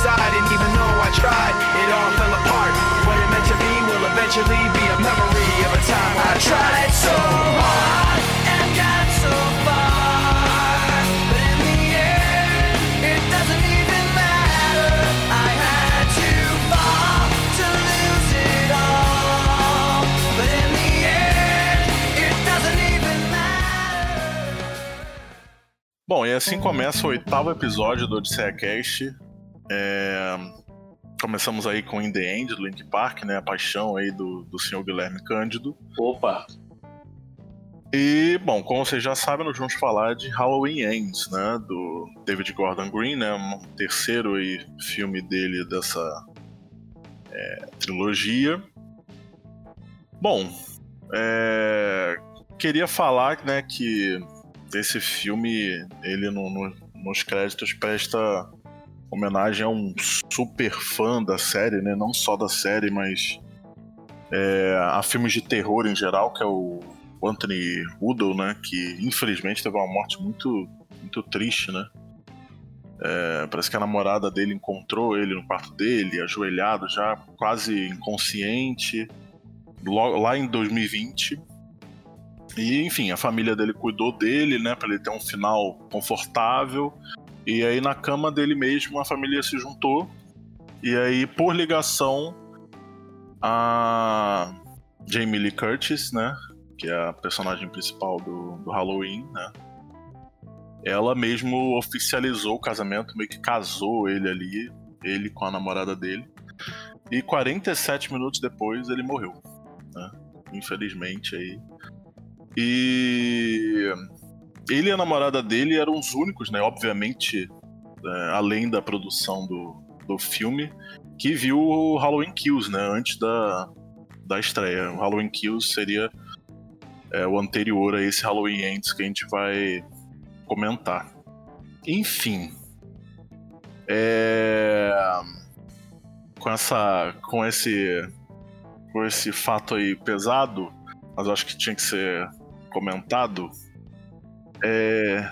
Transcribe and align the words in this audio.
Inside, 0.00 0.32
and 0.32 0.46
even 0.48 0.72
though 0.72 0.96
I 1.04 1.12
tried, 1.12 1.54
it 1.76 1.92
all 1.92 2.10
fell 2.16 2.32
apart. 2.32 2.72
What 3.04 3.20
it 3.20 3.28
meant 3.28 3.44
to 3.52 3.56
be 3.60 3.72
will 3.84 4.00
eventually 4.08 4.64
be 4.72 4.80
a 4.80 4.96
memory 4.96 5.52
of 5.60 5.76
a 5.76 5.82
time 5.84 6.16
I 6.24 6.40
tried 6.40 6.88
so 6.88 7.12
hard 7.12 8.20
and 8.48 8.68
got 8.80 9.06
so 9.20 9.28
far. 9.68 10.00
Bom, 26.08 26.24
e 26.26 26.32
assim 26.32 26.58
começa 26.58 27.06
o 27.06 27.10
oitavo 27.10 27.50
episódio 27.50 28.06
do 28.06 28.16
Odisseia 28.16 28.50
Cast. 28.52 29.14
É, 29.70 30.36
Começamos 31.20 31.66
aí 31.66 31.82
com 31.82 32.00
In 32.00 32.10
The 32.10 32.38
End, 32.38 32.54
do 32.54 32.64
Link 32.64 32.82
Park, 32.84 33.24
né? 33.24 33.36
A 33.36 33.42
paixão 33.42 33.94
aí 33.94 34.10
do, 34.10 34.42
do 34.44 34.58
senhor 34.58 34.82
Guilherme 34.82 35.22
Cândido. 35.22 35.76
Opa! 35.98 36.46
E, 37.92 38.38
bom, 38.42 38.62
como 38.62 38.86
vocês 38.86 39.02
já 39.02 39.14
sabem, 39.14 39.44
nós 39.44 39.58
vamos 39.58 39.74
falar 39.74 40.14
de 40.14 40.30
Halloween 40.30 40.80
Ends, 40.80 41.30
né? 41.30 41.60
Do 41.68 42.08
David 42.24 42.50
Gordon 42.54 42.88
Green, 42.88 43.16
né? 43.16 43.34
Um 43.34 43.60
terceiro 43.76 44.36
aí, 44.36 44.64
filme 44.80 45.20
dele 45.20 45.66
dessa 45.66 46.00
é, 47.30 47.66
trilogia. 47.78 48.62
Bom, 50.22 50.50
é, 51.12 52.16
queria 52.58 52.86
falar, 52.86 53.44
né, 53.44 53.60
que 53.60 54.18
esse 54.74 55.00
filme, 55.00 55.86
ele 56.02 56.30
no, 56.30 56.48
no, 56.48 56.74
nos 56.94 57.22
créditos 57.22 57.74
presta 57.74 58.18
homenagem 59.10 59.64
a 59.64 59.68
um 59.68 59.94
super 60.30 60.72
fã 60.72 61.22
da 61.22 61.36
série, 61.36 61.80
né? 61.82 61.94
Não 61.96 62.12
só 62.14 62.36
da 62.36 62.48
série, 62.48 62.90
mas 62.90 63.40
é, 64.30 64.78
a 64.92 65.02
filmes 65.02 65.32
de 65.32 65.42
terror 65.42 65.86
em 65.86 65.96
geral, 65.96 66.32
que 66.32 66.42
é 66.42 66.46
o 66.46 66.80
Anthony 67.22 67.84
Woodall, 68.00 68.34
né? 68.34 68.56
Que 68.62 68.98
infelizmente 69.00 69.62
teve 69.62 69.76
uma 69.76 69.86
morte 69.86 70.22
muito, 70.22 70.68
muito 71.02 71.22
triste, 71.24 71.72
né? 71.72 71.86
É, 73.02 73.46
parece 73.46 73.70
que 73.70 73.76
a 73.76 73.80
namorada 73.80 74.30
dele 74.30 74.54
encontrou 74.54 75.16
ele 75.16 75.34
no 75.34 75.46
quarto 75.46 75.72
dele, 75.72 76.20
ajoelhado 76.20 76.86
já, 76.88 77.16
quase 77.36 77.88
inconsciente, 77.88 79.08
lá 79.84 80.36
em 80.36 80.46
2020. 80.46 81.40
E 82.56 82.82
enfim, 82.82 83.10
a 83.10 83.16
família 83.16 83.56
dele 83.56 83.72
cuidou 83.72 84.12
dele, 84.12 84.58
né, 84.58 84.74
para 84.74 84.88
ele 84.88 84.98
ter 84.98 85.10
um 85.10 85.20
final 85.20 85.74
confortável. 85.90 86.92
E 87.46 87.64
aí 87.64 87.80
na 87.80 87.94
cama 87.94 88.30
dele 88.30 88.54
mesmo 88.54 88.98
a 89.00 89.04
família 89.04 89.42
se 89.42 89.58
juntou. 89.58 90.08
E 90.82 90.96
aí, 90.96 91.26
por 91.26 91.54
ligação, 91.54 92.34
a 93.42 94.54
Jamie 95.06 95.38
Lee 95.38 95.50
Curtis, 95.50 96.12
né? 96.12 96.34
Que 96.78 96.88
é 96.88 97.08
a 97.08 97.12
personagem 97.12 97.68
principal 97.68 98.16
do, 98.18 98.56
do 98.58 98.70
Halloween, 98.70 99.26
né? 99.32 99.52
Ela 100.84 101.14
mesmo 101.14 101.76
oficializou 101.76 102.56
o 102.56 102.60
casamento, 102.60 103.16
meio 103.16 103.28
que 103.28 103.38
casou 103.38 104.08
ele 104.08 104.28
ali, 104.28 104.72
ele 105.04 105.28
com 105.28 105.44
a 105.44 105.50
namorada 105.50 105.94
dele. 105.94 106.26
E 107.10 107.20
47 107.20 108.12
minutos 108.12 108.40
depois 108.40 108.88
ele 108.88 109.02
morreu, 109.02 109.34
né? 109.94 110.10
Infelizmente 110.52 111.36
aí. 111.36 111.60
E 112.56 113.92
ele 114.70 114.88
e 114.88 114.92
a 114.92 114.96
namorada 114.96 115.42
dele 115.42 115.76
eram 115.76 115.98
os 115.98 116.14
únicos, 116.14 116.50
né? 116.50 116.60
Obviamente, 116.60 117.48
é, 118.04 118.30
além 118.32 118.70
da 118.70 118.80
produção 118.80 119.46
do, 119.46 119.74
do 120.06 120.18
filme, 120.18 120.72
que 121.18 121.34
viu 121.34 121.58
o 121.58 121.98
Halloween 121.98 122.32
Kills, 122.32 122.70
né? 122.70 122.80
Antes 122.80 123.18
da, 123.18 123.68
da 124.26 124.38
estreia. 124.38 124.90
O 124.92 125.00
Halloween 125.00 125.28
Kills 125.28 125.72
seria 125.72 126.10
é, 127.12 127.26
o 127.26 127.38
anterior 127.38 127.94
a 127.94 128.02
esse 128.02 128.22
Halloween 128.22 128.62
Ends 128.62 128.92
que 128.92 129.02
a 129.02 129.06
gente 129.06 129.26
vai 129.28 129.84
comentar. 130.46 131.12
Enfim. 131.86 132.52
É... 133.88 134.92
Com 136.38 136.50
essa. 136.50 137.14
Com 137.22 137.44
esse. 137.44 138.08
Com 138.92 139.04
esse 139.04 139.30
fato 139.30 139.76
aí 139.76 139.94
pesado, 139.94 140.72
mas 141.16 141.28
acho 141.28 141.46
que 141.46 141.56
tinha 141.56 141.74
que 141.74 141.82
ser 141.82 142.28
comentado. 142.72 143.50
É... 144.64 145.30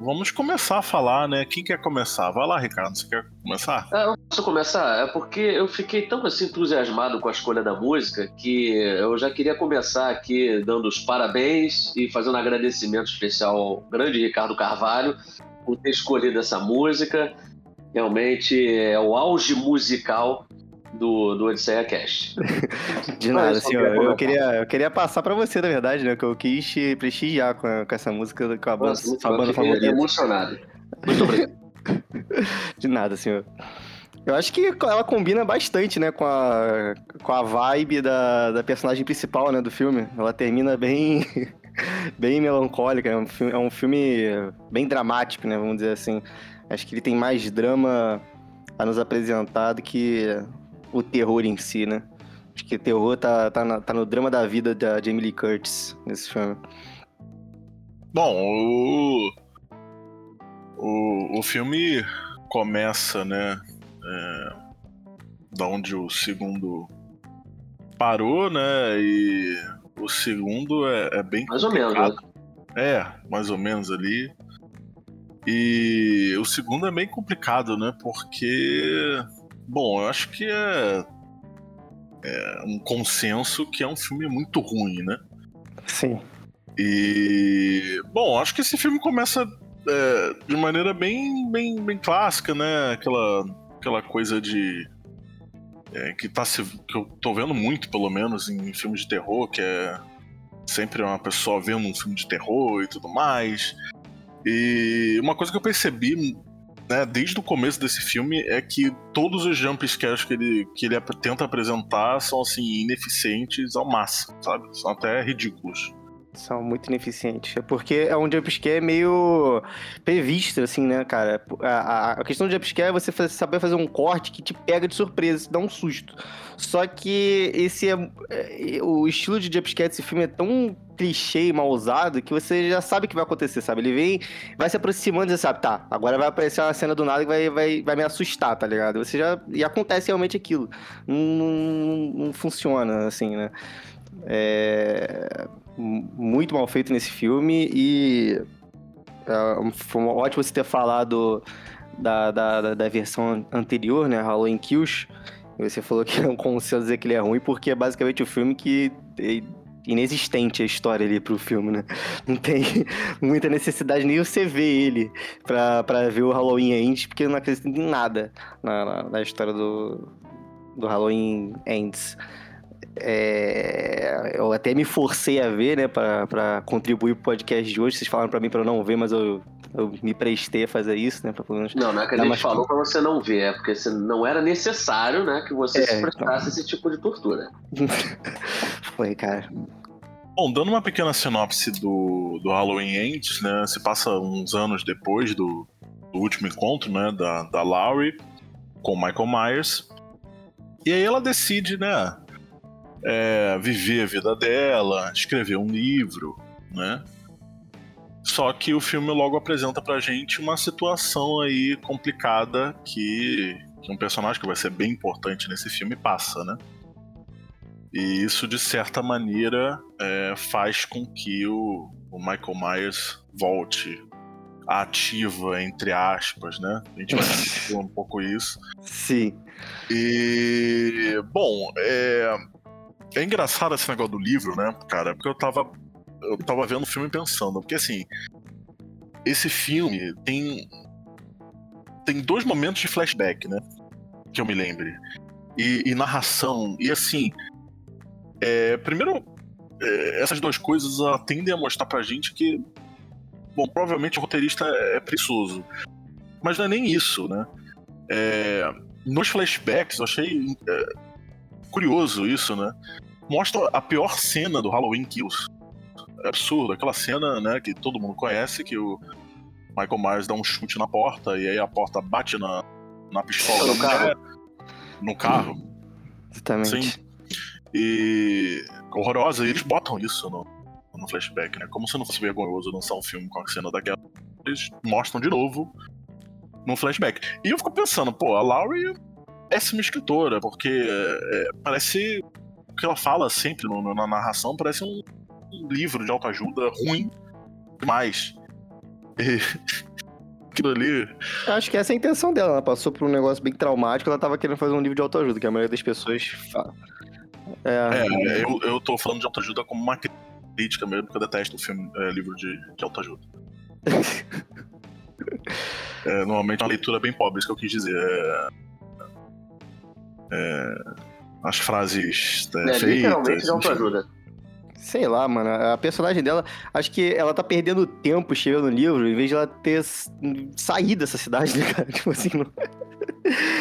Vamos 0.00 0.30
começar 0.30 0.78
a 0.78 0.82
falar, 0.82 1.26
né? 1.26 1.44
Quem 1.44 1.64
quer 1.64 1.80
começar? 1.80 2.30
Vai 2.30 2.46
lá, 2.46 2.58
Ricardo, 2.58 2.96
você 2.96 3.08
quer 3.08 3.26
começar? 3.42 3.88
É, 3.92 4.04
eu 4.04 4.14
posso 4.28 4.42
começar? 4.44 5.04
É 5.04 5.06
porque 5.08 5.40
eu 5.40 5.66
fiquei 5.66 6.02
tão 6.02 6.24
assim, 6.24 6.44
entusiasmado 6.44 7.18
com 7.18 7.28
a 7.28 7.32
escolha 7.32 7.64
da 7.64 7.74
música 7.74 8.28
que 8.36 8.76
eu 8.76 9.18
já 9.18 9.28
queria 9.28 9.56
começar 9.56 10.10
aqui 10.10 10.62
dando 10.64 10.86
os 10.86 11.00
parabéns 11.00 11.92
e 11.96 12.08
fazendo 12.12 12.34
um 12.34 12.38
agradecimento 12.38 13.06
especial 13.06 13.56
ao 13.56 13.80
grande 13.90 14.20
Ricardo 14.20 14.54
Carvalho 14.54 15.16
por 15.66 15.76
ter 15.76 15.90
escolhido 15.90 16.38
essa 16.38 16.60
música. 16.60 17.34
Realmente 17.92 18.76
é 18.76 19.00
o 19.00 19.16
auge 19.16 19.56
musical 19.56 20.46
do, 20.98 21.34
do 21.34 21.46
Odisseia 21.46 21.84
Cast. 21.84 22.36
De 23.18 23.32
nada, 23.32 23.60
senhor. 23.60 23.94
Eu 23.94 24.16
queria, 24.16 24.56
eu 24.56 24.66
queria 24.66 24.90
passar 24.90 25.22
pra 25.22 25.34
você, 25.34 25.60
na 25.60 25.68
verdade, 25.68 26.04
né? 26.04 26.16
Que 26.16 26.24
eu 26.24 26.34
quis 26.34 26.68
te 26.68 26.96
prestigiar 26.96 27.54
com, 27.54 27.66
a, 27.66 27.86
com 27.86 27.94
essa 27.94 28.12
música, 28.12 28.58
com 28.58 28.70
a 28.70 28.76
banda, 28.76 28.90
Nossa, 28.90 29.18
sua 29.18 29.30
banda 29.30 29.50
eu 29.50 29.54
fiquei 29.54 29.72
favorita. 29.72 29.86
emocionado. 29.86 30.58
Muito 31.06 31.24
obrigado. 31.24 31.52
De 32.76 32.88
nada, 32.88 33.16
senhor. 33.16 33.44
Eu 34.26 34.34
acho 34.34 34.52
que 34.52 34.74
ela 34.82 35.02
combina 35.02 35.44
bastante, 35.44 35.98
né, 35.98 36.12
com 36.12 36.26
a, 36.26 36.94
com 37.22 37.32
a 37.32 37.42
vibe 37.42 38.02
da, 38.02 38.50
da 38.50 38.62
personagem 38.62 39.04
principal, 39.04 39.50
né, 39.50 39.62
do 39.62 39.70
filme. 39.70 40.06
Ela 40.18 40.34
termina 40.34 40.76
bem, 40.76 41.24
bem 42.18 42.40
melancólica. 42.40 43.08
É 43.08 43.16
um, 43.16 43.26
filme, 43.26 43.52
é 43.52 43.56
um 43.56 43.70
filme 43.70 44.24
bem 44.70 44.86
dramático, 44.86 45.46
né, 45.46 45.56
vamos 45.56 45.76
dizer 45.76 45.92
assim. 45.92 46.20
Acho 46.68 46.86
que 46.86 46.94
ele 46.94 47.00
tem 47.00 47.14
mais 47.14 47.50
drama 47.50 48.20
a 48.78 48.84
nos 48.84 48.98
apresentar 48.98 49.72
do 49.72 49.82
que 49.82 50.26
o 50.92 51.02
terror 51.02 51.44
em 51.44 51.56
si, 51.56 51.86
né? 51.86 52.02
Acho 52.54 52.64
que 52.64 52.76
o 52.76 52.78
terror 52.78 53.16
tá, 53.16 53.50
tá, 53.50 53.64
na- 53.64 53.80
tá 53.80 53.92
no 53.94 54.04
drama 54.04 54.30
da 54.30 54.46
vida 54.46 54.74
da 54.74 55.00
Jamie 55.00 55.20
Lee 55.22 55.32
Curtis 55.32 55.96
nesse 56.06 56.30
filme. 56.30 56.56
Bom, 58.12 58.34
o, 58.36 59.30
o, 60.76 61.38
o 61.38 61.42
filme 61.42 62.04
começa, 62.50 63.24
né? 63.24 63.60
É, 64.04 64.52
da 65.56 65.66
onde 65.66 65.94
o 65.94 66.08
segundo 66.08 66.88
parou, 67.98 68.50
né? 68.50 68.98
E 69.00 69.56
o 70.00 70.08
segundo 70.08 70.88
é, 70.88 71.10
é 71.18 71.22
bem 71.22 71.44
Mais 71.48 71.64
ou 71.64 71.72
menos? 71.72 72.16
É, 72.76 73.06
mais 73.30 73.50
ou 73.50 73.58
menos 73.58 73.90
ali. 73.90 74.32
E 75.46 76.36
o 76.38 76.44
segundo 76.44 76.86
é 76.86 76.90
bem 76.90 77.08
complicado, 77.08 77.76
né? 77.76 77.92
Porque, 78.02 79.18
bom, 79.68 80.00
eu 80.00 80.08
acho 80.08 80.30
que 80.30 80.44
é, 80.44 81.04
é 82.24 82.62
um 82.66 82.78
consenso 82.78 83.66
que 83.70 83.82
é 83.82 83.86
um 83.86 83.96
filme 83.96 84.26
muito 84.26 84.60
ruim, 84.60 85.02
né? 85.04 85.18
Sim. 85.86 86.20
E, 86.78 88.00
bom, 88.12 88.38
acho 88.38 88.54
que 88.54 88.60
esse 88.60 88.76
filme 88.76 88.98
começa 88.98 89.46
é, 89.88 90.34
de 90.46 90.56
maneira 90.56 90.94
bem, 90.94 91.50
bem, 91.50 91.80
bem 91.82 91.98
clássica, 91.98 92.54
né? 92.54 92.92
Aquela, 92.92 93.44
aquela 93.76 94.02
coisa 94.02 94.40
de. 94.40 94.88
é, 95.92 96.12
que, 96.12 96.28
tá 96.28 96.44
se, 96.44 96.62
que 96.62 96.96
eu 96.96 97.04
tô 97.20 97.34
vendo 97.34 97.52
muito, 97.52 97.90
pelo 97.90 98.08
menos, 98.08 98.48
em 98.48 98.72
filmes 98.72 99.02
de 99.02 99.08
terror, 99.08 99.48
que 99.48 99.60
é 99.60 99.98
sempre 100.66 101.02
uma 101.02 101.18
pessoa 101.18 101.60
vendo 101.60 101.88
um 101.88 101.94
filme 101.94 102.14
de 102.14 102.28
terror 102.28 102.82
e 102.82 102.86
tudo 102.86 103.08
mais. 103.08 103.74
E 104.46 105.18
uma 105.20 105.34
coisa 105.34 105.50
que 105.50 105.58
eu 105.58 105.62
percebi 105.62 106.36
né, 106.88 107.04
desde 107.04 107.38
o 107.38 107.42
começo 107.42 107.78
desse 107.78 108.00
filme 108.00 108.40
é 108.42 108.60
que 108.60 108.90
todos 109.12 109.44
os 109.44 109.56
jump 109.56 109.86
scares 109.86 110.24
que 110.24 110.34
ele, 110.34 110.66
que 110.74 110.86
ele 110.86 111.00
tenta 111.20 111.44
apresentar 111.44 112.20
são 112.20 112.40
assim 112.40 112.62
ineficientes 112.62 113.76
ao 113.76 113.88
máximo, 113.88 114.36
sabe? 114.42 114.64
São 114.76 114.90
até 114.90 115.22
ridículos. 115.22 115.92
São 116.34 116.62
muito 116.62 116.86
ineficientes. 116.86 117.56
É 117.56 117.62
porque 117.62 117.94
é 118.08 118.16
um 118.16 118.30
jumpscare 118.30 118.80
meio 118.80 119.62
previsto, 120.04 120.60
assim, 120.60 120.86
né, 120.86 121.04
cara? 121.04 121.44
A, 121.62 122.12
a 122.12 122.24
questão 122.24 122.46
do 122.46 122.52
jumpscare 122.52 122.88
é 122.88 122.92
você 122.92 123.10
fazer, 123.10 123.34
saber 123.34 123.58
fazer 123.60 123.74
um 123.74 123.86
corte 123.86 124.30
que 124.30 124.40
te 124.40 124.54
pega 124.54 124.86
de 124.86 124.94
surpresa, 124.94 125.46
te 125.46 125.52
dá 125.52 125.58
um 125.58 125.68
susto. 125.68 126.14
Só 126.56 126.86
que 126.86 127.50
esse 127.54 127.88
é, 127.88 127.92
é, 128.30 128.82
o 128.82 129.08
estilo 129.08 129.40
de 129.40 129.52
jumpscare 129.52 129.88
desse 129.88 130.02
filme 130.02 130.24
é 130.24 130.28
tão 130.28 130.76
clichê 130.98 131.52
mal 131.52 131.68
usado 131.68 132.20
que 132.20 132.32
você 132.32 132.68
já 132.68 132.80
sabe 132.80 133.06
que 133.06 133.14
vai 133.14 133.22
acontecer, 133.22 133.60
sabe? 133.62 133.80
Ele 133.80 133.94
vem, 133.94 134.20
vai 134.58 134.68
se 134.68 134.76
aproximando 134.76 135.32
e 135.32 135.36
você 135.36 135.38
sabe, 135.38 135.62
tá, 135.62 135.86
agora 135.90 136.18
vai 136.18 136.26
aparecer 136.26 136.60
uma 136.60 136.74
cena 136.74 136.94
do 136.94 137.04
nada 137.04 137.20
que 137.20 137.26
vai, 137.26 137.48
vai, 137.48 137.82
vai 137.82 137.96
me 137.96 138.02
assustar, 138.02 138.56
tá 138.56 138.66
ligado? 138.66 138.98
Você 138.98 139.16
já. 139.16 139.40
E 139.48 139.62
acontece 139.62 140.08
realmente 140.08 140.36
aquilo. 140.36 140.68
Não, 141.06 141.16
não, 141.16 142.26
não 142.26 142.32
funciona, 142.32 143.06
assim, 143.06 143.36
né? 143.36 143.50
É 144.26 145.48
muito 145.78 146.54
mal 146.54 146.66
feito 146.66 146.92
nesse 146.92 147.10
filme 147.10 147.70
e 147.72 148.42
uh, 149.28 149.70
foi 149.70 150.02
ótimo 150.02 150.42
você 150.42 150.52
ter 150.52 150.64
falado 150.64 151.42
da, 151.96 152.30
da, 152.32 152.74
da 152.74 152.88
versão 152.88 153.46
anterior, 153.52 154.08
né, 154.08 154.20
Halloween 154.20 154.58
Kills. 154.58 155.06
Você 155.58 155.82
falou 155.82 156.04
que 156.04 156.20
não 156.22 156.36
consigo 156.36 156.80
dizer 156.80 156.98
que 156.98 157.06
ele 157.06 157.14
é 157.14 157.20
ruim, 157.20 157.40
porque 157.40 157.70
é 157.70 157.74
basicamente 157.74 158.22
o 158.22 158.26
filme 158.26 158.54
que 158.54 158.92
é 159.18 159.42
inexistente 159.88 160.62
a 160.62 160.66
história 160.66 161.06
ali 161.06 161.18
pro 161.18 161.38
filme, 161.38 161.72
né? 161.72 161.84
Não 162.26 162.36
tem 162.36 162.62
muita 163.20 163.48
necessidade 163.48 164.04
nem 164.04 164.18
você 164.18 164.44
ver 164.44 164.62
ele 164.62 165.10
pra, 165.44 165.82
pra 165.82 166.08
ver 166.10 166.22
o 166.22 166.30
Halloween 166.30 166.72
Ends, 166.72 167.06
porque 167.06 167.24
eu 167.24 167.30
não 167.30 167.36
acredito 167.36 167.66
em 167.66 167.88
nada 167.88 168.30
na, 168.62 168.84
na, 168.84 169.02
na 169.04 169.22
história 169.22 169.52
do, 169.52 170.08
do 170.76 170.86
Halloween 170.86 171.54
Ends. 171.66 172.16
É, 173.00 174.32
eu 174.34 174.52
até 174.52 174.74
me 174.74 174.84
forcei 174.84 175.40
a 175.40 175.48
ver, 175.48 175.76
né, 175.76 175.88
para 175.88 176.62
contribuir 176.66 177.14
pro 177.14 177.24
podcast 177.24 177.72
de 177.72 177.80
hoje. 177.80 177.96
Vocês 177.96 178.08
falaram 178.08 178.28
para 178.28 178.40
mim 178.40 178.50
para 178.50 178.60
eu 178.60 178.64
não 178.64 178.82
ver, 178.82 178.96
mas 178.96 179.12
eu, 179.12 179.42
eu 179.74 179.92
me 180.02 180.12
prestei 180.14 180.64
a 180.64 180.68
fazer 180.68 180.96
isso, 180.96 181.26
né? 181.26 181.32
Pra 181.32 181.44
pelo 181.44 181.58
menos 181.58 181.74
não, 181.74 181.92
não 181.92 182.02
é 182.02 182.08
que 182.08 182.14
a 182.14 182.24
gente 182.24 182.38
falou 182.38 182.66
para 182.66 182.76
você 182.76 183.00
não 183.00 183.20
ver, 183.20 183.40
é 183.40 183.52
porque 183.52 183.72
não 183.90 184.26
era 184.26 184.42
necessário, 184.42 185.24
né, 185.24 185.44
que 185.46 185.54
você 185.54 185.80
é, 185.80 185.86
se 185.86 186.00
prestasse 186.00 186.48
então... 186.48 186.48
esse 186.48 186.66
tipo 186.66 186.90
de 186.90 186.98
tortura. 186.98 187.48
Foi, 188.96 189.14
cara. 189.14 189.48
Bom, 190.38 190.52
dando 190.52 190.68
uma 190.68 190.80
pequena 190.80 191.12
sinopse 191.12 191.72
do, 191.72 192.38
do 192.44 192.50
Halloween 192.50 192.94
Ends, 192.94 193.42
né? 193.42 193.66
Se 193.66 193.82
passa 193.82 194.08
uns 194.20 194.54
anos 194.54 194.84
depois 194.84 195.34
do, 195.34 195.66
do 196.12 196.20
último 196.20 196.46
encontro, 196.46 196.92
né? 196.92 197.10
Da, 197.10 197.42
da 197.42 197.62
Laurie 197.64 198.16
com 198.80 198.94
Michael 198.94 199.26
Myers. 199.26 199.88
E 200.86 200.92
aí 200.92 201.02
ela 201.02 201.20
decide, 201.20 201.76
né? 201.76 202.16
é, 203.04 203.58
viver 203.60 204.02
a 204.02 204.06
vida 204.06 204.36
dela, 204.36 205.10
escrever 205.12 205.56
um 205.56 205.66
livro, 205.66 206.36
né? 206.70 207.02
Só 208.22 208.52
que 208.52 208.74
o 208.74 208.80
filme 208.80 209.08
logo 209.08 209.36
apresenta 209.36 209.80
pra 209.80 210.00
gente 210.00 210.40
uma 210.40 210.56
situação 210.56 211.40
aí 211.40 211.76
complicada 211.82 212.74
que, 212.84 213.56
que 213.82 213.92
um 213.92 213.96
personagem 213.96 214.40
que 214.40 214.46
vai 214.46 214.56
ser 214.56 214.70
bem 214.70 214.92
importante 214.92 215.48
nesse 215.48 215.70
filme 215.70 215.96
passa, 215.96 216.44
né? 216.44 216.56
E 217.92 218.22
isso, 218.22 218.46
de 218.46 218.58
certa 218.58 219.02
maneira, 219.02 219.78
é, 220.00 220.34
faz 220.36 220.84
com 220.84 221.06
que 221.06 221.46
o, 221.46 221.90
o 222.10 222.18
Michael 222.18 222.54
Myers 222.54 223.18
volte 223.38 224.02
ativa, 224.68 225.62
entre 225.62 225.92
aspas, 225.92 226.60
né? 226.60 226.82
A 226.94 227.00
gente 227.00 227.16
vai 227.16 227.24
discutir 227.24 227.76
um 227.76 227.88
pouco 227.88 228.20
isso. 228.20 228.60
Sim. 228.82 229.34
E, 229.90 231.22
bom, 231.32 231.72
é, 231.78 232.36
é 233.16 233.24
engraçado 233.24 233.74
esse 233.74 233.88
negócio 233.88 234.12
do 234.12 234.18
livro, 234.18 234.54
né, 234.54 234.74
cara? 234.88 235.14
Porque 235.14 235.28
eu 235.28 235.34
tava. 235.34 235.70
Eu 236.20 236.36
tava 236.38 236.66
vendo 236.66 236.82
o 236.82 236.86
filme 236.86 237.08
pensando, 237.08 237.60
porque 237.60 237.74
assim. 237.74 238.04
Esse 239.24 239.48
filme 239.48 240.14
tem. 240.24 240.68
Tem 242.04 242.20
dois 242.20 242.44
momentos 242.44 242.80
de 242.82 242.88
flashback, 242.88 243.48
né? 243.48 243.58
Que 244.32 244.40
eu 244.40 244.46
me 244.46 244.54
lembre. 244.54 244.94
E, 245.56 245.82
e 245.86 245.94
narração. 245.94 246.76
E 246.78 246.90
assim. 246.90 247.30
É, 248.40 248.76
primeiro, 248.76 249.24
é, 249.80 250.22
essas 250.22 250.40
duas 250.40 250.56
coisas 250.56 250.98
tendem 251.26 251.52
a 251.52 251.56
mostrar 251.56 251.86
pra 251.86 252.02
gente 252.02 252.32
que. 252.34 252.60
Bom, 253.56 253.66
provavelmente 253.66 254.18
o 254.18 254.20
roteirista 254.20 254.64
é, 254.64 254.96
é 254.96 255.00
preguiçoso. 255.00 255.64
Mas 256.42 256.58
não 256.58 256.66
é 256.66 256.68
nem 256.68 256.86
isso, 256.86 257.28
né? 257.28 257.46
É, 258.10 258.72
nos 259.04 259.28
flashbacks, 259.28 259.98
eu 259.98 260.04
achei 260.04 260.56
é, 260.68 260.86
curioso 261.70 262.26
isso, 262.26 262.54
né? 262.54 262.72
Mostra 263.28 263.68
a 263.72 263.80
pior 263.80 264.18
cena 264.18 264.62
do 264.62 264.70
Halloween 264.70 265.04
Kills. 265.04 265.46
É 266.24 266.28
absurdo, 266.28 266.72
aquela 266.72 266.92
cena, 266.92 267.40
né, 267.40 267.60
que 267.60 267.72
todo 267.72 268.00
mundo 268.00 268.14
conhece, 268.14 268.64
que 268.64 268.76
o 268.76 268.98
Michael 269.68 269.98
Myers 269.98 270.26
dá 270.26 270.34
um 270.34 270.42
chute 270.42 270.78
na 270.78 270.88
porta 270.88 271.38
e 271.38 271.48
aí 271.48 271.58
a 271.58 271.66
porta 271.66 272.00
bate 272.00 272.36
na, 272.38 272.64
na 273.12 273.22
pistola 273.22 273.72
no 273.72 273.78
carro. 273.78 274.20
no 275.00 275.16
carro. 275.16 275.62
Exatamente. 276.32 276.92
Sim. 276.92 277.07
E 277.74 278.64
horrorosa, 278.92 279.46
e 279.46 279.50
eles 279.50 279.62
botam 279.62 279.98
isso 279.98 280.28
no, 280.30 280.46
no 280.94 281.08
flashback, 281.08 281.58
né? 281.58 281.66
Como 281.70 281.86
se 281.86 281.98
não 281.98 282.06
fosse 282.06 282.20
vergonhoso 282.20 282.70
lançar 282.70 282.94
um 282.94 283.02
filme 283.02 283.28
com 283.28 283.40
a 283.40 283.46
cena 283.48 283.70
daquela. 283.70 283.98
Eles 284.46 284.68
mostram 284.84 285.20
de 285.20 285.28
novo 285.28 285.72
no 286.66 286.76
flashback. 286.76 287.20
E 287.44 287.50
eu 287.50 287.58
fico 287.58 287.70
pensando, 287.70 288.12
pô, 288.12 288.36
a 288.36 288.42
Laurie 288.42 288.94
péssima 289.48 289.80
escritora, 289.80 290.40
porque 290.40 290.68
é, 290.68 291.48
parece 291.62 292.22
o 292.66 292.74
que 292.74 292.84
ela 292.84 292.96
fala 292.96 293.30
sempre 293.30 293.66
no, 293.66 293.94
na 293.94 294.06
narração 294.06 294.56
parece 294.56 294.84
um, 294.84 295.02
um, 295.52 295.68
livro 295.68 296.04
de 296.04 296.10
autoajuda 296.10 296.68
ruim 296.84 297.10
demais. 297.80 298.34
E, 299.18 299.38
aquilo 300.50 300.70
ali. 300.70 301.08
Acho 301.46 301.70
que 301.70 301.76
essa 301.76 301.92
é 301.92 301.94
a 301.94 301.96
intenção 301.96 302.32
dela. 302.32 302.52
Ela 302.52 302.62
passou 302.62 302.92
por 302.92 303.06
um 303.06 303.10
negócio 303.10 303.42
bem 303.42 303.52
traumático, 303.52 304.10
ela 304.10 304.18
tava 304.18 304.36
querendo 304.36 304.56
fazer 304.56 304.74
um 304.74 304.80
livro 304.80 304.94
de 304.94 305.02
autoajuda, 305.02 305.40
que 305.40 305.46
a 305.46 305.50
maioria 305.50 305.70
das 305.70 305.82
pessoas 305.82 306.26
fala. 306.52 306.74
É, 307.64 308.04
é 308.04 308.44
eu, 308.44 308.60
eu 308.62 308.80
tô 308.80 308.98
falando 308.98 309.20
de 309.20 309.26
autoajuda 309.26 309.64
como 309.64 309.82
uma 309.82 309.96
crítica 309.96 310.86
mesmo, 310.86 311.04
porque 311.04 311.16
eu 311.16 311.20
detesto 311.20 311.56
o 311.56 311.58
filme, 311.58 311.90
é, 311.96 312.10
livro 312.10 312.34
de, 312.34 312.58
de 312.76 312.84
autoajuda. 312.84 313.22
é, 316.04 316.24
normalmente 316.24 316.60
é 316.60 316.64
uma 316.64 316.68
leitura 316.68 317.00
bem 317.00 317.12
pobre, 317.12 317.38
isso 317.38 317.48
que 317.48 317.52
eu 317.52 317.56
quis 317.56 317.70
dizer. 317.70 317.94
É 317.94 318.48
é, 320.30 320.74
as 321.42 321.58
frases 321.58 322.50
é, 322.54 322.74
feitas. 322.74 322.82
Literalmente 322.82 323.44
de 323.44 323.50
autoajuda. 323.50 324.06
Sei 324.78 325.06
lá, 325.06 325.26
mano. 325.26 325.50
A 325.50 325.76
personagem 325.76 326.22
dela, 326.22 326.44
acho 326.72 326.90
que 326.90 327.12
ela 327.14 327.34
tá 327.34 327.42
perdendo 327.42 327.86
tempo 327.86 328.32
escrevendo 328.32 328.70
livro, 328.70 329.06
em 329.08 329.14
vez 329.14 329.28
de 329.28 329.34
ela 329.34 329.46
ter 329.46 329.84
saído 330.56 331.00
dessa 331.00 331.18
cidade, 331.18 331.56
né, 331.58 331.72
cara? 331.72 331.90
Tipo 331.90 332.10
assim, 332.10 332.30
não... 332.34 332.46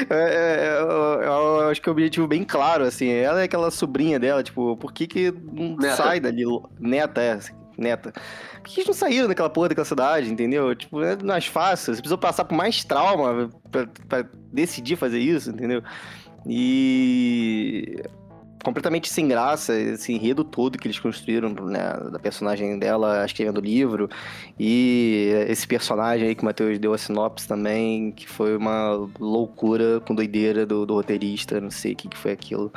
É, 0.09 0.15
é, 0.15 0.65
é, 0.65 0.79
eu, 0.79 1.21
eu, 1.21 1.69
acho 1.69 1.81
que 1.81 1.89
é 1.89 1.91
um 1.91 1.93
objetivo 1.93 2.27
bem 2.27 2.43
claro, 2.43 2.83
assim. 2.85 3.09
Ela 3.09 3.41
é 3.41 3.43
aquela 3.43 3.69
sobrinha 3.69 4.17
dela, 4.19 4.41
tipo, 4.41 4.77
por 4.77 4.93
que 4.93 5.05
que 5.05 5.31
não 5.31 5.75
neta. 5.75 5.95
sai 5.95 6.19
dali? 6.19 6.43
Neta, 6.79 7.21
é, 7.21 7.39
neta. 7.77 8.13
Por 8.55 8.63
que 8.63 8.79
eles 8.79 8.87
não 8.87 8.93
saíram 8.93 9.27
daquela 9.27 9.49
porra 9.49 9.69
daquela 9.69 9.85
cidade, 9.85 10.31
entendeu? 10.31 10.73
Tipo, 10.75 11.03
é 11.03 11.17
mais 11.21 11.45
fácil. 11.45 11.93
Você 11.93 12.01
precisa 12.01 12.17
passar 12.17 12.45
por 12.45 12.55
mais 12.55 12.83
trauma 12.83 13.49
pra, 13.69 13.87
pra 14.07 14.25
decidir 14.51 14.95
fazer 14.95 15.19
isso, 15.19 15.49
entendeu? 15.49 15.83
E 16.45 18.01
completamente 18.63 19.09
sem 19.09 19.27
graça, 19.27 19.77
esse 19.79 20.11
enredo 20.11 20.43
todo 20.43 20.77
que 20.77 20.87
eles 20.87 20.99
construíram, 20.99 21.49
né, 21.49 21.93
da 22.11 22.19
personagem 22.19 22.77
dela 22.77 23.25
escrevendo 23.25 23.59
o 23.59 23.61
livro, 23.61 24.09
e 24.59 25.31
esse 25.47 25.67
personagem 25.67 26.27
aí 26.27 26.35
que 26.35 26.41
o 26.41 26.45
Matheus 26.45 26.79
deu 26.79 26.93
a 26.93 26.97
sinopse 26.97 27.47
também, 27.47 28.11
que 28.11 28.27
foi 28.27 28.55
uma 28.57 29.07
loucura 29.19 29.99
com 30.01 30.15
doideira 30.15 30.65
do, 30.65 30.85
do 30.85 30.93
roteirista, 30.95 31.61
não 31.61 31.71
sei 31.71 31.93
o 31.93 31.95
que, 31.95 32.07
que 32.09 32.17
foi 32.17 32.31
aquilo. 32.31 32.71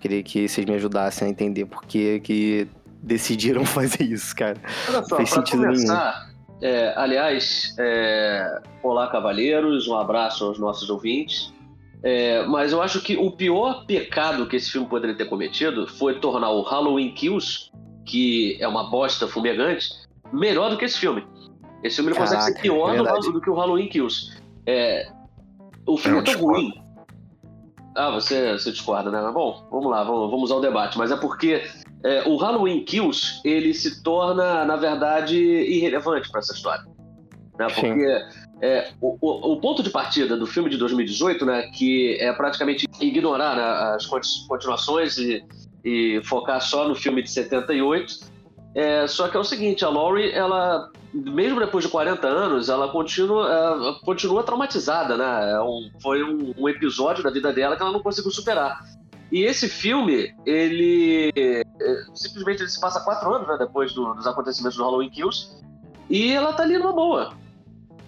Queria 0.00 0.22
que 0.22 0.48
vocês 0.48 0.66
me 0.66 0.74
ajudassem 0.74 1.28
a 1.28 1.30
entender 1.30 1.66
por 1.66 1.84
que, 1.84 2.20
que 2.20 2.68
decidiram 3.02 3.64
fazer 3.66 4.04
isso, 4.04 4.34
cara. 4.34 4.60
Olha 4.88 5.04
só, 5.04 5.16
Fez 5.16 5.30
sentido 5.30 5.62
começar, 5.62 6.26
nenhum. 6.26 6.38
É, 6.60 6.92
aliás, 6.96 7.74
é, 7.78 8.60
olá 8.82 9.08
cavalheiros, 9.08 9.86
um 9.86 9.94
abraço 9.94 10.44
aos 10.44 10.58
nossos 10.58 10.90
ouvintes. 10.90 11.52
É, 12.02 12.46
mas 12.46 12.72
eu 12.72 12.80
acho 12.80 13.00
que 13.00 13.16
o 13.16 13.30
pior 13.32 13.84
pecado 13.84 14.46
que 14.46 14.56
esse 14.56 14.70
filme 14.70 14.86
poderia 14.86 15.16
ter 15.16 15.24
cometido 15.24 15.86
foi 15.86 16.20
tornar 16.20 16.50
o 16.50 16.62
Halloween 16.62 17.12
Kills, 17.12 17.70
que 18.04 18.56
é 18.60 18.68
uma 18.68 18.88
bosta 18.90 19.26
fumegante, 19.26 19.88
melhor 20.32 20.70
do 20.70 20.76
que 20.76 20.84
esse 20.84 20.98
filme. 20.98 21.26
Esse 21.82 21.96
filme 21.96 22.12
Caraca, 22.12 22.34
consegue 22.36 22.56
ser 22.56 22.62
pior 22.62 22.94
é 22.94 23.20
do, 23.20 23.40
que 23.40 23.50
o 23.50 23.54
Halloween 23.54 23.88
Kills. 23.88 24.36
É, 24.66 25.10
o 25.86 25.96
filme 25.96 26.18
é, 26.18 26.22
tão 26.22 26.40
ruim. 26.40 26.72
Ah, 27.96 28.10
você, 28.10 28.52
você 28.52 28.70
discorda, 28.70 29.10
né? 29.10 29.30
Bom, 29.32 29.66
vamos 29.70 29.90
lá, 29.90 30.04
vamos, 30.04 30.30
vamos 30.30 30.50
ao 30.50 30.60
debate. 30.60 30.96
Mas 30.96 31.10
é 31.10 31.16
porque 31.16 31.64
é, 32.04 32.28
o 32.28 32.36
Halloween 32.36 32.84
Kills 32.84 33.40
ele 33.44 33.74
se 33.74 34.02
torna, 34.02 34.64
na 34.64 34.76
verdade, 34.76 35.36
irrelevante 35.36 36.30
para 36.30 36.40
essa 36.40 36.52
história. 36.52 36.84
Né? 37.58 37.66
Porque 37.74 38.24
é, 38.60 38.90
o, 39.00 39.16
o, 39.20 39.52
o, 39.52 39.60
ponto 39.60 39.82
de 39.82 39.90
partida 39.90 40.36
do 40.36 40.46
filme 40.46 40.68
de 40.68 40.76
2018, 40.76 41.46
né, 41.46 41.62
que 41.72 42.16
é 42.20 42.32
praticamente 42.32 42.86
ignorar 43.00 43.54
né, 43.54 43.62
as 43.94 44.06
continuações 44.06 45.16
e, 45.16 45.44
e, 45.84 46.20
focar 46.24 46.60
só 46.60 46.88
no 46.88 46.94
filme 46.94 47.22
de 47.22 47.30
78, 47.30 48.38
É, 48.74 49.06
só 49.06 49.28
que 49.28 49.36
é 49.36 49.40
o 49.40 49.44
seguinte, 49.44 49.84
a 49.84 49.88
Laurie, 49.88 50.30
ela, 50.30 50.90
mesmo 51.12 51.58
depois 51.58 51.84
de 51.84 51.90
40 51.90 52.26
anos, 52.26 52.68
ela 52.68 52.88
continua, 52.88 53.48
ela 53.50 54.00
continua 54.00 54.42
traumatizada, 54.42 55.16
né? 55.16 55.52
É 55.52 55.60
um, 55.60 55.90
foi 56.02 56.22
um, 56.22 56.52
um, 56.56 56.68
episódio 56.68 57.22
da 57.24 57.30
vida 57.30 57.52
dela 57.52 57.76
que 57.76 57.82
ela 57.82 57.92
não 57.92 58.02
conseguiu 58.02 58.30
superar. 58.30 58.84
E 59.32 59.42
esse 59.42 59.68
filme, 59.68 60.34
ele 60.44 61.32
é, 61.34 61.62
simplesmente 62.14 62.62
ele 62.62 62.68
se 62.68 62.80
passa 62.80 63.00
quatro 63.00 63.34
anos 63.34 63.48
né, 63.48 63.56
depois 63.58 63.92
do, 63.94 64.14
dos 64.14 64.26
acontecimentos 64.26 64.76
do 64.76 64.84
Halloween 64.84 65.10
Kills, 65.10 65.56
e 66.10 66.32
ela 66.32 66.52
tá 66.52 66.62
ali 66.62 66.76
numa 66.76 66.92
boa. 66.92 67.32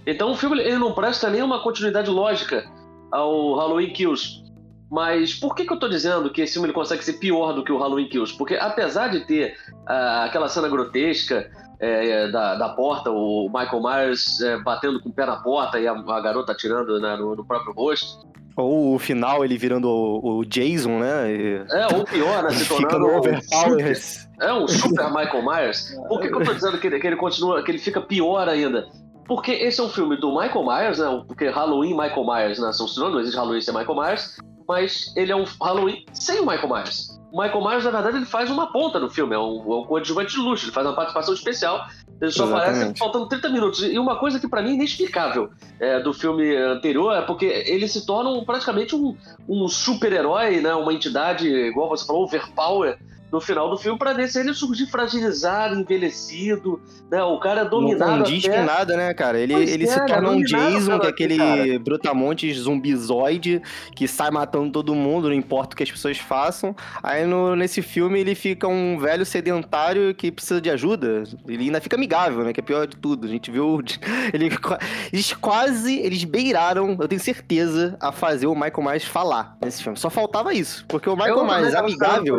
Então 0.06 0.32
o 0.32 0.36
filme 0.36 0.60
ele 0.60 0.78
não 0.78 0.92
presta 0.92 1.28
nenhuma 1.28 1.62
continuidade 1.62 2.10
lógica 2.10 2.64
ao 3.10 3.54
Halloween 3.54 3.92
Kills. 3.92 4.42
Mas 4.90 5.34
por 5.34 5.54
que, 5.54 5.64
que 5.64 5.72
eu 5.72 5.78
tô 5.78 5.88
dizendo 5.88 6.30
que 6.30 6.42
esse 6.42 6.54
filme 6.54 6.66
ele 6.66 6.74
consegue 6.74 7.04
ser 7.04 7.14
pior 7.14 7.52
do 7.52 7.62
que 7.62 7.70
o 7.70 7.78
Halloween 7.78 8.08
Kills? 8.08 8.36
Porque 8.36 8.56
apesar 8.56 9.08
de 9.08 9.20
ter 9.20 9.54
uh, 9.88 10.24
aquela 10.24 10.48
cena 10.48 10.68
grotesca 10.68 11.48
é, 11.78 12.28
da, 12.28 12.56
da 12.56 12.68
porta, 12.70 13.10
o 13.10 13.48
Michael 13.48 13.82
Myers 13.82 14.40
é, 14.40 14.58
batendo 14.58 15.00
com 15.00 15.08
o 15.08 15.12
pé 15.12 15.24
na 15.24 15.36
porta 15.36 15.78
e 15.78 15.86
a, 15.86 15.92
a 15.92 16.20
garota 16.20 16.52
atirando 16.52 17.00
né, 17.00 17.16
no, 17.16 17.36
no, 17.36 17.44
próprio 17.44 17.72
rosto. 17.72 18.28
Ou 18.56 18.96
o 18.96 18.98
final 18.98 19.44
ele 19.44 19.56
virando 19.56 19.88
o, 19.88 20.40
o 20.40 20.44
Jason, 20.44 20.98
né? 20.98 21.32
E... 21.32 21.64
É, 21.70 21.96
ou 21.96 22.04
pior, 22.04 22.42
né? 22.42 22.50
Se 22.50 22.66
tornando 22.68 23.06
um 23.06 23.40
super, 23.40 23.92
é 24.40 24.52
um 24.52 24.68
super 24.68 25.06
Michael 25.06 25.42
Myers. 25.42 25.96
Por 26.08 26.20
que, 26.20 26.28
que 26.28 26.34
eu 26.34 26.44
tô 26.44 26.52
dizendo 26.52 26.78
que 26.78 26.88
ele, 26.88 26.98
que 26.98 27.06
ele 27.06 27.16
continua, 27.16 27.62
que 27.62 27.70
ele 27.70 27.78
fica 27.78 28.00
pior 28.00 28.48
ainda? 28.48 28.88
Porque 29.30 29.52
esse 29.52 29.80
é 29.80 29.84
um 29.84 29.88
filme 29.88 30.16
do 30.16 30.32
Michael 30.32 30.66
Myers, 30.66 30.98
né? 30.98 31.22
Porque 31.24 31.48
Halloween 31.48 31.90
Michael 31.90 32.24
Myers, 32.26 32.58
né? 32.58 32.72
São 32.72 32.88
sinônimos, 32.88 33.14
não 33.14 33.20
existe 33.20 33.36
Halloween 33.36 33.60
sem 33.60 33.72
Michael 33.72 33.94
Myers 33.94 34.36
mas 34.70 35.12
ele 35.16 35.32
é 35.32 35.36
um 35.36 35.44
Halloween 35.60 36.04
sem 36.12 36.38
o 36.38 36.46
Michael 36.46 36.68
Myers. 36.68 37.18
O 37.32 37.42
Michael 37.42 37.60
Myers, 37.60 37.84
na 37.84 37.90
verdade, 37.90 38.18
ele 38.18 38.24
faz 38.24 38.48
uma 38.52 38.70
ponta 38.70 39.00
no 39.00 39.10
filme, 39.10 39.34
é 39.34 39.38
um, 39.38 39.56
é 39.72 39.76
um 39.78 39.84
coadjuvante 39.84 40.32
de 40.32 40.38
luxo, 40.38 40.64
ele 40.64 40.72
faz 40.72 40.86
uma 40.86 40.94
participação 40.94 41.34
especial, 41.34 41.88
ele 42.20 42.30
só 42.30 42.44
Exatamente. 42.44 42.78
aparece 42.78 42.98
faltando 42.98 43.28
30 43.28 43.48
minutos. 43.48 43.82
E 43.82 43.98
uma 43.98 44.16
coisa 44.16 44.38
que 44.38 44.46
para 44.46 44.62
mim 44.62 44.70
é 44.70 44.74
inexplicável 44.74 45.50
é, 45.80 45.98
do 45.98 46.12
filme 46.12 46.56
anterior 46.56 47.12
é 47.16 47.22
porque 47.22 47.46
ele 47.46 47.88
se 47.88 48.06
torna 48.06 48.30
um, 48.30 48.44
praticamente 48.44 48.94
um, 48.94 49.16
um 49.48 49.66
super-herói, 49.66 50.60
né? 50.60 50.72
uma 50.72 50.92
entidade, 50.92 51.48
igual 51.48 51.88
você 51.88 52.06
falou, 52.06 52.22
overpower, 52.22 52.96
no 53.32 53.40
final 53.40 53.70
do 53.70 53.76
filme 53.76 53.98
para 53.98 54.12
ver 54.12 54.28
se 54.28 54.40
ele 54.40 54.52
surgir 54.52 54.86
fragilizado, 54.86 55.78
envelhecido, 55.78 56.80
né? 57.10 57.22
O 57.22 57.38
cara 57.38 57.62
é 57.62 57.64
dominado. 57.64 58.10
Não 58.10 58.18
condiz 58.24 58.44
até... 58.44 58.58
com 58.58 58.64
nada, 58.64 58.96
né, 58.96 59.14
cara? 59.14 59.38
Ele, 59.38 59.54
ele 59.54 59.84
é, 59.84 59.86
se 59.86 60.06
torna 60.06 60.30
um 60.30 60.42
Jason, 60.42 60.98
que 60.98 61.06
é 61.06 61.10
aquele 61.10 61.36
cara. 61.36 61.78
brutamontes 61.78 62.58
zumbizoide 62.58 63.62
que 63.94 64.08
sai 64.08 64.30
matando 64.30 64.70
todo 64.72 64.94
mundo, 64.94 65.28
não 65.28 65.34
importa 65.34 65.74
o 65.74 65.76
que 65.76 65.82
as 65.82 65.90
pessoas 65.90 66.18
façam. 66.18 66.74
Aí 67.02 67.24
no, 67.24 67.54
nesse 67.54 67.82
filme 67.82 68.20
ele 68.20 68.34
fica 68.34 68.66
um 68.66 68.98
velho 68.98 69.24
sedentário 69.24 70.14
que 70.14 70.32
precisa 70.32 70.60
de 70.60 70.70
ajuda. 70.70 71.22
Ele 71.46 71.64
ainda 71.64 71.80
fica 71.80 71.96
amigável, 71.96 72.44
né? 72.44 72.52
Que 72.52 72.60
é 72.60 72.62
pior 72.62 72.86
de 72.86 72.96
tudo. 72.96 73.26
A 73.26 73.30
gente 73.30 73.50
viu. 73.50 73.80
Ele, 74.32 74.50
eles 75.12 75.32
quase. 75.32 75.98
Eles 75.98 76.24
beiraram, 76.24 76.96
eu 77.00 77.08
tenho 77.08 77.20
certeza, 77.20 77.96
a 78.00 78.12
fazer 78.12 78.46
o 78.46 78.54
Michael 78.54 78.82
Myers 78.82 79.04
falar 79.04 79.56
nesse 79.62 79.82
filme. 79.82 79.98
Só 79.98 80.10
faltava 80.10 80.52
isso. 80.52 80.84
Porque 80.88 81.08
o 81.08 81.16
Michael 81.16 81.44
Myers 81.44 81.74
amigável. 81.74 82.36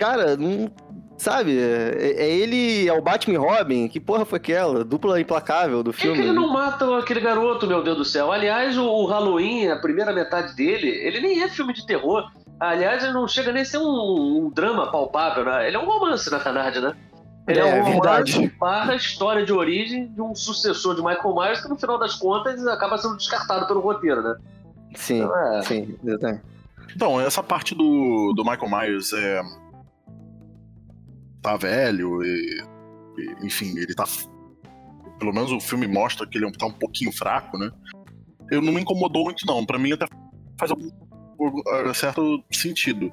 Cara, 0.00 0.34
não. 0.34 0.72
Sabe? 1.18 1.58
É, 1.58 2.14
é 2.16 2.30
ele, 2.30 2.88
é 2.88 2.92
o 2.94 3.02
Batman 3.02 3.38
Robin. 3.38 3.86
Que 3.86 4.00
porra 4.00 4.24
foi 4.24 4.38
aquela? 4.38 4.82
Dupla 4.82 5.20
implacável 5.20 5.82
do 5.82 5.92
filme. 5.92 6.16
Por 6.16 6.22
que, 6.22 6.22
que 6.22 6.28
ele 6.30 6.40
não 6.40 6.50
mata 6.50 6.98
aquele 6.98 7.20
garoto, 7.20 7.66
meu 7.66 7.84
Deus 7.84 7.98
do 7.98 8.04
céu? 8.06 8.32
Aliás, 8.32 8.78
o, 8.78 9.04
Halloween, 9.04 9.68
a 9.68 9.76
primeira 9.76 10.10
metade 10.10 10.56
dele, 10.56 10.88
ele 10.88 11.20
nem 11.20 11.42
é 11.42 11.48
filme 11.50 11.74
de 11.74 11.86
terror. 11.86 12.32
Aliás, 12.58 13.04
ele 13.04 13.12
não 13.12 13.28
chega 13.28 13.52
nem 13.52 13.60
a 13.60 13.64
ser 13.66 13.76
um, 13.76 14.46
um 14.46 14.50
drama 14.50 14.90
palpável, 14.90 15.44
né? 15.44 15.68
Ele 15.68 15.76
é 15.76 15.78
um 15.78 15.84
romance, 15.84 16.30
na 16.30 16.38
verdade, 16.38 16.80
né? 16.80 16.96
Ele 17.46 17.60
é, 17.60 17.68
é 17.68 17.82
um 17.82 17.84
verdade. 17.84 18.54
barra 18.58 18.94
história 18.94 19.44
de 19.44 19.52
origem 19.52 20.08
de 20.08 20.22
um 20.22 20.34
sucessor 20.34 20.94
de 20.94 21.02
Michael 21.02 21.34
Myers 21.34 21.60
que, 21.60 21.68
no 21.68 21.76
final 21.76 21.98
das 21.98 22.14
contas, 22.14 22.66
acaba 22.66 22.96
sendo 22.96 23.18
descartado 23.18 23.66
pelo 23.66 23.80
roteiro, 23.80 24.22
né? 24.22 24.36
Sim, 24.94 25.18
então, 25.18 25.36
é... 25.36 25.62
sim, 25.62 25.98
exatamente. 26.02 26.42
Então, 26.96 27.20
essa 27.20 27.42
parte 27.42 27.74
do, 27.74 28.32
do 28.34 28.42
Michael 28.42 28.70
Myers 28.70 29.12
é 29.12 29.42
tá 31.42 31.56
velho 31.56 32.22
e, 32.22 32.62
e, 33.18 33.46
enfim, 33.46 33.76
ele 33.76 33.94
tá. 33.94 34.04
Pelo 35.18 35.32
menos 35.32 35.52
o 35.52 35.60
filme 35.60 35.86
mostra 35.86 36.26
que 36.26 36.38
ele 36.38 36.50
tá 36.52 36.66
um 36.66 36.72
pouquinho 36.72 37.12
fraco, 37.12 37.58
né? 37.58 37.70
Eu 38.50 38.60
não 38.62 38.72
me 38.72 38.80
incomodou 38.80 39.24
muito, 39.24 39.46
não. 39.46 39.64
Pra 39.64 39.78
mim 39.78 39.92
até 39.92 40.06
faz 40.58 40.70
algum 40.70 40.90
certo 41.94 42.42
sentido. 42.50 43.12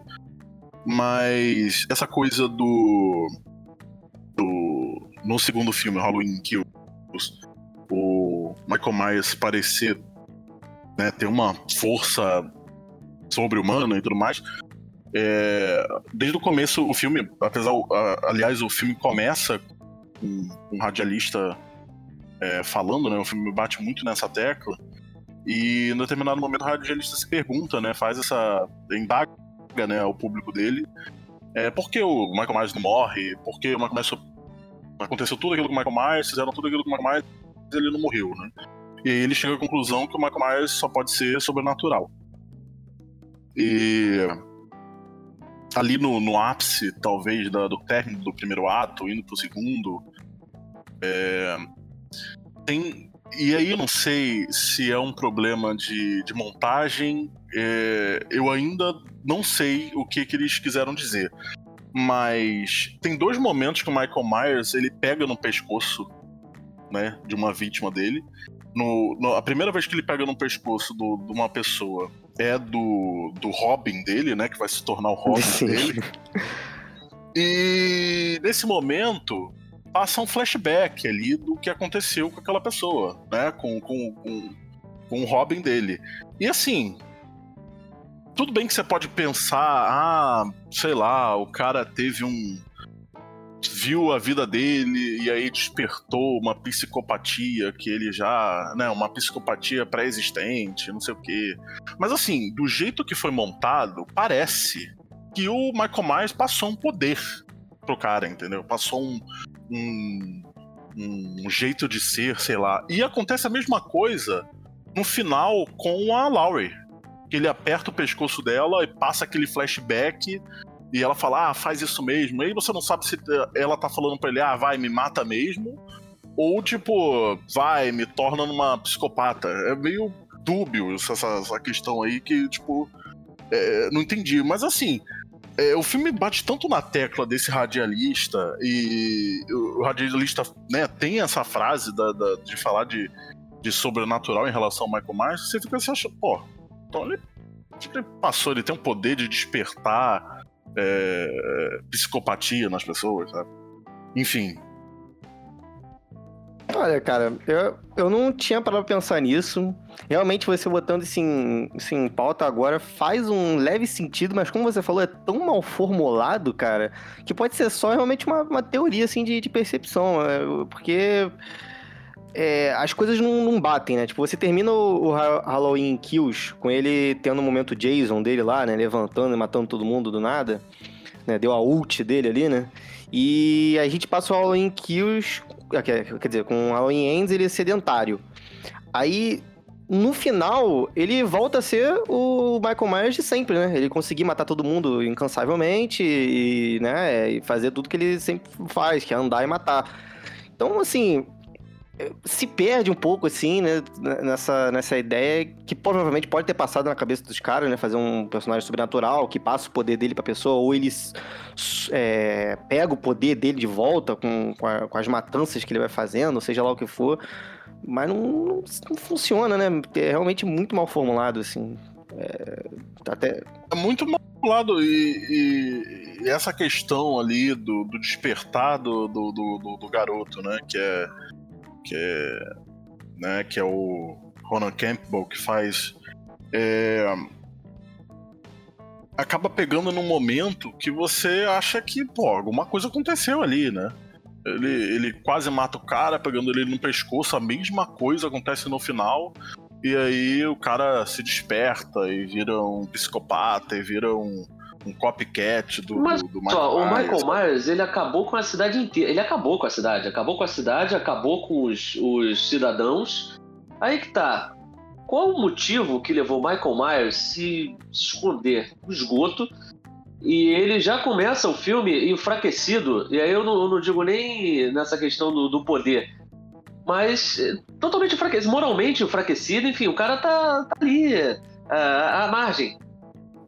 Mas 0.86 1.86
essa 1.90 2.08
coisa 2.08 2.48
do. 2.48 3.28
do 4.36 5.10
no 5.26 5.38
segundo 5.38 5.74
filme, 5.74 6.00
Halloween 6.00 6.42
Kills, 6.42 6.68
o 7.92 8.56
Michael 8.68 8.94
Myers 8.94 9.36
parecer 9.36 10.00
né, 10.98 11.12
ter 11.12 11.26
uma 11.26 11.54
força 11.78 12.50
sobre-humana 13.30 13.98
e 13.98 14.02
tudo 14.02 14.16
mais, 14.16 14.42
é, 15.14 15.88
desde 16.14 16.38
o 16.38 16.40
começo, 16.40 16.88
o 16.88 16.94
filme, 16.94 17.30
apesar, 17.42 17.72
aliás, 18.24 18.62
o 18.62 18.70
filme 18.70 18.96
começa 18.96 19.60
com 20.20 20.50
um 20.72 20.78
radialista 20.80 21.58
é, 22.42 22.64
falando, 22.64 23.10
né? 23.10 23.18
O 23.18 23.26
filme 23.26 23.52
bate 23.52 23.82
muito 23.82 24.04
nessa 24.04 24.28
tecla. 24.28 24.78
E 25.46 25.92
em 25.92 25.98
determinado 25.98 26.42
momento 26.42 26.62
o 26.62 26.66
radialista 26.66 27.16
se 27.16 27.28
pergunta, 27.28 27.80
né? 27.80 27.94
Faz 27.94 28.20
essa. 28.20 28.68
indaga 28.92 29.32
né, 29.88 30.00
ao 30.00 30.14
público 30.14 30.52
dele. 30.52 30.86
É, 31.56 31.72
por 31.72 31.90
que 31.90 32.02
o 32.02 32.30
Michael 32.32 32.54
Myers 32.54 32.74
não 32.74 32.82
morre? 32.82 33.36
Por 33.44 33.60
que 33.60 33.74
o 33.74 33.80
Michael 33.80 33.94
Myers. 33.94 34.12
Aconteceu 35.00 35.38
tudo 35.38 35.54
aquilo 35.54 35.70
com 35.70 35.76
o 35.76 35.78
Michael 35.78 35.96
Myers, 35.96 36.30
fizeram 36.30 36.52
tudo 36.52 36.68
aquilo 36.68 36.84
com 36.84 36.90
o 36.90 36.98
Michael 36.98 37.22
Myers 37.22 37.26
e 37.72 37.78
ele 37.78 37.92
não 37.92 38.00
morreu, 38.00 38.30
né? 38.30 38.50
E 39.06 39.10
aí 39.10 39.18
ele 39.18 39.36
chega 39.36 39.54
à 39.54 39.58
conclusão 39.58 40.08
que 40.08 40.16
o 40.16 40.20
Michael 40.20 40.40
Myers 40.40 40.72
só 40.72 40.90
pode 40.90 41.12
ser 41.12 41.40
sobrenatural. 41.40 42.10
E 43.56 44.28
ali 45.78 45.98
no, 45.98 46.20
no 46.20 46.38
ápice, 46.38 46.92
talvez, 47.00 47.50
da, 47.50 47.68
do 47.68 47.78
término 47.80 48.24
do 48.24 48.34
primeiro 48.34 48.68
ato, 48.68 49.08
indo 49.08 49.24
pro 49.24 49.38
segundo. 49.38 50.04
É, 51.02 51.58
tem. 52.66 53.12
E 53.38 53.54
aí 53.56 53.70
eu 53.70 53.78
não 53.78 53.88
sei 53.88 54.46
se 54.50 54.92
é 54.92 54.98
um 54.98 55.12
problema 55.12 55.76
de, 55.76 56.24
de 56.24 56.34
montagem. 56.34 57.32
É, 57.54 58.26
eu 58.32 58.50
ainda 58.50 58.94
não 59.24 59.44
sei 59.44 59.92
o 59.94 60.06
que, 60.06 60.26
que 60.26 60.36
eles 60.36 60.60
quiseram 60.60 60.96
dizer. 60.96 61.32
Mas 61.94 62.98
tem 63.02 63.18
dois 63.18 63.38
momentos 63.38 63.82
que 63.82 63.90
o 63.90 63.94
Michael 63.94 64.24
Myers 64.24 64.74
ele 64.74 64.90
pega 64.90 65.26
no 65.26 65.36
pescoço 65.36 66.08
né, 66.92 67.20
de 67.28 67.36
uma 67.36 67.54
vítima 67.54 67.92
dele. 67.92 68.24
No, 68.76 69.18
no, 69.20 69.34
a 69.34 69.42
primeira 69.42 69.72
vez 69.72 69.88
que 69.88 69.96
ele 69.96 70.04
pega 70.04 70.26
no 70.26 70.38
pescoço 70.38 70.94
do, 70.94 71.18
de 71.26 71.34
uma 71.34 71.50
pessoa 71.50 72.12
é 72.40 72.58
do, 72.58 73.34
do 73.40 73.50
Robin 73.50 74.04
dele, 74.04 74.36
né? 74.36 74.48
Que 74.48 74.58
vai 74.58 74.70
se 74.70 74.84
tornar 74.84 75.10
o 75.10 75.16
Robin 75.16 75.42
Sim. 75.42 75.66
dele. 75.68 76.02
E 77.36 78.40
nesse 78.42 78.66
momento 78.66 79.54
passa 79.94 80.22
um 80.22 80.28
flashback 80.28 81.08
ali 81.08 81.36
do 81.36 81.56
que 81.56 81.70
aconteceu 81.70 82.32
com 82.32 82.40
aquela 82.40 82.62
pessoa, 82.62 83.20
né? 83.32 83.52
Com, 83.52 83.80
com, 83.80 84.12
com, 84.14 84.50
com 85.10 85.22
o 85.22 85.26
Robin 85.26 85.62
dele. 85.62 86.00
E 86.40 86.48
assim, 86.48 86.98
tudo 88.36 88.54
bem 88.54 88.68
que 88.68 88.74
você 88.74 88.84
pode 88.84 89.08
pensar, 89.08 89.60
ah, 89.60 90.50
sei 90.72 90.94
lá, 90.94 91.36
o 91.36 91.48
cara 91.48 91.84
teve 91.84 92.24
um, 92.24 92.58
viu 93.66 94.12
a 94.12 94.20
vida 94.20 94.46
dele 94.46 95.22
e 95.22 95.32
aí 95.32 95.50
despertou 95.50 96.40
uma 96.40 96.56
psicopatia 96.56 97.72
que 97.72 97.90
ele 97.90 98.12
já, 98.12 98.74
né, 98.78 98.90
uma 98.90 99.10
psicopatia 99.10 99.86
pré-existente, 99.86 100.92
não 100.92 101.00
sei 101.00 101.14
o 101.14 101.22
quê. 101.22 101.56
Mas 102.00 102.12
assim, 102.12 102.54
do 102.54 102.68
jeito 102.68 103.04
que 103.04 103.16
foi 103.16 103.32
montado, 103.32 104.06
parece 104.14 104.96
que 105.34 105.48
o 105.50 105.72
Michael 105.72 106.04
Myers 106.04 106.32
passou 106.32 106.70
um 106.70 106.76
poder 106.76 107.20
pro 107.86 107.98
cara, 107.98 108.28
entendeu? 108.28 108.64
Passou 108.64 109.02
um, 109.02 109.20
um, 109.72 110.44
um 110.98 111.50
jeito 111.50 111.88
de 111.88 112.00
ser, 112.00 112.40
sei 112.40 112.58
lá. 112.58 112.86
E 112.90 113.02
acontece 113.02 113.48
a 113.48 113.50
mesma 113.50 113.82
coisa 113.82 114.48
no 114.96 115.04
final 115.04 115.66
com 115.78 116.16
a 116.16 116.28
Laurie. 116.28 116.74
Ele 117.32 117.48
aperta 117.48 117.92
o 117.92 117.94
pescoço 117.94 118.42
dela 118.42 118.84
e 118.84 118.88
passa 118.88 119.26
aquele 119.26 119.48
flashback 119.48 120.42
e 120.94 121.04
ela 121.04 121.16
fala, 121.16 121.50
ah, 121.50 121.54
faz 121.54 121.82
isso 121.82 122.02
mesmo. 122.04 122.42
E 122.42 122.48
aí 122.48 122.54
você 122.54 122.72
não 122.72 122.82
sabe 122.82 123.06
se 123.06 123.18
ela 123.56 123.78
tá 123.78 123.90
falando 123.90 124.18
pra 124.20 124.30
ele, 124.30 124.40
ah, 124.40 124.56
vai, 124.56 124.78
me 124.78 124.90
mata 124.90 125.26
mesmo. 125.26 125.78
Ou 126.36 126.62
tipo, 126.62 127.38
vai, 127.54 127.92
me 127.92 128.06
torna 128.06 128.46
numa 128.46 128.78
psicopata. 128.78 129.48
É 129.48 129.76
meio 129.76 130.14
dúbio 130.44 130.96
essa, 130.96 131.14
essa 131.14 131.60
questão 131.60 132.04
aí 132.04 132.22
que, 132.22 132.48
tipo, 132.48 132.90
é, 133.52 133.90
não 133.92 134.02
entendi. 134.02 134.42
Mas 134.42 134.64
assim, 134.64 135.02
é, 135.58 135.76
o 135.76 135.84
filme 135.84 136.12
bate 136.12 136.46
tanto 136.46 136.70
na 136.70 136.82
tecla 136.82 137.26
desse 137.26 137.50
radialista 137.52 138.56
e 138.62 139.44
o 139.52 139.84
radialista 139.84 140.44
né, 140.72 140.88
tem 140.88 141.20
essa 141.20 141.44
frase 141.44 141.94
da, 141.96 142.12
da, 142.12 142.36
de 142.46 142.56
falar 142.56 142.86
de, 142.86 143.10
de 143.62 143.72
sobrenatural 143.72 144.48
em 144.48 144.52
relação 144.52 144.86
ao 144.86 144.94
Michael 144.94 145.18
Myers, 145.18 145.50
você 145.50 145.60
fica 145.60 145.80
se 145.80 145.90
achando, 145.90 146.16
pô, 146.22 146.40
então 146.88 147.06
ele, 147.06 147.20
ele 147.94 148.04
passou, 148.22 148.54
ele 148.54 148.62
tem 148.62 148.76
um 148.76 148.78
poder 148.78 149.16
de 149.16 149.28
despertar 149.28 150.37
é, 150.76 151.80
psicopatia 151.90 152.70
nas 152.70 152.84
pessoas, 152.84 153.30
sabe? 153.32 153.50
Enfim. 154.16 154.58
Olha, 156.76 157.00
cara, 157.00 157.34
eu, 157.48 157.78
eu 157.96 158.10
não 158.10 158.32
tinha 158.32 158.62
parado 158.62 158.84
pra 158.84 158.96
pensar 158.96 159.22
nisso. 159.22 159.74
Realmente, 160.10 160.46
você 160.46 160.68
botando 160.68 161.02
isso 161.04 161.20
em, 161.20 161.70
isso 161.74 161.96
em 161.96 162.10
pauta 162.10 162.46
agora 162.46 162.80
faz 162.80 163.30
um 163.30 163.56
leve 163.56 163.88
sentido, 163.88 164.36
mas 164.36 164.52
como 164.52 164.66
você 164.66 164.82
falou, 164.82 165.02
é 165.02 165.08
tão 165.08 165.46
mal 165.46 165.62
formulado, 165.62 166.54
cara, 166.54 166.92
que 167.26 167.34
pode 167.34 167.56
ser 167.56 167.70
só 167.70 167.94
realmente 167.94 168.28
uma, 168.28 168.44
uma 168.44 168.62
teoria, 168.62 169.06
assim, 169.06 169.24
de, 169.24 169.40
de 169.40 169.50
percepção. 169.50 170.22
é, 170.22 170.40
Porque 170.70 171.32
é, 172.34 172.74
as 172.78 172.94
coisas 172.94 173.20
não, 173.20 173.44
não 173.44 173.60
batem, 173.60 173.96
né? 173.96 174.06
Tipo, 174.06 174.26
você 174.26 174.38
termina 174.38 174.72
o, 174.72 175.08
o 175.08 175.16
Ha- 175.16 175.44
Halloween 175.46 175.98
Kills 175.98 176.54
com 176.56 176.70
ele 176.70 177.16
tendo 177.16 177.42
um 177.42 177.44
momento 177.44 177.76
Jason 177.76 178.22
dele 178.22 178.44
lá, 178.44 178.66
né? 178.66 178.76
Levantando 178.76 179.34
e 179.34 179.38
matando 179.38 179.68
todo 179.68 179.84
mundo 179.84 180.12
do 180.12 180.20
nada. 180.20 180.62
Né? 181.26 181.38
Deu 181.40 181.52
a 181.52 181.62
ult 181.62 182.04
dele 182.04 182.30
ali, 182.30 182.50
né? 182.50 182.68
E 183.12 183.78
a 183.80 183.88
gente 183.88 184.08
passa 184.08 184.34
o 184.34 184.36
Halloween 184.36 184.70
Kills, 184.70 185.42
ah, 185.74 185.82
quer, 185.82 186.18
quer 186.20 186.28
dizer, 186.28 186.44
com 186.44 186.72
o 186.72 186.74
Halloween 186.74 187.08
Ends 187.08 187.32
ele 187.32 187.46
é 187.46 187.50
sedentário. 187.50 188.20
Aí, 188.94 189.42
no 189.90 190.12
final, 190.12 190.90
ele 190.96 191.24
volta 191.24 191.60
a 191.60 191.62
ser 191.62 192.02
o 192.10 192.60
Michael 192.60 192.92
Myers 192.92 193.16
de 193.16 193.24
sempre, 193.24 193.58
né? 193.58 193.74
Ele 193.76 193.90
conseguir 193.90 194.26
matar 194.26 194.44
todo 194.44 194.64
mundo 194.64 195.02
incansavelmente 195.02 196.04
e, 196.04 196.80
né, 196.82 197.32
e 197.32 197.42
fazer 197.42 197.72
tudo 197.72 197.88
que 197.88 197.96
ele 197.96 198.20
sempre 198.20 198.50
faz, 198.68 199.04
que 199.06 199.14
é 199.14 199.18
andar 199.18 199.44
e 199.44 199.48
matar. 199.48 199.90
Então, 200.54 200.80
assim, 200.80 201.26
se 202.26 202.46
perde 202.46 202.92
um 202.92 202.94
pouco, 202.94 203.28
assim, 203.28 203.62
né, 203.62 203.82
nessa, 204.22 204.72
nessa 204.72 204.98
ideia 204.98 205.46
que 205.66 205.74
provavelmente 205.74 206.28
pode 206.28 206.46
ter 206.46 206.54
passado 206.54 206.86
na 206.86 206.96
cabeça 206.96 207.24
dos 207.24 207.40
caras, 207.40 207.70
né, 207.70 207.78
fazer 207.78 207.96
um 207.98 208.28
personagem 208.28 208.66
sobrenatural 208.66 209.28
que 209.28 209.40
passa 209.40 209.68
o 209.68 209.72
poder 209.72 209.98
dele 209.98 210.14
pra 210.14 210.24
pessoa, 210.24 210.56
ou 210.56 210.74
ele 210.76 210.88
s- 210.88 211.14
s- 211.56 211.90
é, 211.92 212.56
pega 212.70 212.94
o 212.94 212.98
poder 212.98 213.36
dele 213.36 213.60
de 213.60 213.68
volta 213.68 214.16
com, 214.16 214.54
com, 214.60 214.68
a- 214.68 214.88
com 214.88 214.98
as 214.98 215.08
matanças 215.08 215.64
que 215.64 215.72
ele 215.74 215.80
vai 215.80 215.90
fazendo, 215.90 216.40
seja 216.40 216.62
lá 216.64 216.72
o 216.72 216.76
que 216.76 216.86
for, 216.88 217.20
mas 217.84 218.08
não, 218.10 218.16
não, 218.18 218.64
não 218.90 218.96
funciona, 218.98 219.58
né, 219.58 219.82
é 219.96 220.10
realmente 220.12 220.46
muito 220.46 220.76
mal 220.76 220.86
formulado, 220.88 221.40
assim. 221.40 221.78
É, 222.16 222.66
até... 223.10 223.44
É 223.72 223.76
muito 223.76 224.06
manipulado 224.06 224.82
e, 224.82 224.88
e- 225.30 226.24
e 226.24 226.30
essa 226.30 226.52
questão 226.54 227.20
ali 227.20 227.54
do, 227.54 227.84
do 227.84 228.00
despertar 228.00 228.78
do, 228.78 229.08
do- 229.08 229.32
do- 229.32 229.78
do 229.80 229.90
garoto, 229.90 230.42
né? 230.42 230.58
Que 230.68 230.78
é. 230.78 231.08
Que 231.88 231.96
é. 231.96 232.40
Né, 233.18 233.44
que 233.44 233.60
é 233.60 233.64
o 233.64 234.16
Ronan 234.44 234.72
Campbell 234.72 235.26
que 235.26 235.38
faz. 235.38 235.96
é, 236.54 237.04
acaba 239.18 239.50
pegando 239.50 239.92
num 239.92 240.04
momento 240.04 240.72
que 240.78 240.92
você 240.92 241.46
acha 241.50 241.82
que, 241.82 242.06
pô, 242.06 242.28
alguma 242.28 242.66
coisa 242.66 242.88
aconteceu 242.88 243.42
ali, 243.42 243.72
né? 243.72 243.92
Ele, 244.46 244.96
ele 244.96 245.14
quase 245.14 245.50
mata 245.50 245.78
o 245.78 245.86
cara, 245.86 246.20
pegando 246.20 246.52
ele 246.52 246.70
no 246.70 246.80
pescoço, 246.80 247.36
a 247.36 247.40
mesma 247.40 247.88
coisa 247.88 248.28
acontece 248.28 248.70
no 248.70 248.80
final. 248.80 249.34
E 249.84 249.96
aí 249.96 250.46
o 250.46 250.56
cara 250.56 251.06
se 251.06 251.22
desperta 251.24 252.08
e 252.08 252.26
vira 252.26 252.62
um 252.62 252.86
psicopata 252.86 253.76
e 253.76 253.82
vira 253.82 254.16
um, 254.16 254.46
um 254.86 254.94
copycat 254.94 255.82
do, 255.82 255.96
Mas, 255.96 256.22
do, 256.22 256.40
do 256.40 256.50
Só, 256.50 256.78
o 256.78 256.86
Myers. 256.86 257.12
Michael 257.12 257.34
Myers, 257.34 257.68
ele 257.68 257.82
acabou 257.82 258.26
com 258.26 258.36
a 258.36 258.44
cidade 258.44 258.78
inteira. 258.78 259.10
Ele 259.10 259.20
acabou 259.20 259.60
com 259.60 259.66
a 259.66 259.70
cidade. 259.70 260.08
Acabou 260.08 260.38
com 260.38 260.44
a 260.44 260.48
cidade, 260.48 260.96
acabou 260.96 261.48
com 261.48 261.64
os, 261.64 261.96
os 261.96 262.50
cidadãos. 262.50 263.40
Aí 263.80 264.00
que 264.00 264.10
tá. 264.10 264.54
Qual 265.06 265.32
o 265.32 265.42
motivo 265.42 266.02
que 266.02 266.12
levou 266.12 266.42
o 266.42 266.50
Michael 266.50 266.76
Myers 266.76 267.16
se 267.16 267.76
esconder 267.92 268.74
no 268.86 268.92
esgoto? 268.92 269.48
E 270.22 270.50
ele 270.50 270.80
já 270.80 271.00
começa 271.00 271.48
o 271.48 271.54
filme 271.54 272.12
enfraquecido. 272.12 273.08
E 273.14 273.22
aí 273.22 273.32
eu 273.32 273.44
não, 273.44 273.62
eu 273.64 273.70
não 273.70 273.80
digo 273.80 274.04
nem 274.04 274.72
nessa 274.74 274.98
questão 274.98 275.32
do, 275.32 275.48
do 275.48 275.64
poder. 275.64 276.10
Mas 276.86 277.40
totalmente 277.80 278.16
enfraquecido, 278.16 278.52
moralmente 278.52 279.04
enfraquecido. 279.04 279.68
Enfim, 279.68 279.88
o 279.88 279.96
cara 279.96 280.18
tá, 280.18 280.66
tá 280.66 280.76
ali, 280.82 281.14
ah, 281.70 282.26
à 282.26 282.28
margem. 282.32 282.78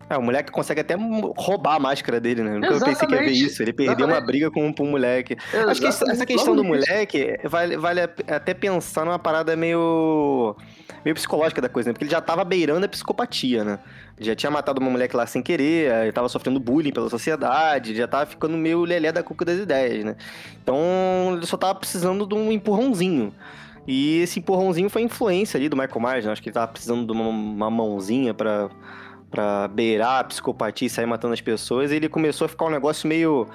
É, 0.10 0.18
o 0.18 0.22
moleque 0.24 0.52
consegue 0.52 0.82
até 0.82 0.96
roubar 1.38 1.76
a 1.76 1.80
máscara 1.80 2.20
dele, 2.20 2.42
né? 2.42 2.56
Nunca 2.56 2.68
pensei 2.84 3.08
que 3.08 3.14
ia 3.14 3.20
ver 3.20 3.26
Exatamente. 3.26 3.46
isso. 3.46 3.62
Ele 3.62 3.72
perdeu 3.74 4.08
uma 4.08 4.14
Exatamente. 4.14 4.26
briga 4.26 4.50
com, 4.52 4.74
com 4.74 4.84
um 4.84 4.92
moleque. 4.92 5.38
Acho 5.54 5.80
que 5.80 5.88
essa- 5.88 6.04
essa 6.04 6.04
Exatamente. 6.14 6.26
questão 6.26 6.56
do 6.56 6.64
moleque 6.64 7.38
vale, 7.44 7.78
vale 7.78 8.02
até 8.02 8.54
pensar 8.56 9.06
numa 9.06 9.20
parada 9.20 9.56
meio. 9.56 10.56
meio 11.06 11.14
psicológica 11.16 11.62
da 11.62 11.70
coisa, 11.70 11.90
né? 11.90 11.94
Porque 11.94 12.06
ele 12.06 12.12
já 12.12 12.22
tava 12.22 12.44
beirando 12.44 12.86
a 12.86 12.90
psicopatia, 12.90 13.64
né? 13.64 13.80
Já 14.20 14.36
tinha 14.36 14.50
matado 14.52 14.82
uma 14.82 14.90
moleque 14.90 15.16
lá 15.16 15.26
sem 15.28 15.42
querer, 15.42 15.92
ele 16.04 16.12
tava 16.12 16.28
sofrendo 16.28 16.60
bullying 16.60 16.92
pela 16.92 17.10
sociedade, 17.10 17.96
já 17.96 18.08
tava 18.08 18.26
ficando 18.26 18.58
meio 18.58 18.84
lelé 18.84 19.12
da 19.12 19.22
cuca 19.24 19.46
das 19.46 19.60
ideias, 19.60 20.04
né? 20.04 20.16
Então 20.62 21.34
ele 21.38 21.46
só 21.46 21.56
tava 21.56 21.76
precisando 21.76 22.26
de 22.28 22.34
um 22.36 22.52
empurrãozinho. 22.52 23.32
E 23.88 24.20
esse 24.22 24.40
empurrãozinho 24.40 24.90
foi 24.90 25.02
a 25.04 25.06
influência 25.06 25.58
ali 25.58 25.70
do 25.70 25.78
Michael 25.78 26.02
Myers, 26.02 26.26
né? 26.26 26.32
Acho 26.32 26.42
que 26.42 26.50
ele 26.50 26.54
tava 26.54 26.68
precisando 26.68 27.06
de 27.06 27.12
uma, 27.12 27.30
uma 27.30 27.70
mãozinha 27.72 28.34
pra, 28.34 28.70
pra 29.30 29.68
beirar 29.68 30.20
a 30.20 30.24
psicopatia 30.24 30.88
e 30.88 30.90
sair 30.90 31.06
matando 31.06 31.34
as 31.34 31.42
pessoas. 31.42 31.92
E 31.92 31.96
ele 31.96 32.10
começou 32.10 32.46
a 32.46 32.48
ficar 32.50 32.66
um 32.66 32.70
negócio 32.70 33.08
meio 33.08 33.48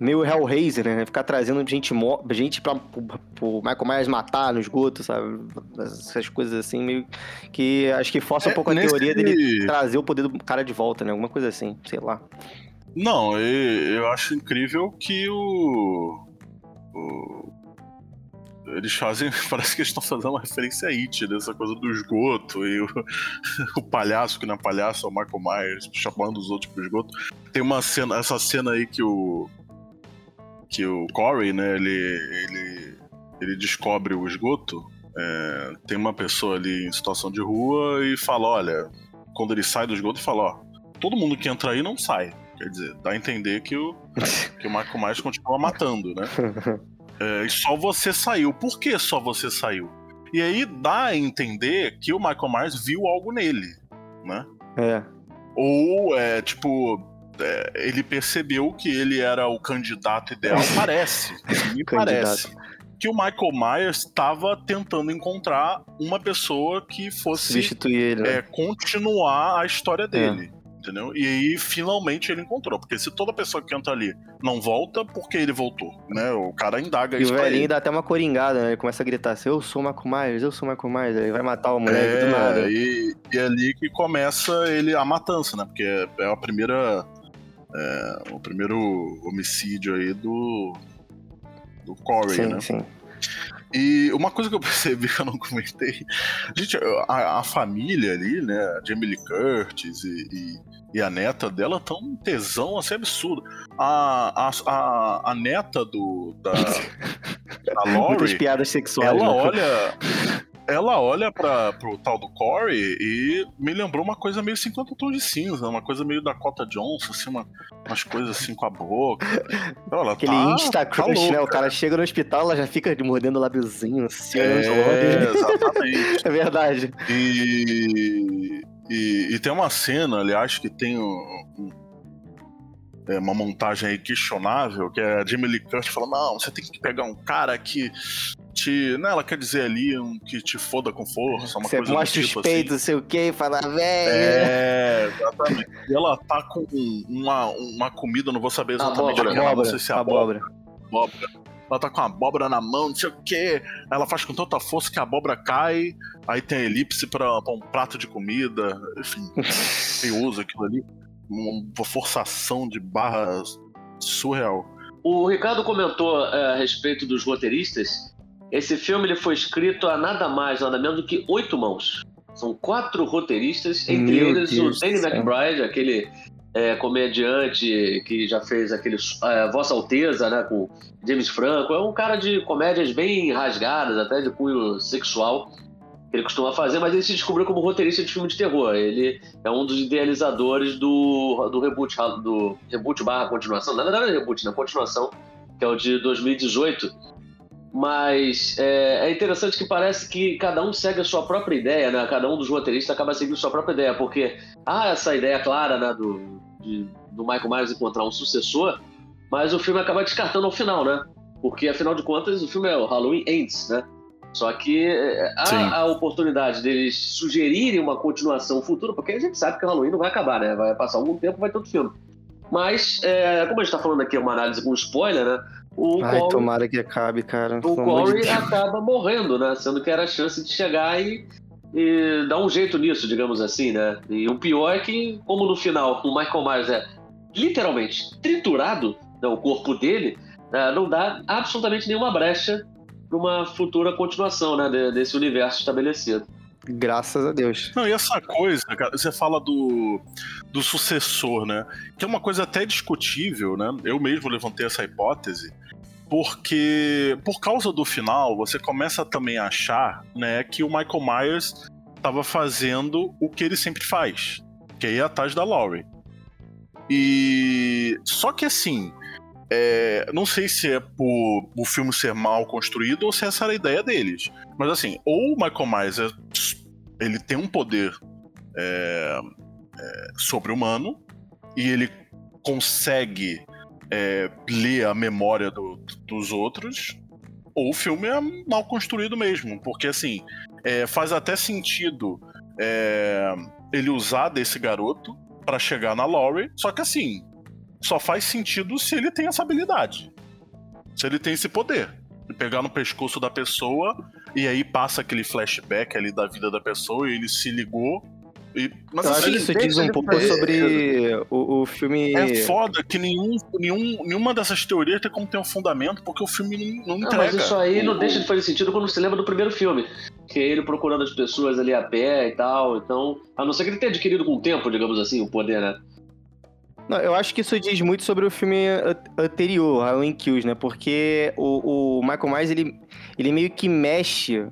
meio 0.00 0.24
Hellraiser, 0.24 0.84
né? 0.84 1.06
Ficar 1.06 1.22
trazendo 1.22 1.60
gente, 1.68 1.94
gente 2.32 2.60
pra, 2.60 2.74
pro 3.36 3.62
Michael 3.62 3.86
Myers 3.86 4.08
matar 4.08 4.52
no 4.52 4.58
esgoto, 4.58 5.04
sabe? 5.04 5.38
Essas 5.78 6.28
coisas 6.28 6.54
assim, 6.54 6.82
meio 6.82 7.06
que 7.52 7.88
acho 7.92 8.10
que 8.10 8.20
força 8.20 8.48
um 8.48 8.52
É, 8.52 8.54
pouco 8.54 8.70
a 8.70 8.74
nesse- 8.74 8.88
teoria 8.88 9.14
dele 9.14 9.64
trazer 9.64 9.98
o 9.98 10.02
poder 10.02 10.22
do 10.22 10.30
cara 10.44 10.64
de 10.64 10.72
volta, 10.72 11.04
né? 11.04 11.12
Alguma 11.12 11.28
coisa 11.28 11.46
assim, 11.48 11.78
sei 11.86 12.00
lá. 12.00 12.20
Não, 12.96 13.38
eu 13.38 14.08
acho 14.08 14.34
incrível 14.34 14.90
que 14.98 15.28
o. 15.28 16.26
o- 16.94 17.51
eles 18.76 18.94
fazem. 18.94 19.30
Parece 19.48 19.74
que 19.74 19.82
eles 19.82 19.88
estão 19.88 20.02
fazendo 20.02 20.30
uma 20.30 20.40
referência 20.40 20.88
a 20.88 20.90
It, 20.90 21.26
dessa 21.26 21.54
coisa 21.54 21.74
do 21.74 21.90
esgoto 21.90 22.66
e 22.66 22.80
o, 22.80 22.86
o 23.76 23.82
palhaço, 23.82 24.38
que 24.38 24.46
não 24.46 24.54
é 24.54 24.58
palhaço, 24.58 25.06
é 25.06 25.08
o 25.08 25.12
Michael 25.12 25.40
Myers, 25.40 25.90
chamando 25.92 26.38
os 26.38 26.50
outros 26.50 26.72
pro 26.72 26.84
esgoto. 26.84 27.10
Tem 27.52 27.62
uma 27.62 27.82
cena, 27.82 28.16
essa 28.16 28.38
cena 28.38 28.72
aí 28.72 28.86
que 28.86 29.02
o. 29.02 29.48
Que 30.68 30.86
o 30.86 31.06
Corey, 31.12 31.52
né, 31.52 31.76
ele. 31.76 31.90
ele, 31.90 32.98
ele 33.40 33.56
descobre 33.56 34.14
o 34.14 34.26
esgoto. 34.26 34.82
é, 35.16 35.72
tem 35.86 35.98
uma 35.98 36.14
pessoa 36.14 36.56
ali 36.56 36.86
em 36.86 36.92
situação 36.92 37.30
de 37.30 37.40
rua 37.40 38.04
e 38.06 38.16
fala: 38.16 38.48
olha, 38.48 38.90
quando 39.34 39.52
ele 39.52 39.62
sai 39.62 39.86
do 39.86 39.94
esgoto, 39.94 40.20
fala: 40.20 40.42
ó, 40.42 40.60
todo 41.00 41.16
mundo 41.16 41.36
que 41.36 41.48
entra 41.48 41.72
aí 41.72 41.82
não 41.82 41.96
sai. 41.96 42.32
Quer 42.56 42.68
dizer, 42.68 42.94
dá 43.02 43.10
a 43.10 43.16
entender 43.16 43.60
que 43.62 43.76
o, 43.76 43.94
que 44.60 44.68
o 44.68 44.70
Michael 44.70 45.00
Myers 45.00 45.20
continua 45.20 45.58
matando, 45.58 46.14
né? 46.14 46.22
É, 47.22 47.46
e 47.46 47.50
só 47.50 47.76
você 47.76 48.12
saiu. 48.12 48.52
Por 48.52 48.80
que 48.80 48.98
só 48.98 49.20
você 49.20 49.50
saiu? 49.50 49.88
E 50.32 50.42
aí 50.42 50.64
dá 50.64 51.06
a 51.06 51.16
entender 51.16 51.98
que 52.00 52.12
o 52.12 52.18
Michael 52.18 52.50
Myers 52.50 52.84
viu 52.84 53.06
algo 53.06 53.32
nele, 53.32 53.68
né? 54.24 54.44
É. 54.76 55.02
Ou, 55.54 56.18
é, 56.18 56.40
tipo, 56.42 57.00
é, 57.38 57.72
ele 57.86 58.02
percebeu 58.02 58.72
que 58.72 58.88
ele 58.88 59.20
era 59.20 59.46
o 59.46 59.60
candidato 59.60 60.32
ideal. 60.32 60.58
Parece, 60.74 61.32
me 61.74 61.84
parece. 61.84 62.48
Que 62.98 63.08
o 63.08 63.12
Michael 63.12 63.52
Myers 63.52 63.98
estava 63.98 64.56
tentando 64.64 65.10
encontrar 65.10 65.82
uma 66.00 66.18
pessoa 66.18 66.86
que 66.86 67.10
fosse 67.10 67.52
Substituir 67.52 67.96
ele, 67.96 68.22
né? 68.22 68.36
é, 68.36 68.42
continuar 68.42 69.60
a 69.60 69.66
história 69.66 70.06
dele. 70.06 70.52
Entendeu? 70.82 71.16
E 71.16 71.24
aí, 71.24 71.58
finalmente, 71.58 72.32
ele 72.32 72.40
encontrou. 72.42 72.76
Porque 72.76 72.98
se 72.98 73.08
toda 73.12 73.32
pessoa 73.32 73.62
que 73.62 73.72
entra 73.72 73.92
ali 73.92 74.12
não 74.42 74.60
volta, 74.60 75.04
por 75.04 75.28
que 75.28 75.36
ele 75.36 75.52
voltou? 75.52 75.94
Né? 76.10 76.32
O 76.32 76.52
cara 76.52 76.80
indaga 76.80 77.16
E 77.18 77.22
isso 77.22 77.30
o 77.30 77.34
pra 77.36 77.44
velhinho 77.44 77.60
ele. 77.60 77.68
dá 77.68 77.76
até 77.76 77.88
uma 77.88 78.02
coringada, 78.02 78.60
né? 78.62 78.66
Ele 78.70 78.76
começa 78.76 79.00
a 79.00 79.06
gritar 79.06 79.30
assim, 79.30 79.48
eu 79.48 79.62
sou 79.62 79.80
o 79.80 79.84
Michael 79.84 80.10
Myers, 80.26 80.42
eu 80.42 80.50
sou 80.50 80.68
o 80.68 80.72
Michael 80.72 80.92
Myers. 80.92 81.16
Aí 81.16 81.30
vai 81.30 81.42
matar 81.42 81.72
o 81.72 81.78
moleque 81.78 82.24
do 82.24 82.30
nada. 82.32 82.60
É, 82.62 82.68
e, 82.72 83.14
e 83.32 83.38
é 83.38 83.44
ali 83.44 83.74
que 83.74 83.88
começa 83.90 84.52
ele 84.68 84.92
a 84.92 85.04
matança, 85.04 85.56
né? 85.56 85.64
Porque 85.64 85.84
é, 85.84 86.08
é 86.18 86.32
a 86.32 86.36
primeira. 86.36 87.06
é, 87.72 88.22
o 88.32 88.40
primeiro 88.40 88.76
homicídio 89.24 89.94
aí 89.94 90.12
do. 90.12 90.72
Do 91.86 91.94
Corey, 91.94 92.34
sim, 92.34 92.46
né? 92.46 92.60
sim. 92.60 92.84
E 93.74 94.12
uma 94.12 94.30
coisa 94.30 94.50
que 94.50 94.56
eu 94.56 94.60
percebi 94.60 95.08
que 95.08 95.20
eu 95.20 95.24
não 95.24 95.38
comentei. 95.38 96.04
Gente, 96.56 96.76
a, 97.08 97.38
a 97.38 97.42
família 97.42 98.12
ali, 98.12 98.42
né? 98.42 98.80
Jamie 98.84 99.08
Lee 99.08 99.24
Curtis 99.24 100.04
e, 100.04 100.28
e, 100.32 100.60
e 100.94 101.00
a 101.00 101.08
neta 101.08 101.50
dela 101.50 101.80
tão 101.80 101.98
um 101.98 102.16
tesão 102.16 102.78
assim 102.78 102.94
absurdo. 102.94 103.42
A, 103.78 104.48
a, 104.48 104.50
a, 104.66 105.30
a 105.30 105.34
neta 105.34 105.84
do. 105.84 106.36
Da, 106.42 106.52
da 107.64 107.90
Muitas 107.90 108.20
Laurie. 108.20 108.38
piadas 108.38 108.68
sexuais. 108.68 109.10
Ela 109.10 109.20
né? 109.20 109.28
olha. 109.28 109.94
Ela 110.64 111.00
olha 111.00 111.32
pra, 111.32 111.72
pro 111.72 111.98
tal 111.98 112.16
do 112.18 112.28
Corey 112.28 112.96
e 113.00 113.44
me 113.58 113.74
lembrou 113.74 114.04
uma 114.04 114.14
coisa 114.14 114.40
meio 114.40 114.56
50 114.56 114.94
tons 114.96 115.12
de 115.12 115.20
cinza, 115.20 115.68
uma 115.68 115.82
coisa 115.82 116.04
meio 116.04 116.22
Dakota 116.22 116.64
Johnson, 116.64 117.10
assim, 117.10 117.30
uma, 117.30 117.46
umas 117.84 118.04
coisas 118.04 118.30
assim 118.30 118.54
com 118.54 118.64
a 118.64 118.70
boca. 118.70 119.26
Ela 119.90 120.12
Aquele 120.12 120.32
tá, 120.32 120.54
Insta 120.54 120.70
tá 120.70 120.86
Crush, 120.86 121.30
né? 121.30 121.40
O 121.40 121.48
cara 121.48 121.68
chega 121.68 121.96
no 121.96 122.02
hospital, 122.02 122.42
ela 122.42 122.56
já 122.56 122.66
fica 122.66 122.96
mordendo 123.04 123.36
o 123.36 123.40
lábiozinho, 123.40 124.06
assim, 124.06 124.38
os 124.38 124.66
É, 124.66 125.30
exatamente. 125.34 126.22
É 126.24 126.30
verdade. 126.30 126.94
E, 127.10 128.62
e, 128.94 129.34
e 129.34 129.38
tem 129.38 129.50
uma 129.52 129.70
cena, 129.70 130.18
aliás, 130.20 130.58
que 130.58 130.68
tem 130.68 130.98
um. 130.98 131.02
um- 131.58 131.82
é, 133.08 133.18
uma 133.18 133.34
montagem 133.34 133.88
aí 133.88 133.98
questionável, 133.98 134.88
que 134.88 135.00
é 135.00 135.22
a 135.22 135.26
Jamie 135.26 135.48
Lee 135.50 135.58
Curtis 135.58 135.92
falando, 135.92 136.12
não, 136.12 136.38
você 136.38 136.52
tem 136.52 136.64
que 136.64 136.78
pegar 136.78 137.02
um 137.02 137.16
cara 137.16 137.58
que 137.58 137.90
te. 138.54 138.96
Não, 138.96 139.10
ela 139.10 139.24
quer 139.24 139.36
dizer 139.36 139.62
ali 139.62 139.98
um 139.98 140.16
que 140.20 140.40
te 140.40 140.56
foda 140.56 140.92
com 140.92 141.04
força, 141.04 141.58
uma 141.58 141.68
Você 141.68 141.78
coisa 141.78 141.92
do 141.92 141.98
mostra 141.98 142.20
os 142.20 142.28
tipo 142.28 142.42
peitos, 142.42 142.70
não 142.70 142.76
assim. 142.76 142.84
sei 142.84 142.94
o 142.94 143.02
que, 143.02 143.18
e 143.28 143.32
fala, 143.32 143.60
velho. 143.60 143.74
É, 143.80 145.10
exatamente. 145.16 145.68
E 145.88 145.94
ela 145.96 146.16
tá 146.16 146.44
com 146.44 146.64
uma, 147.08 147.46
uma 147.46 147.90
comida, 147.90 148.30
não 148.30 148.40
vou 148.40 148.50
saber 148.50 148.74
exatamente 148.74 149.20
Abóbora. 149.20 149.30
o 149.30 149.32
que 149.32 149.38
é, 149.38 149.42
não 149.42 149.46
Abóbora, 149.48 149.68
sei 149.70 149.78
se 149.80 149.90
é 149.90 149.94
abóbora. 149.96 150.38
abóbora. 150.38 151.18
abóbora. 151.26 151.41
Ela 151.72 151.80
tá 151.80 151.88
com 151.88 152.02
a 152.02 152.04
abóbora 152.04 152.50
na 152.50 152.60
mão, 152.60 152.90
não 152.90 152.94
sei 152.94 153.08
o 153.08 153.14
quê. 153.24 153.62
Ela 153.90 154.06
faz 154.06 154.26
com 154.26 154.34
tanta 154.34 154.60
força 154.60 154.92
que 154.92 154.98
a 154.98 155.04
abóbora 155.04 155.34
cai. 155.34 155.94
Aí 156.28 156.42
tem 156.42 156.58
a 156.58 156.64
elipse 156.64 157.06
pra, 157.06 157.40
pra 157.40 157.54
um 157.54 157.60
prato 157.60 157.96
de 157.96 158.06
comida. 158.06 158.78
Enfim, 158.98 159.22
usa 160.22 160.42
aquilo 160.42 160.64
ali. 160.66 160.84
Uma 161.30 161.64
forçação 161.82 162.68
de 162.68 162.78
barra 162.78 163.42
surreal. 163.98 164.66
O 165.02 165.26
Ricardo 165.26 165.64
comentou 165.64 166.26
é, 166.26 166.52
a 166.52 166.56
respeito 166.56 167.06
dos 167.06 167.24
roteiristas. 167.24 168.14
Esse 168.50 168.76
filme 168.76 169.06
ele 169.06 169.16
foi 169.16 169.32
escrito 169.32 169.88
a 169.88 169.96
nada 169.96 170.28
mais, 170.28 170.60
nada 170.60 170.78
menos 170.78 170.96
do 170.98 171.06
que 171.06 171.24
oito 171.26 171.56
mãos. 171.56 172.02
São 172.34 172.52
quatro 172.52 173.06
roteiristas, 173.06 173.88
entre 173.88 174.14
Meu 174.14 174.28
eles 174.28 174.50
Deus 174.50 174.76
o 174.76 174.80
Danny 174.80 174.98
céu. 174.98 175.10
McBride, 175.10 175.62
aquele 175.62 176.10
é, 176.54 176.76
comediante 176.76 178.02
que 178.06 178.28
já 178.28 178.40
fez 178.40 178.72
aquele 178.72 178.96
é, 179.24 179.50
Vossa 179.50 179.74
Alteza, 179.74 180.28
né, 180.28 180.42
com 180.42 180.68
James 181.06 181.28
Franco. 181.28 181.72
É 181.72 181.80
um 181.80 181.92
cara 181.92 182.16
de 182.16 182.40
comédias 182.44 182.92
bem 182.92 183.32
rasgadas, 183.32 183.96
até 183.98 184.20
de 184.20 184.30
cunho 184.30 184.80
sexual, 184.80 185.50
que 186.10 186.16
ele 186.16 186.22
costuma 186.22 186.52
fazer, 186.52 186.78
mas 186.78 186.92
ele 186.92 187.02
se 187.02 187.12
descobriu 187.12 187.46
como 187.46 187.60
roteirista 187.60 188.04
de 188.04 188.12
filme 188.12 188.28
de 188.28 188.36
terror. 188.36 188.74
Ele 188.74 189.20
é 189.42 189.50
um 189.50 189.64
dos 189.64 189.80
idealizadores 189.80 190.78
do, 190.78 191.48
do 191.50 191.60
reboot, 191.60 191.96
do 192.22 192.58
reboot 192.70 193.02
barra 193.02 193.28
continuação. 193.28 193.74
Na 193.74 193.82
verdade, 193.82 194.10
é 194.10 194.18
reboot, 194.18 194.44
né? 194.44 194.52
Continuação, 194.52 195.10
que 195.58 195.64
é 195.64 195.68
o 195.68 195.74
de 195.74 195.98
2018. 196.00 197.11
Mas 197.72 198.58
é, 198.58 199.06
é 199.06 199.10
interessante 199.10 199.56
que 199.56 199.64
parece 199.64 200.06
que 200.08 200.36
cada 200.36 200.62
um 200.62 200.72
segue 200.72 201.00
a 201.00 201.04
sua 201.04 201.22
própria 201.26 201.56
ideia, 201.56 201.90
né? 201.90 202.06
Cada 202.06 202.28
um 202.28 202.36
dos 202.36 202.48
roteiristas 202.50 202.94
acaba 202.94 203.14
seguindo 203.14 203.34
a 203.34 203.38
sua 203.38 203.50
própria 203.50 203.72
ideia, 203.72 203.94
porque 203.94 204.36
há 204.66 204.88
essa 204.88 205.16
ideia 205.16 205.38
clara, 205.40 205.78
né, 205.78 205.94
do, 205.94 206.20
de- 206.60 206.86
do 207.12 207.22
Michael 207.26 207.48
Myers 207.48 207.70
encontrar 207.70 208.04
um 208.04 208.10
sucessor, 208.10 208.78
mas 209.30 209.54
o 209.54 209.58
filme 209.58 209.80
acaba 209.80 210.04
descartando 210.04 210.44
ao 210.44 210.52
final, 210.52 210.84
né? 210.84 211.02
Porque, 211.40 211.66
afinal 211.68 211.94
de 211.94 212.02
contas, 212.02 212.42
o 212.42 212.48
filme 212.48 212.68
é 212.68 212.76
o 212.76 212.84
Halloween 212.84 213.24
Ends, 213.26 213.70
né? 213.70 213.82
Só 214.34 214.52
que 214.52 214.86
é, 214.86 215.28
Sim. 215.46 215.56
há 215.56 215.78
a 215.78 215.84
oportunidade 215.86 216.62
deles 216.62 216.96
sugerirem 217.16 217.80
uma 217.80 217.96
continuação 217.96 218.60
futura, 218.62 218.92
porque 218.92 219.12
a 219.12 219.18
gente 219.18 219.36
sabe 219.38 219.58
que 219.58 219.64
o 219.64 219.68
Halloween 219.68 219.90
não 219.90 219.98
vai 219.98 220.08
acabar, 220.08 220.40
né? 220.40 220.54
Vai 220.54 220.74
passar 220.74 220.98
algum 220.98 221.16
tempo, 221.16 221.38
vai 221.40 221.50
ter 221.50 221.56
outro 221.56 221.70
filme. 221.72 221.90
Mas, 222.50 223.00
é, 223.02 223.46
como 223.46 223.60
a 223.60 223.64
gente 223.64 223.72
tá 223.72 223.78
falando 223.78 224.02
aqui, 224.02 224.16
é 224.16 224.20
uma 224.20 224.32
análise 224.34 224.62
com 224.62 224.74
spoiler, 224.74 225.24
né? 225.24 225.38
O 225.76 226.02
Ai, 226.04 226.18
Corey- 226.18 226.28
tomara 226.30 226.68
que 226.68 226.78
acabe, 226.78 227.22
cara. 227.22 227.58
o 227.58 227.60
de 227.60 227.76
Corey 227.76 228.22
Deus. 228.22 228.28
acaba 228.28 228.80
morrendo, 228.80 229.38
né? 229.38 229.54
Sendo 229.54 229.82
que 229.82 229.90
era 229.90 230.04
a 230.04 230.06
chance 230.06 230.42
de 230.44 230.50
chegar 230.52 231.00
e, 231.00 231.26
e 231.74 232.26
dar 232.28 232.38
um 232.44 232.48
jeito 232.48 232.78
nisso, 232.78 233.08
digamos 233.08 233.40
assim, 233.40 233.72
né? 233.72 233.98
E 234.10 234.28
o 234.28 234.38
pior 234.38 234.70
é 234.74 234.80
que, 234.80 235.18
como 235.24 235.46
no 235.46 235.56
final 235.56 236.00
o 236.04 236.14
Michael 236.14 236.44
Myers 236.44 236.68
é 236.68 236.84
literalmente 237.34 238.18
triturado, 238.20 238.96
né, 239.22 239.28
o 239.28 239.36
corpo 239.38 239.74
dele, 239.74 240.18
né, 240.52 240.70
não 240.72 240.88
dá 240.88 241.22
absolutamente 241.26 241.88
nenhuma 241.88 242.12
brecha 242.12 242.66
para 243.08 243.18
uma 243.18 243.46
futura 243.46 243.96
continuação 243.96 244.56
né, 244.56 244.68
de- 244.68 244.92
desse 244.92 245.16
universo 245.16 245.60
estabelecido. 245.60 246.26
Graças 246.64 247.24
a 247.26 247.32
Deus. 247.32 247.72
Não, 247.74 247.88
e 247.88 247.92
essa 247.92 248.20
coisa, 248.20 248.62
cara, 248.76 248.90
você 248.96 249.10
fala 249.10 249.40
do, 249.40 250.00
do 250.52 250.62
sucessor, 250.62 251.44
né? 251.44 251.66
Que 251.98 252.04
é 252.04 252.08
uma 252.08 252.20
coisa 252.20 252.44
até 252.44 252.64
discutível, 252.64 253.56
né? 253.56 253.74
Eu 253.82 253.98
mesmo 253.98 254.28
levantei 254.28 254.64
essa 254.66 254.84
hipótese, 254.84 255.52
porque 256.12 257.18
por 257.24 257.40
causa 257.40 257.72
do 257.72 257.86
final, 257.86 258.36
você 258.36 258.58
começa 258.58 259.02
também 259.02 259.38
a 259.38 259.46
achar, 259.46 260.04
né, 260.14 260.44
que 260.44 260.62
o 260.62 260.66
Michael 260.66 261.00
Myers 261.00 261.54
estava 261.96 262.22
fazendo 262.22 263.14
o 263.18 263.30
que 263.30 263.42
ele 263.42 263.56
sempre 263.56 263.82
faz, 263.82 264.44
que 264.78 264.86
é 264.86 264.90
ir 264.90 265.02
atrás 265.02 265.34
da 265.34 265.42
Laurie. 265.42 265.86
E 266.90 267.98
só 268.04 268.30
que 268.30 268.44
assim, 268.44 268.92
é, 269.50 270.04
não 270.12 270.26
sei 270.26 270.50
se 270.50 270.70
é 270.70 270.80
por 270.80 271.48
o 271.56 271.64
filme 271.64 271.94
ser 271.94 272.12
mal 272.12 272.44
construído 272.44 273.04
ou 273.04 273.12
se 273.12 273.24
essa 273.24 273.44
era 273.46 273.54
a 273.54 273.56
ideia 273.56 273.82
deles. 273.82 274.30
Mas 274.58 274.68
assim, 274.68 274.98
ou 275.06 275.32
o 275.32 275.36
Michael 275.36 275.66
Myers 275.66 275.98
é- 275.98 276.10
ele 277.00 277.18
tem 277.20 277.38
um 277.38 277.48
poder 277.48 277.90
é, 278.54 279.18
é, 279.80 280.08
sobre-humano 280.18 281.02
e 281.56 281.70
ele 281.70 281.90
consegue 282.42 283.42
é, 283.92 284.30
ler 284.48 284.86
a 284.86 284.94
memória 284.94 285.50
do- 285.50 285.76
dos 286.06 286.32
outros, 286.32 286.98
ou 287.54 287.68
o 287.70 287.74
filme 287.74 288.08
é 288.08 288.18
mal 288.48 288.64
construído 288.64 289.16
mesmo, 289.16 289.60
porque 289.62 289.86
assim 289.86 290.24
é, 290.64 290.86
faz 290.86 291.12
até 291.12 291.36
sentido 291.36 292.18
é, 292.58 293.34
ele 293.72 293.90
usar 293.90 294.30
desse 294.30 294.58
garoto 294.58 295.14
pra 295.44 295.58
chegar 295.58 295.94
na 295.94 296.06
Laurie, 296.06 296.50
só 296.56 296.72
que 296.72 296.80
assim 296.80 297.22
só 297.82 297.98
faz 297.98 298.24
sentido 298.24 298.78
se 298.78 298.94
ele 298.94 299.10
tem 299.10 299.26
essa 299.26 299.42
habilidade, 299.42 300.10
se 300.96 301.06
ele 301.06 301.18
tem 301.18 301.34
esse 301.34 301.48
poder 301.48 301.90
de 302.28 302.34
pegar 302.34 302.62
no 302.62 302.70
pescoço 302.70 303.20
da 303.20 303.28
pessoa 303.28 303.94
e 304.34 304.46
aí 304.46 304.64
passa 304.64 305.00
aquele 305.02 305.24
flashback 305.24 305.98
ali 305.98 306.10
da 306.14 306.26
vida 306.26 306.50
da 306.50 306.60
pessoa 306.60 307.10
e 307.10 307.14
ele 307.14 307.28
se 307.28 307.50
ligou. 307.50 308.02
E, 308.54 308.70
mas 308.92 309.06
Eu 309.06 309.12
acho 309.12 309.20
assim, 309.20 309.30
que 309.30 309.36
isso 309.38 309.54
diz 309.54 309.78
um 309.78 309.88
pouco 309.88 310.12
fazer. 310.12 310.28
sobre 310.28 311.14
o, 311.30 311.62
o 311.62 311.66
filme. 311.66 312.12
é 312.14 312.34
foda 312.44 312.82
que 312.82 312.98
nenhum, 312.98 313.36
nenhum, 313.58 314.02
nenhuma 314.04 314.34
dessas 314.34 314.66
teorias 314.66 315.00
tem 315.00 315.10
como 315.10 315.26
ter 315.26 315.38
um 315.38 315.44
fundamento, 315.44 316.02
porque 316.02 316.22
o 316.22 316.26
filme 316.26 316.56
não, 316.56 316.86
não 316.86 316.98
Não, 316.98 317.06
entrega. 317.08 317.24
mas 317.24 317.34
isso 317.34 317.54
aí 317.54 317.82
não 317.82 317.94
O- 317.94 317.98
deixa 317.98 318.20
de 318.20 318.26
fazer 318.26 318.42
sentido 318.42 318.70
quando 318.70 318.86
você 318.88 319.00
lembra 319.00 319.16
do 319.16 319.24
primeiro 319.24 319.50
filme. 319.50 319.86
Que 320.28 320.38
é 320.38 320.42
ele 320.48 320.62
procurando 320.62 321.02
as 321.02 321.10
pessoas 321.10 321.58
ali 321.58 321.72
a 321.72 321.82
pé 321.82 322.28
e 322.28 322.32
tal. 322.32 322.76
Então, 322.76 323.18
a 323.36 323.44
não 323.44 323.52
ser 323.52 323.64
que 323.64 323.70
ele 323.70 323.78
tenha 323.78 323.90
adquirido 323.90 324.24
com 324.24 324.36
o 324.36 324.40
tempo, 324.40 324.70
digamos 324.70 324.98
assim, 324.98 325.20
o 325.22 325.30
poder, 325.30 325.60
né? 325.60 325.78
Não, 326.88 326.98
eu 326.98 327.14
acho 327.14 327.34
que 327.34 327.40
isso 327.42 327.58
diz 327.60 327.80
muito 327.80 328.02
sobre 328.02 328.26
o 328.26 328.30
filme 328.30 328.66
a- 328.68 328.96
anterior, 329.22 329.82
Halloween 329.84 330.12
Kills, 330.12 330.46
né? 330.46 330.54
Porque 330.54 331.32
o, 331.36 331.98
o 331.98 332.02
Michael 332.02 332.28
Myers, 332.28 332.50
ele, 332.50 332.74
ele 333.18 333.32
meio 333.32 333.50
que 333.50 333.68
mexe. 333.68 334.44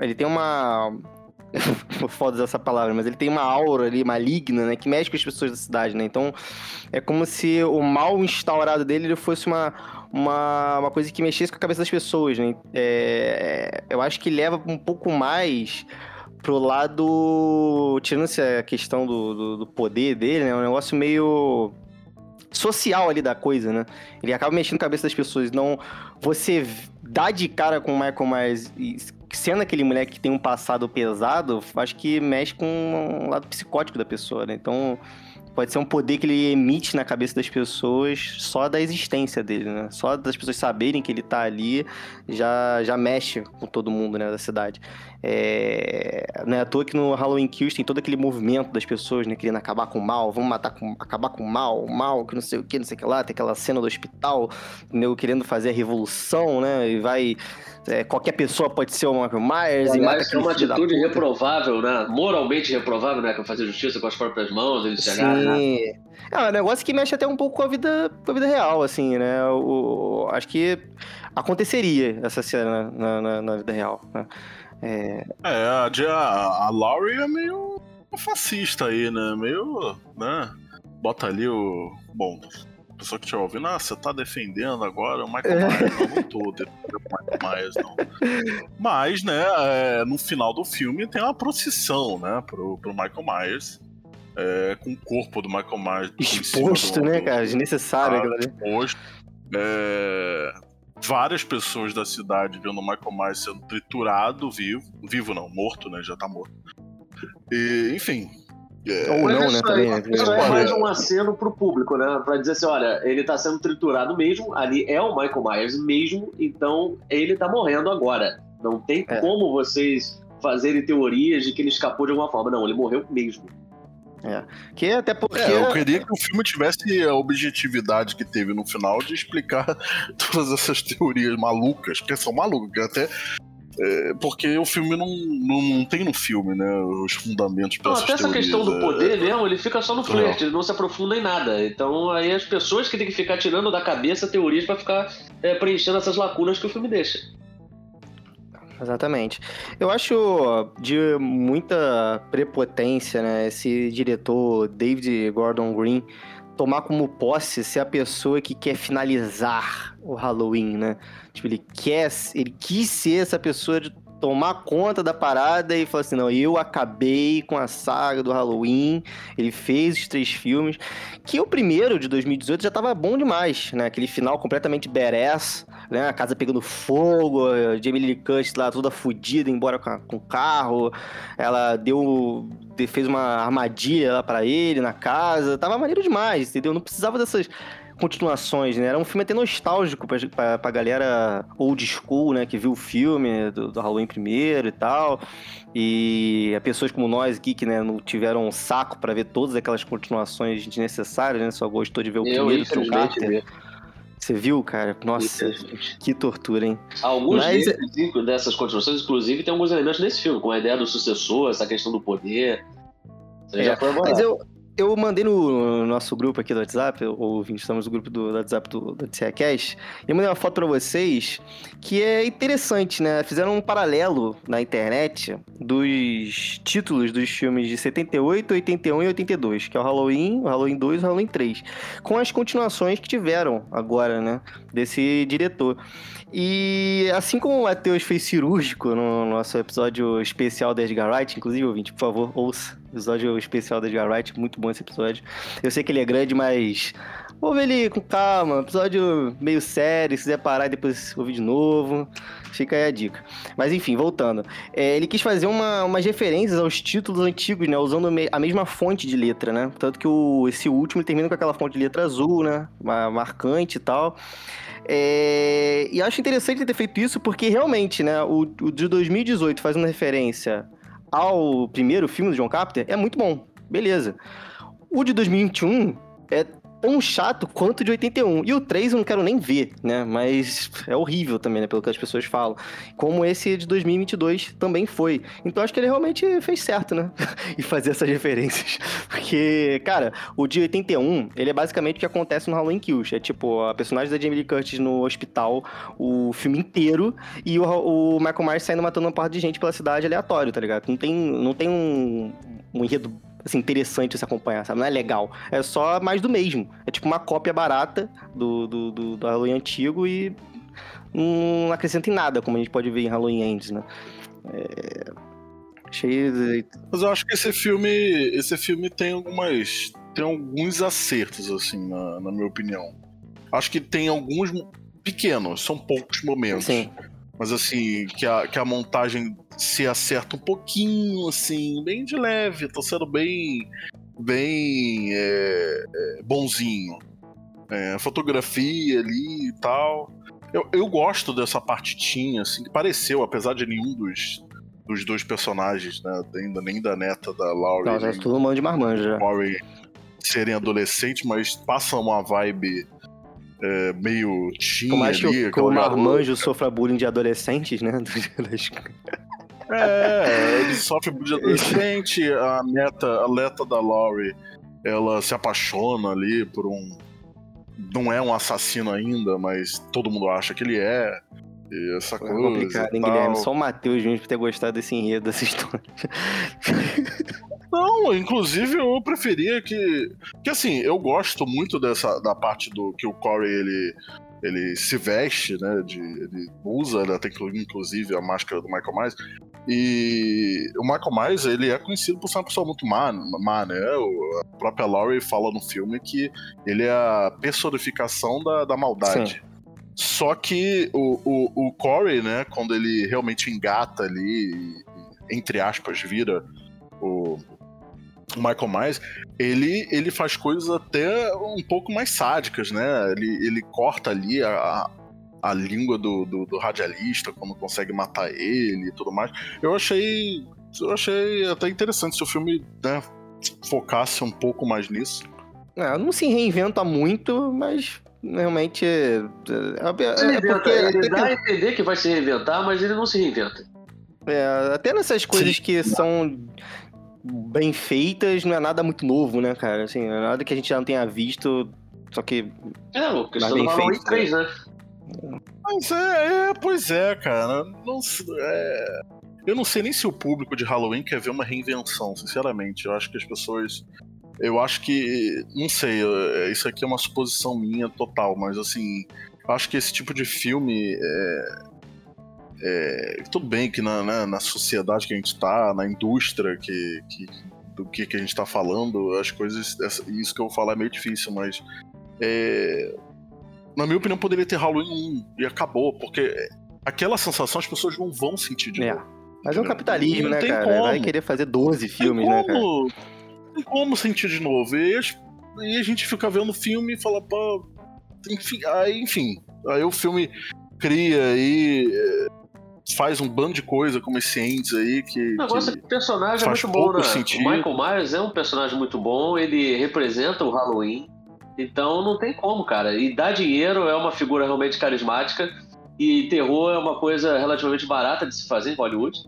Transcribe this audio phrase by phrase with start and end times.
[0.00, 0.92] Ele tem uma.
[2.08, 4.76] Foda essa palavra, mas ele tem uma aura ali maligna, né?
[4.76, 6.04] Que mexe com as pessoas da cidade, né?
[6.04, 6.32] Então
[6.92, 9.72] é como se o mal instaurado dele ele fosse uma,
[10.12, 12.54] uma, uma coisa que mexesse com a cabeça das pessoas, né?
[12.74, 15.86] É, eu acho que leva um pouco mais
[16.42, 17.98] pro lado.
[18.02, 20.54] Tirando-se a questão do, do, do poder dele, né?
[20.54, 21.72] Um negócio meio
[22.52, 23.86] social ali da coisa, né?
[24.22, 25.50] Ele acaba mexendo com a cabeça das pessoas.
[25.52, 25.78] Não,
[26.20, 26.66] você
[27.02, 28.96] dá de cara com o Michael Myers e
[29.36, 33.98] sendo aquele moleque que tem um passado pesado, acho que mexe com um lado psicótico
[33.98, 34.54] da pessoa, né?
[34.54, 34.98] Então
[35.54, 39.70] pode ser um poder que ele emite na cabeça das pessoas só da existência dele,
[39.70, 39.88] né?
[39.90, 41.86] Só das pessoas saberem que ele tá ali
[42.28, 44.80] já, já mexe com todo mundo, né, da cidade.
[45.28, 46.24] É...
[46.46, 49.34] Não é à toa que no Halloween Kills tem todo aquele movimento das pessoas, né,
[49.34, 52.34] querendo acabar com o mal, vamos matar com, acabar com o mal, o mal, que
[52.36, 54.48] não sei o que, não sei o que lá, tem aquela cena do hospital,
[54.84, 55.16] entendeu?
[55.16, 57.36] querendo fazer a revolução, né, e vai...
[57.88, 62.06] é, qualquer pessoa pode ser o Michael Myers e mata é uma atitude reprovável, né?
[62.08, 63.34] Moralmente reprovável, né?
[63.34, 65.56] Que fazer justiça com as próprias mãos, ele chegar, né?
[65.56, 65.78] Sim.
[66.32, 68.82] É um negócio que mexe até um pouco com a vida, com a vida real,
[68.82, 69.44] assim, né?
[69.48, 70.78] O, acho que
[71.34, 74.00] aconteceria essa cena na, na, na vida real.
[74.12, 74.26] Né?
[74.82, 77.80] É, É, a, a, a Laurie é meio
[78.18, 79.34] fascista aí, né?
[79.36, 79.96] Meio.
[80.16, 80.50] né?
[81.02, 81.92] Bota ali o.
[82.14, 82.40] Bom,
[82.90, 85.98] a pessoa que estiver ouvindo, ah, você tá defendendo agora o Michael Myers.
[85.98, 87.96] Não, não tô defendendo o Michael Myers, não.
[88.78, 93.80] Mas, né, é, no final do filme tem uma procissão, né, pro, pro Michael Myers.
[94.36, 96.12] é, com o corpo do Michael Myers.
[96.18, 97.42] Exposto, do- né, cara?
[97.42, 98.46] Desnecessário Ah, aquilo ali.
[98.46, 98.98] exposto.
[99.54, 100.54] É,
[101.02, 104.82] várias pessoas da cidade vendo o Michael Myers sendo triturado vivo.
[105.02, 106.00] Vivo não, morto, né?
[106.02, 106.52] Já tá morto.
[107.52, 108.28] E, enfim.
[108.88, 109.90] é, Ou Mas não, né, também.
[109.90, 110.02] né?
[110.10, 112.20] Isso é Olha- mais um aceno pro público, né?
[112.24, 116.32] Pra dizer assim, olha, ele tá sendo triturado mesmo, ali é o Michael Myers mesmo,
[116.38, 118.42] então ele tá morrendo agora.
[118.62, 119.20] Não tem É.
[119.20, 122.50] como vocês fazerem teorias de que ele escapou de alguma forma.
[122.50, 123.44] Não, ele morreu mesmo.
[124.74, 125.40] Que até porque.
[125.40, 129.76] É, eu queria que o filme tivesse a objetividade que teve no final de explicar
[130.16, 133.08] todas essas teorias malucas, porque são malucas, que até.
[133.78, 136.80] é, porque o filme não, não, não tem no filme, né?
[136.80, 138.80] Os fundamentos para até essa questão do é.
[138.80, 141.64] poder mesmo, ele fica só no flerte, ele não se aprofunda em nada.
[141.64, 145.54] Então aí as pessoas que têm que ficar tirando da cabeça teorias pra ficar é,
[145.54, 147.35] preenchendo essas lacunas que o filme deixa.
[148.80, 149.40] Exatamente.
[149.80, 156.02] Eu acho de muita prepotência, né, esse diretor David Gordon Green
[156.56, 160.96] tomar como posse ser a pessoa que quer finalizar o Halloween, né?
[161.32, 166.00] Tipo, ele quer, ele quis ser essa pessoa de tomar conta da parada e falar
[166.00, 169.02] assim, não, eu acabei com a saga do Halloween.
[169.36, 170.78] Ele fez os três filmes,
[171.24, 173.86] que o primeiro de 2018 já tava bom demais, né?
[173.86, 176.08] Aquele final completamente badass, né?
[176.08, 180.90] A casa pegando fogo, a Jamie Lee Curtis lá toda fodida, embora com, o carro.
[181.36, 182.48] Ela deu.
[182.76, 185.58] de- fez uma armadilha lá pra ele na casa.
[185.58, 186.72] Tava maneiro demais, entendeu?
[186.74, 187.48] Não precisava dessas
[188.00, 188.86] continuações, né?
[188.86, 192.44] Era um filme até nostálgico pra, pra, pra galera old school, né?
[192.46, 195.20] Que viu o filme do, do Halloween primeiro e tal.
[195.74, 199.54] E a pessoas como nós aqui, que né, não tiveram um saco pra ver todas
[199.54, 201.50] aquelas continuações desnecessárias, né?
[201.50, 203.44] Só gostou de ver o Eu, primeiro infelizmente, Carter.
[204.18, 204.96] Você viu, cara?
[205.04, 205.50] Nossa,
[206.00, 206.78] que tortura, hein?
[207.02, 210.86] Alguns Mas- inclu- dessas continuações, inclusive, tem alguns elementos nesse filme, com a ideia do
[210.86, 212.64] sucessor, essa questão do poder.
[213.54, 213.92] Aí É, já foi.
[213.92, 214.38] Mas eu,
[214.76, 218.94] eu mandei no nosso grupo aqui do WhatsApp, ou estamos no grupo do WhatsApp do,
[218.94, 221.40] do e eu mandei uma foto pra vocês
[221.80, 223.22] que é interessante, né?
[223.22, 229.76] Fizeram um paralelo na internet dos títulos dos filmes de 78, 81 e 82, que
[229.76, 231.62] é o Halloween, o Halloween 2 e o Halloween 3,
[232.02, 234.40] com as continuações que tiveram agora, né?
[234.72, 235.78] Desse diretor.
[236.32, 241.64] E assim como o Matheus fez cirúrgico no nosso episódio especial da Edgar Wright, inclusive,
[241.64, 242.76] ouvinte, por favor, ouça.
[242.92, 245.22] Episódio especial da Edgar Wright, muito bom esse episódio.
[245.62, 246.92] Eu sei que ele é grande, mas
[247.40, 248.60] ouve ele com calma.
[248.60, 252.08] Episódio meio sério, se quiser parar e depois ouvir de novo.
[252.52, 253.22] Fica aí a dica.
[253.56, 254.42] Mas enfim, voltando.
[254.72, 257.76] É, ele quis fazer uma, umas referências aos títulos antigos, né?
[257.78, 259.70] Usando a mesma fonte de letra, né?
[259.78, 262.66] Tanto que o, esse último termina com aquela fonte de letra azul, né?
[262.82, 264.16] ma- Marcante e tal.
[264.88, 268.22] É, e acho interessante ter feito isso porque realmente, né?
[268.22, 270.66] O, o de 2018 fazendo referência
[271.10, 273.46] ao primeiro filme do John Carpenter é muito bom.
[273.70, 274.14] Beleza.
[274.90, 275.96] O de 2021
[276.30, 276.44] é
[276.80, 278.44] tão chato quanto de 81.
[278.44, 280.04] E o 3 eu não quero nem ver, né?
[280.04, 281.66] Mas é horrível também, né?
[281.66, 282.56] Pelo que as pessoas falam.
[282.96, 285.22] Como esse de 2022 também foi.
[285.44, 287.10] Então acho que ele realmente fez certo, né?
[287.56, 288.78] e fazer essas referências.
[289.08, 293.14] Porque, cara, o de 81, ele é basicamente o que acontece no Halloween Kills.
[293.14, 295.64] É tipo, a personagem da Jamie Lee Curtis no hospital
[295.98, 299.72] o filme inteiro e o, o Michael Myers saindo matando uma parte de gente pela
[299.72, 300.88] cidade aleatório, tá ligado?
[300.88, 302.32] Não tem, não tem um,
[302.74, 303.12] um enredo
[303.46, 304.80] assim, interessante se acompanhar, sabe?
[304.80, 305.30] Não é legal.
[305.50, 306.68] É só mais do mesmo.
[306.86, 310.34] É tipo uma cópia barata do, do, do, do Halloween antigo e
[311.14, 313.82] não acrescenta em nada, como a gente pode ver em Halloween Ends, né?
[314.52, 315.36] É...
[315.88, 316.30] Achei.
[316.90, 317.88] Mas eu acho que esse filme,
[318.36, 322.94] esse filme tem algumas, tem alguns acertos assim, na, na minha opinião.
[323.52, 324.52] Acho que tem alguns
[325.04, 326.64] pequenos, são poucos momentos.
[326.64, 326.90] Sim.
[327.38, 332.68] Mas assim, que a, que a montagem se acerta um pouquinho, assim, bem de leve,
[332.68, 333.68] tô sendo bem.
[334.18, 335.12] bem.
[335.12, 336.98] é, é, bonzinho.
[337.70, 340.12] É, fotografia ali e tal.
[340.52, 344.44] Eu, eu gosto dessa partitinha, assim, que pareceu, apesar de nenhum dos,
[344.86, 346.22] dos dois personagens, né?
[346.36, 347.92] Ainda nem da neta da Laurie.
[347.92, 349.58] Não, já nem todo mundo de do Corey
[350.20, 352.86] serem adolescentes, mas passam uma vibe
[353.62, 355.74] é, meio teen Por mais que, o, que garota.
[355.74, 357.92] marmanjo sofra bullying de adolescentes, né?
[359.70, 364.34] É, ele sofre bullying de adolescente, a neta, a neta da Laurie,
[364.84, 366.96] ela se apaixona ali por um.
[367.94, 371.20] Não é um assassino ainda, mas todo mundo acha que ele é.
[371.70, 372.34] E essa É coisa.
[372.34, 373.02] complicado, hein.
[373.02, 373.36] Guilherme?
[373.36, 375.82] Só o Matheus mesmo por ter gostado desse enredo, dessa história.
[377.72, 380.10] Não, inclusive eu preferia que.
[380.44, 383.94] Que assim, eu gosto muito dessa da parte do que o Corey ele.
[384.46, 385.82] Ele se veste, né?
[385.84, 389.16] De, ele usa até inclusive a máscara do Michael Myers.
[389.68, 393.78] E o Michael Myers, ele é conhecido por ser uma pessoa muito má, má né?
[394.40, 396.30] A própria Laurie fala no filme que
[396.64, 399.34] ele é a personificação da, da maldade.
[399.34, 399.46] Sim.
[399.96, 404.74] Só que o, o, o Corey, né, quando ele realmente engata ali,
[405.30, 406.44] entre aspas, vira
[407.00, 407.38] o,
[408.34, 409.00] o Michael Myers,
[409.38, 413.12] ele, ele faz coisas até um pouco mais sádicas, né?
[413.12, 414.90] Ele, ele corta ali a,
[415.42, 419.30] a língua do, do, do, radialista quando consegue matar ele e tudo mais.
[419.62, 420.44] Eu achei.
[420.80, 423.02] Eu achei até interessante se o filme né,
[423.68, 425.24] focasse um pouco mais nisso.
[425.74, 428.84] É, não se reinventa muito, mas realmente.
[428.84, 433.06] É, é, é porque, ele dá a entender que vai se reinventar, mas ele não
[433.06, 433.64] se reinventa.
[434.26, 435.62] É, até nessas coisas Sim.
[435.62, 436.36] que são
[437.32, 439.84] bem feitas, não é nada muito novo, né, cara?
[439.84, 441.68] Assim, é nada que a gente já não tenha visto,
[442.12, 442.50] só que.
[442.94, 444.46] É, o questão bem Halloween 3, né?
[445.62, 447.64] Mas é, é, pois é, cara.
[447.84, 448.00] Não,
[448.38, 449.00] é,
[449.46, 452.86] eu não sei nem se o público de Halloween quer ver uma reinvenção, sinceramente.
[452.86, 453.84] Eu acho que as pessoas.
[454.40, 455.44] Eu acho que.
[455.54, 456.02] Não sei,
[456.50, 459.04] isso aqui é uma suposição minha total, mas assim.
[459.48, 460.94] Eu acho que esse tipo de filme.
[460.94, 461.75] É,
[462.62, 467.00] é, tudo bem que na, né, na sociedade que a gente está, na indústria que,
[467.08, 467.26] que,
[467.74, 469.76] do que, que a gente está falando, as coisas.
[470.08, 471.62] Isso que eu vou falar é meio difícil, mas.
[472.20, 472.94] É,
[473.76, 476.34] na minha opinião, poderia ter Halloween 1 e acabou, porque
[476.84, 478.94] aquela sensação as pessoas não vão sentir de é.
[478.94, 479.06] novo.
[479.44, 480.64] Mas é um capitalismo, não né, cara?
[480.64, 480.82] Como.
[480.82, 482.58] Vai querer fazer 12 filmes, né, cara?
[482.58, 482.88] Não
[483.54, 484.74] tem como sentir de novo.
[484.76, 484.98] E,
[485.60, 487.68] e a gente fica vendo o filme e fala, pô.
[488.30, 489.36] Enfim, aí, enfim.
[489.68, 490.30] Aí o filme
[490.78, 491.86] cria aí
[492.94, 495.34] faz um bando de coisa como esse Ents aí que.
[495.34, 497.02] O negócio que é personagem é muito bom, né?
[497.02, 497.46] Sentido.
[497.46, 501.08] O Michael Myers é um personagem muito bom, ele representa o Halloween.
[501.58, 502.94] Então não tem como, cara.
[502.94, 505.48] E dar dinheiro é uma figura realmente carismática.
[505.98, 509.18] E terror é uma coisa relativamente barata de se fazer em Hollywood.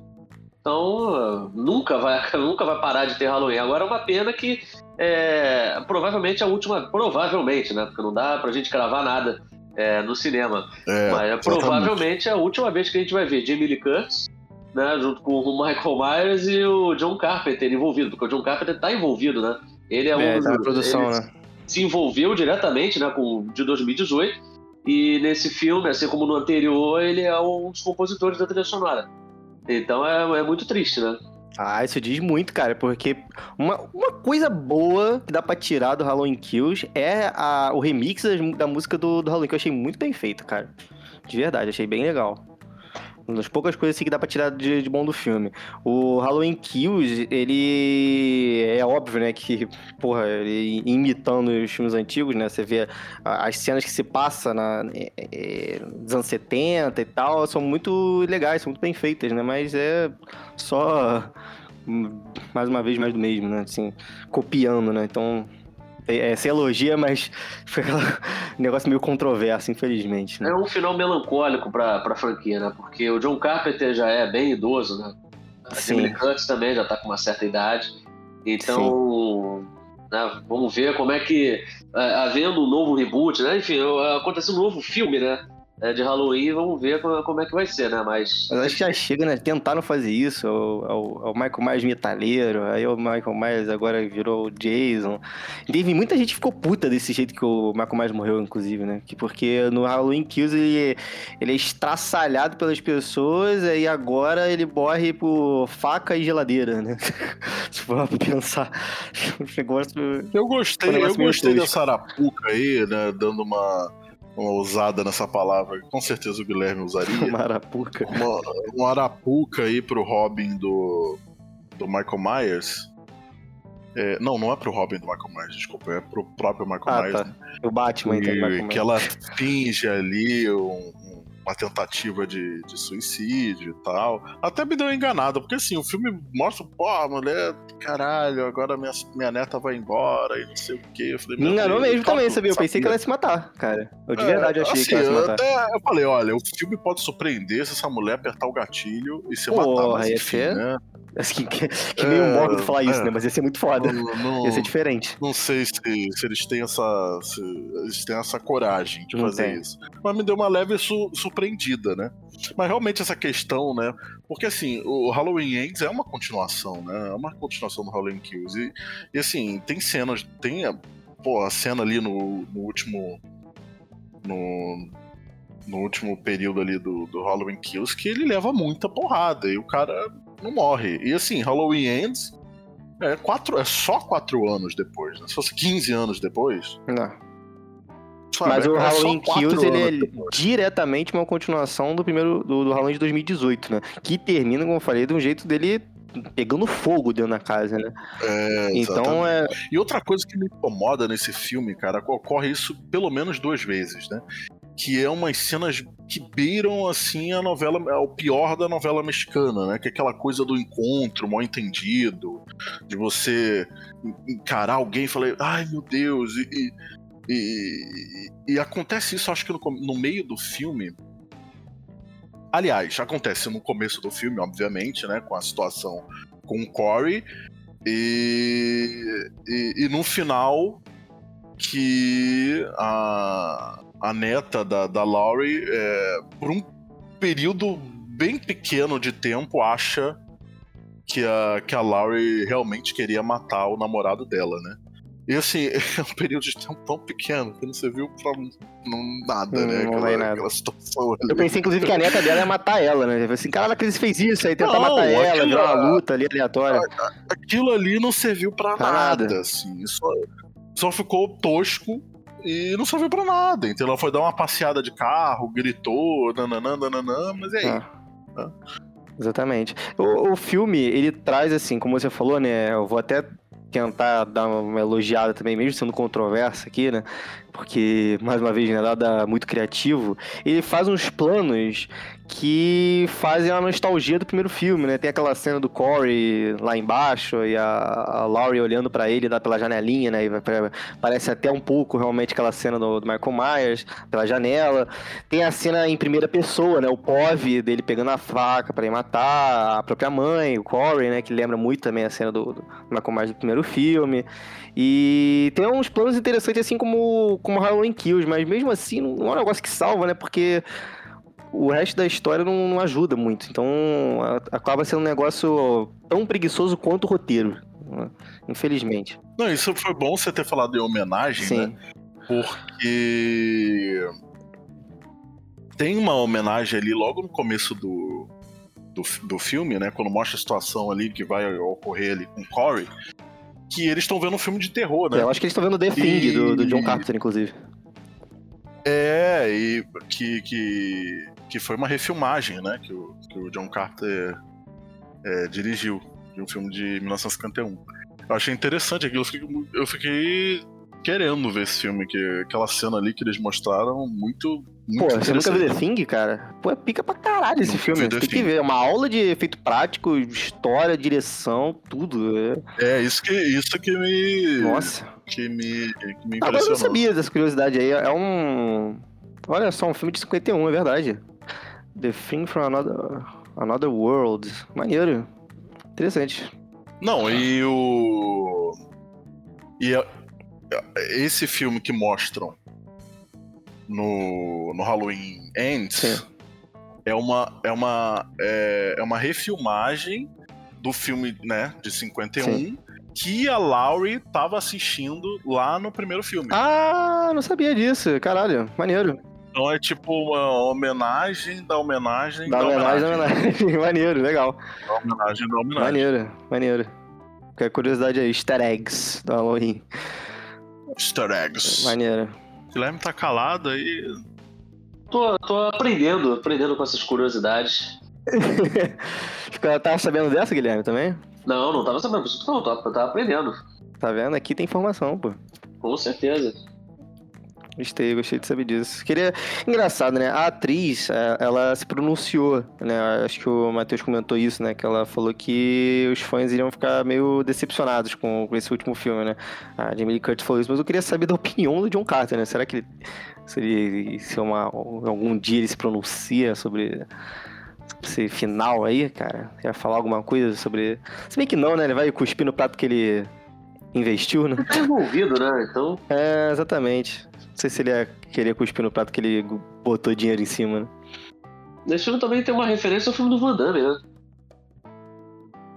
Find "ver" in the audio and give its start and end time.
13.24-13.46, 80.74-80.96, 86.80-87.00, 351.50-351.62, 358.42-358.56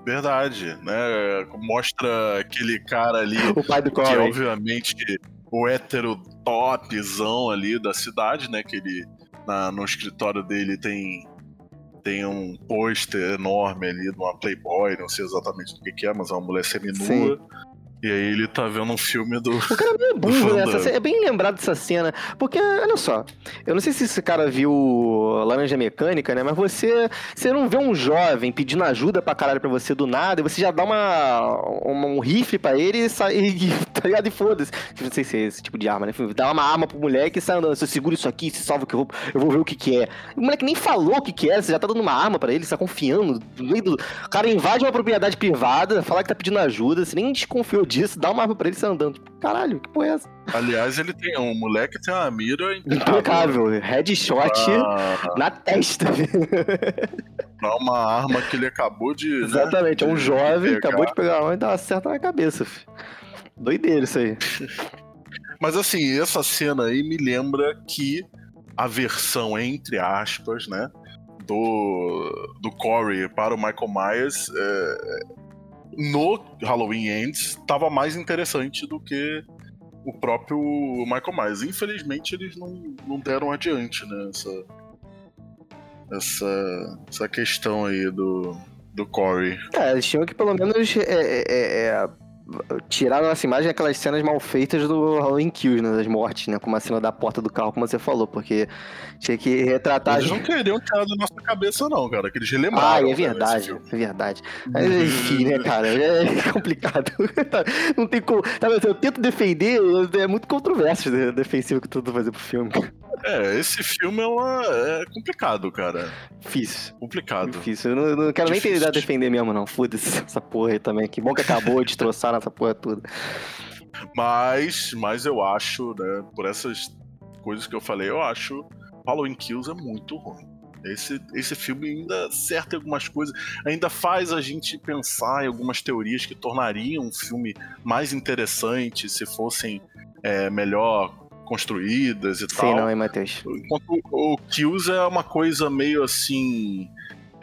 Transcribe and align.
Verdade, 0.05 0.75
né? 0.83 1.45
Mostra 1.57 2.39
aquele 2.39 2.79
cara 2.79 3.19
ali 3.19 3.37
O 3.55 3.63
pai 3.63 3.81
do 3.81 3.91
que 3.91 4.01
é 4.01 4.03
Corey. 4.03 4.27
obviamente 4.27 4.95
o 5.51 5.67
hétero 5.67 6.17
topzão 6.43 7.49
ali 7.49 7.79
da 7.79 7.93
cidade, 7.93 8.49
né? 8.49 8.63
Que 8.63 8.77
ele, 8.77 9.05
na- 9.47 9.71
no 9.71 9.85
escritório 9.85 10.41
dele 10.43 10.75
tem, 10.77 11.27
tem 12.03 12.25
um 12.25 12.57
pôster 12.67 13.35
enorme 13.35 13.87
ali 13.89 14.11
de 14.11 14.17
uma 14.17 14.35
Playboy, 14.39 14.97
não 14.99 15.07
sei 15.07 15.23
exatamente 15.23 15.75
do 15.75 15.81
que, 15.81 15.91
que 15.91 16.07
é, 16.07 16.13
mas 16.13 16.31
é 16.31 16.33
uma 16.33 16.41
mulher 16.47 16.65
seminua. 16.65 16.95
Sim. 17.05 17.37
E 18.03 18.07
aí 18.11 18.31
ele 18.31 18.47
tá 18.47 18.67
vendo 18.67 18.91
um 18.91 18.97
filme 18.97 19.39
do. 19.39 19.51
O 19.55 19.75
cara 19.77 19.93
é 19.93 19.97
meio 19.97 20.17
burro 20.17 20.53
nessa 20.55 20.79
cena. 20.79 20.95
É 20.97 20.99
bem 20.99 21.19
lembrado 21.23 21.55
dessa 21.55 21.75
cena. 21.75 22.13
Porque, 22.39 22.57
olha 22.59 22.97
só, 22.97 23.23
eu 23.65 23.73
não 23.75 23.81
sei 23.81 23.93
se 23.93 24.05
esse 24.05 24.21
cara 24.21 24.49
viu 24.49 24.71
Laranja 25.45 25.77
Mecânica, 25.77 26.33
né? 26.33 26.41
Mas 26.43 26.55
você, 26.55 27.09
você 27.35 27.53
não 27.53 27.69
vê 27.69 27.77
um 27.77 27.93
jovem 27.93 28.51
pedindo 28.51 28.83
ajuda 28.83 29.21
pra 29.21 29.35
caralho 29.35 29.59
pra 29.61 29.69
você 29.69 29.93
do 29.93 30.07
nada, 30.07 30.41
e 30.41 30.43
você 30.43 30.59
já 30.61 30.71
dá 30.71 30.83
uma, 30.83 31.55
uma- 31.83 32.07
um 32.07 32.19
rifle 32.19 32.57
pra 32.57 32.77
ele 32.77 32.99
e 33.05 33.09
sai, 33.09 33.37
e, 33.37 33.69
tá 33.93 34.01
ligado? 34.05 34.27
E 34.27 34.31
foda-se. 34.31 34.71
Não 34.99 35.11
sei 35.11 35.23
se 35.23 35.37
é 35.37 35.41
esse 35.41 35.61
tipo 35.61 35.77
de 35.77 35.87
arma, 35.87 36.07
né? 36.07 36.13
Dá 36.35 36.51
uma 36.51 36.63
arma 36.63 36.87
pro 36.87 36.97
moleque 36.99 37.37
e 37.37 37.41
sai 37.41 37.57
andando. 37.57 37.75
Você 37.75 37.85
segura 37.85 38.15
isso 38.15 38.27
aqui, 38.27 38.49
se 38.49 38.63
salva 38.63 38.85
que 38.85 38.95
eu 38.95 38.99
vou, 38.99 39.09
eu 39.33 39.39
vou 39.39 39.51
ver 39.51 39.57
o 39.59 39.65
que 39.65 39.75
que 39.75 40.01
é. 40.01 40.07
O 40.35 40.41
moleque 40.41 40.65
nem 40.65 40.73
falou 40.73 41.17
o 41.17 41.21
que 41.21 41.31
que 41.31 41.51
é, 41.51 41.61
você 41.61 41.71
já 41.71 41.77
tá 41.77 41.85
dando 41.87 42.01
uma 42.01 42.13
arma 42.13 42.39
pra 42.39 42.51
ele, 42.51 42.63
você 42.63 42.71
tá 42.71 42.77
confiando. 42.77 43.39
O 43.59 44.29
cara 44.29 44.49
invade 44.49 44.83
uma 44.83 44.91
propriedade 44.91 45.37
privada, 45.37 46.01
fala 46.01 46.23
que 46.23 46.29
tá 46.29 46.35
pedindo 46.35 46.57
ajuda, 46.57 47.05
você 47.05 47.15
nem 47.15 47.31
desconfiou 47.31 47.85
disso, 47.91 48.17
dá 48.19 48.31
uma 48.31 48.43
arma 48.43 48.55
pra 48.55 48.67
ele 48.67 48.77
sai 48.77 48.89
andando. 48.89 49.15
Tipo, 49.15 49.31
caralho, 49.39 49.79
que 49.79 49.89
porra 49.89 50.07
é 50.07 50.09
essa? 50.11 50.29
Aliás, 50.53 50.97
ele 50.97 51.13
tem 51.13 51.37
um 51.37 51.53
moleque 51.53 51.99
tem 52.01 52.13
uma 52.13 52.31
mira 52.31 52.77
Impecável. 52.77 53.67
Headshot 53.79 54.35
Pra, 54.35 55.35
na 55.37 55.51
testa. 55.51 56.05
pra 57.59 57.75
uma 57.77 57.97
arma 57.97 58.41
que 58.43 58.55
ele 58.55 58.65
acabou 58.65 59.13
de. 59.13 59.29
né, 59.29 59.45
Exatamente. 59.45 60.03
É 60.03 60.07
um 60.07 60.15
jovem, 60.17 60.75
pegar. 60.75 60.87
acabou 60.87 61.05
de 61.05 61.13
pegar 61.13 61.41
uma 61.43 61.53
e 61.53 61.57
dar 61.57 61.69
uma 61.69 61.77
certa 61.77 62.09
na 62.09 62.19
cabeça, 62.19 62.63
filho. 62.65 62.87
Doideira 63.57 64.05
isso 64.05 64.17
aí. 64.17 64.37
Mas 65.61 65.77
assim, 65.77 66.19
essa 66.19 66.41
cena 66.41 66.85
aí 66.85 67.03
me 67.03 67.17
lembra 67.17 67.75
que 67.87 68.23
a 68.75 68.87
versão, 68.87 69.59
entre 69.59 69.99
aspas, 69.99 70.67
né? 70.67 70.89
Do, 71.45 72.55
do 72.61 72.71
Corey 72.71 73.27
para 73.29 73.53
o 73.53 73.57
Michael 73.57 73.89
Myers 73.89 74.49
é, 74.55 75.19
no 75.97 76.43
Halloween 76.61 77.07
Ends 77.07 77.57
estava 77.57 77.89
mais 77.89 78.15
interessante 78.15 78.87
do 78.87 78.99
que 78.99 79.43
o 80.05 80.13
próprio 80.13 80.59
Michael 81.05 81.35
Myers. 81.35 81.61
Infelizmente 81.61 82.35
eles 82.35 82.55
não, 82.57 82.95
não 83.07 83.19
deram 83.19 83.51
adiante, 83.51 84.05
né? 84.05 84.29
Essa, 84.29 84.65
essa, 86.13 86.99
essa 87.07 87.29
questão 87.29 87.85
aí 87.85 88.09
do, 88.11 88.57
do 88.93 89.05
Corey. 89.05 89.57
É, 89.73 89.91
eles 89.91 90.05
tinham 90.05 90.25
que 90.25 90.33
pelo 90.33 90.53
menos 90.53 90.95
é, 90.97 91.01
é, 91.01 91.43
é, 91.47 92.09
é, 92.69 92.77
tirar 92.89 93.21
nessa 93.21 93.45
imagem 93.45 93.69
aquelas 93.69 93.97
cenas 93.97 94.21
mal 94.21 94.39
feitas 94.39 94.87
do 94.87 95.19
Halloween 95.19 95.49
Kills, 95.49 95.81
né? 95.81 95.95
Das 95.95 96.07
mortes, 96.07 96.47
né? 96.47 96.59
Como 96.59 96.75
a 96.75 96.79
cena 96.79 96.99
da 96.99 97.11
porta 97.11 97.41
do 97.41 97.49
carro, 97.51 97.71
como 97.71 97.87
você 97.87 97.97
falou, 97.99 98.27
porque 98.27 98.67
tinha 99.19 99.37
que 99.37 99.63
retratar. 99.63 100.17
Eles 100.19 100.29
não 100.29 100.39
queriam 100.39 100.79
tirar 100.79 101.05
da 101.05 101.15
nossa 101.15 101.33
cabeça, 101.43 101.87
não, 101.89 102.09
cara. 102.09 102.29
Que 102.31 102.37
eles 102.37 102.49
Ah, 102.49 102.57
relembraram. 102.57 103.07
é 103.07 103.09
né, 103.09 103.15
verdade, 103.15 103.65
filme. 103.65 103.81
é 103.91 103.95
verdade. 103.97 104.41
Mas 104.67 104.85
enfim, 104.91 105.45
né, 105.45 105.59
cara? 105.59 105.87
É 105.87 106.25
complicado. 106.51 107.11
Não 107.97 108.07
tem 108.07 108.21
como. 108.21 108.41
Assim, 108.45 108.87
eu 108.87 108.95
tento 108.95 109.21
defender, 109.21 109.79
é 110.19 110.27
muito 110.27 110.47
controverso 110.47 111.09
né, 111.09 111.31
defensivo 111.31 111.79
que 111.81 111.87
eu 111.87 112.01
tento 112.01 112.11
fazer 112.13 112.31
pro 112.31 112.39
filme. 112.39 112.71
É, 113.23 113.59
esse 113.59 113.83
filme 113.83 114.21
é, 114.21 114.25
uma- 114.27 114.63
é 114.65 115.05
complicado, 115.13 115.71
cara. 115.71 116.11
Difícil. 116.39 116.95
Complicado. 116.95 117.51
Difícil. 117.51 117.91
Eu 117.91 117.95
não, 117.95 118.03
eu 118.05 118.15
não 118.15 118.33
quero 118.33 118.49
nem 118.49 118.59
Difícil. 118.59 118.79
tentar 118.79 118.91
defender 118.91 119.29
mesmo, 119.29 119.53
não. 119.53 119.67
Foda-se 119.67 120.23
essa 120.23 120.41
porra 120.41 120.71
aí 120.73 120.79
também. 120.79 121.07
Que 121.07 121.21
bom 121.21 121.33
que 121.33 121.41
acabou, 121.41 121.83
destroçaram 121.83 122.37
essa 122.37 122.49
porra 122.49 122.73
toda. 122.73 123.01
Mas, 124.15 124.93
mas 124.93 125.25
eu 125.25 125.41
acho, 125.41 125.93
né, 125.99 126.23
por 126.35 126.45
essas 126.45 126.91
coisas 127.43 127.67
que 127.67 127.75
eu 127.75 127.81
falei, 127.81 128.09
eu 128.09 128.21
acho 128.21 128.65
Halloween 129.05 129.35
Kills 129.35 129.69
é 129.69 129.73
muito 129.73 130.15
ruim. 130.17 130.47
Esse, 130.83 131.21
esse 131.35 131.53
filme 131.53 131.89
ainda 131.89 132.25
acerta 132.25 132.75
algumas 132.75 133.07
coisas, 133.07 133.35
ainda 133.67 133.87
faz 133.87 134.33
a 134.33 134.41
gente 134.41 134.79
pensar 134.79 135.43
em 135.43 135.47
algumas 135.47 135.79
teorias 135.81 136.25
que 136.25 136.33
tornariam 136.33 137.03
um 137.05 137.11
filme 137.11 137.53
mais 137.83 138.13
interessante 138.13 139.07
se 139.07 139.23
fossem 139.27 139.79
é, 140.23 140.49
melhor 140.49 141.20
construídas 141.51 142.37
e 142.39 142.47
Sei 142.47 142.57
tal. 142.57 142.77
não, 142.77 142.89
hein, 142.89 142.95
Matheus? 142.95 143.43
Enquanto 143.45 143.99
o 144.09 144.37
Kills 144.49 144.89
é 144.89 145.05
uma 145.05 145.21
coisa 145.21 145.69
meio 145.69 146.01
assim. 146.01 146.87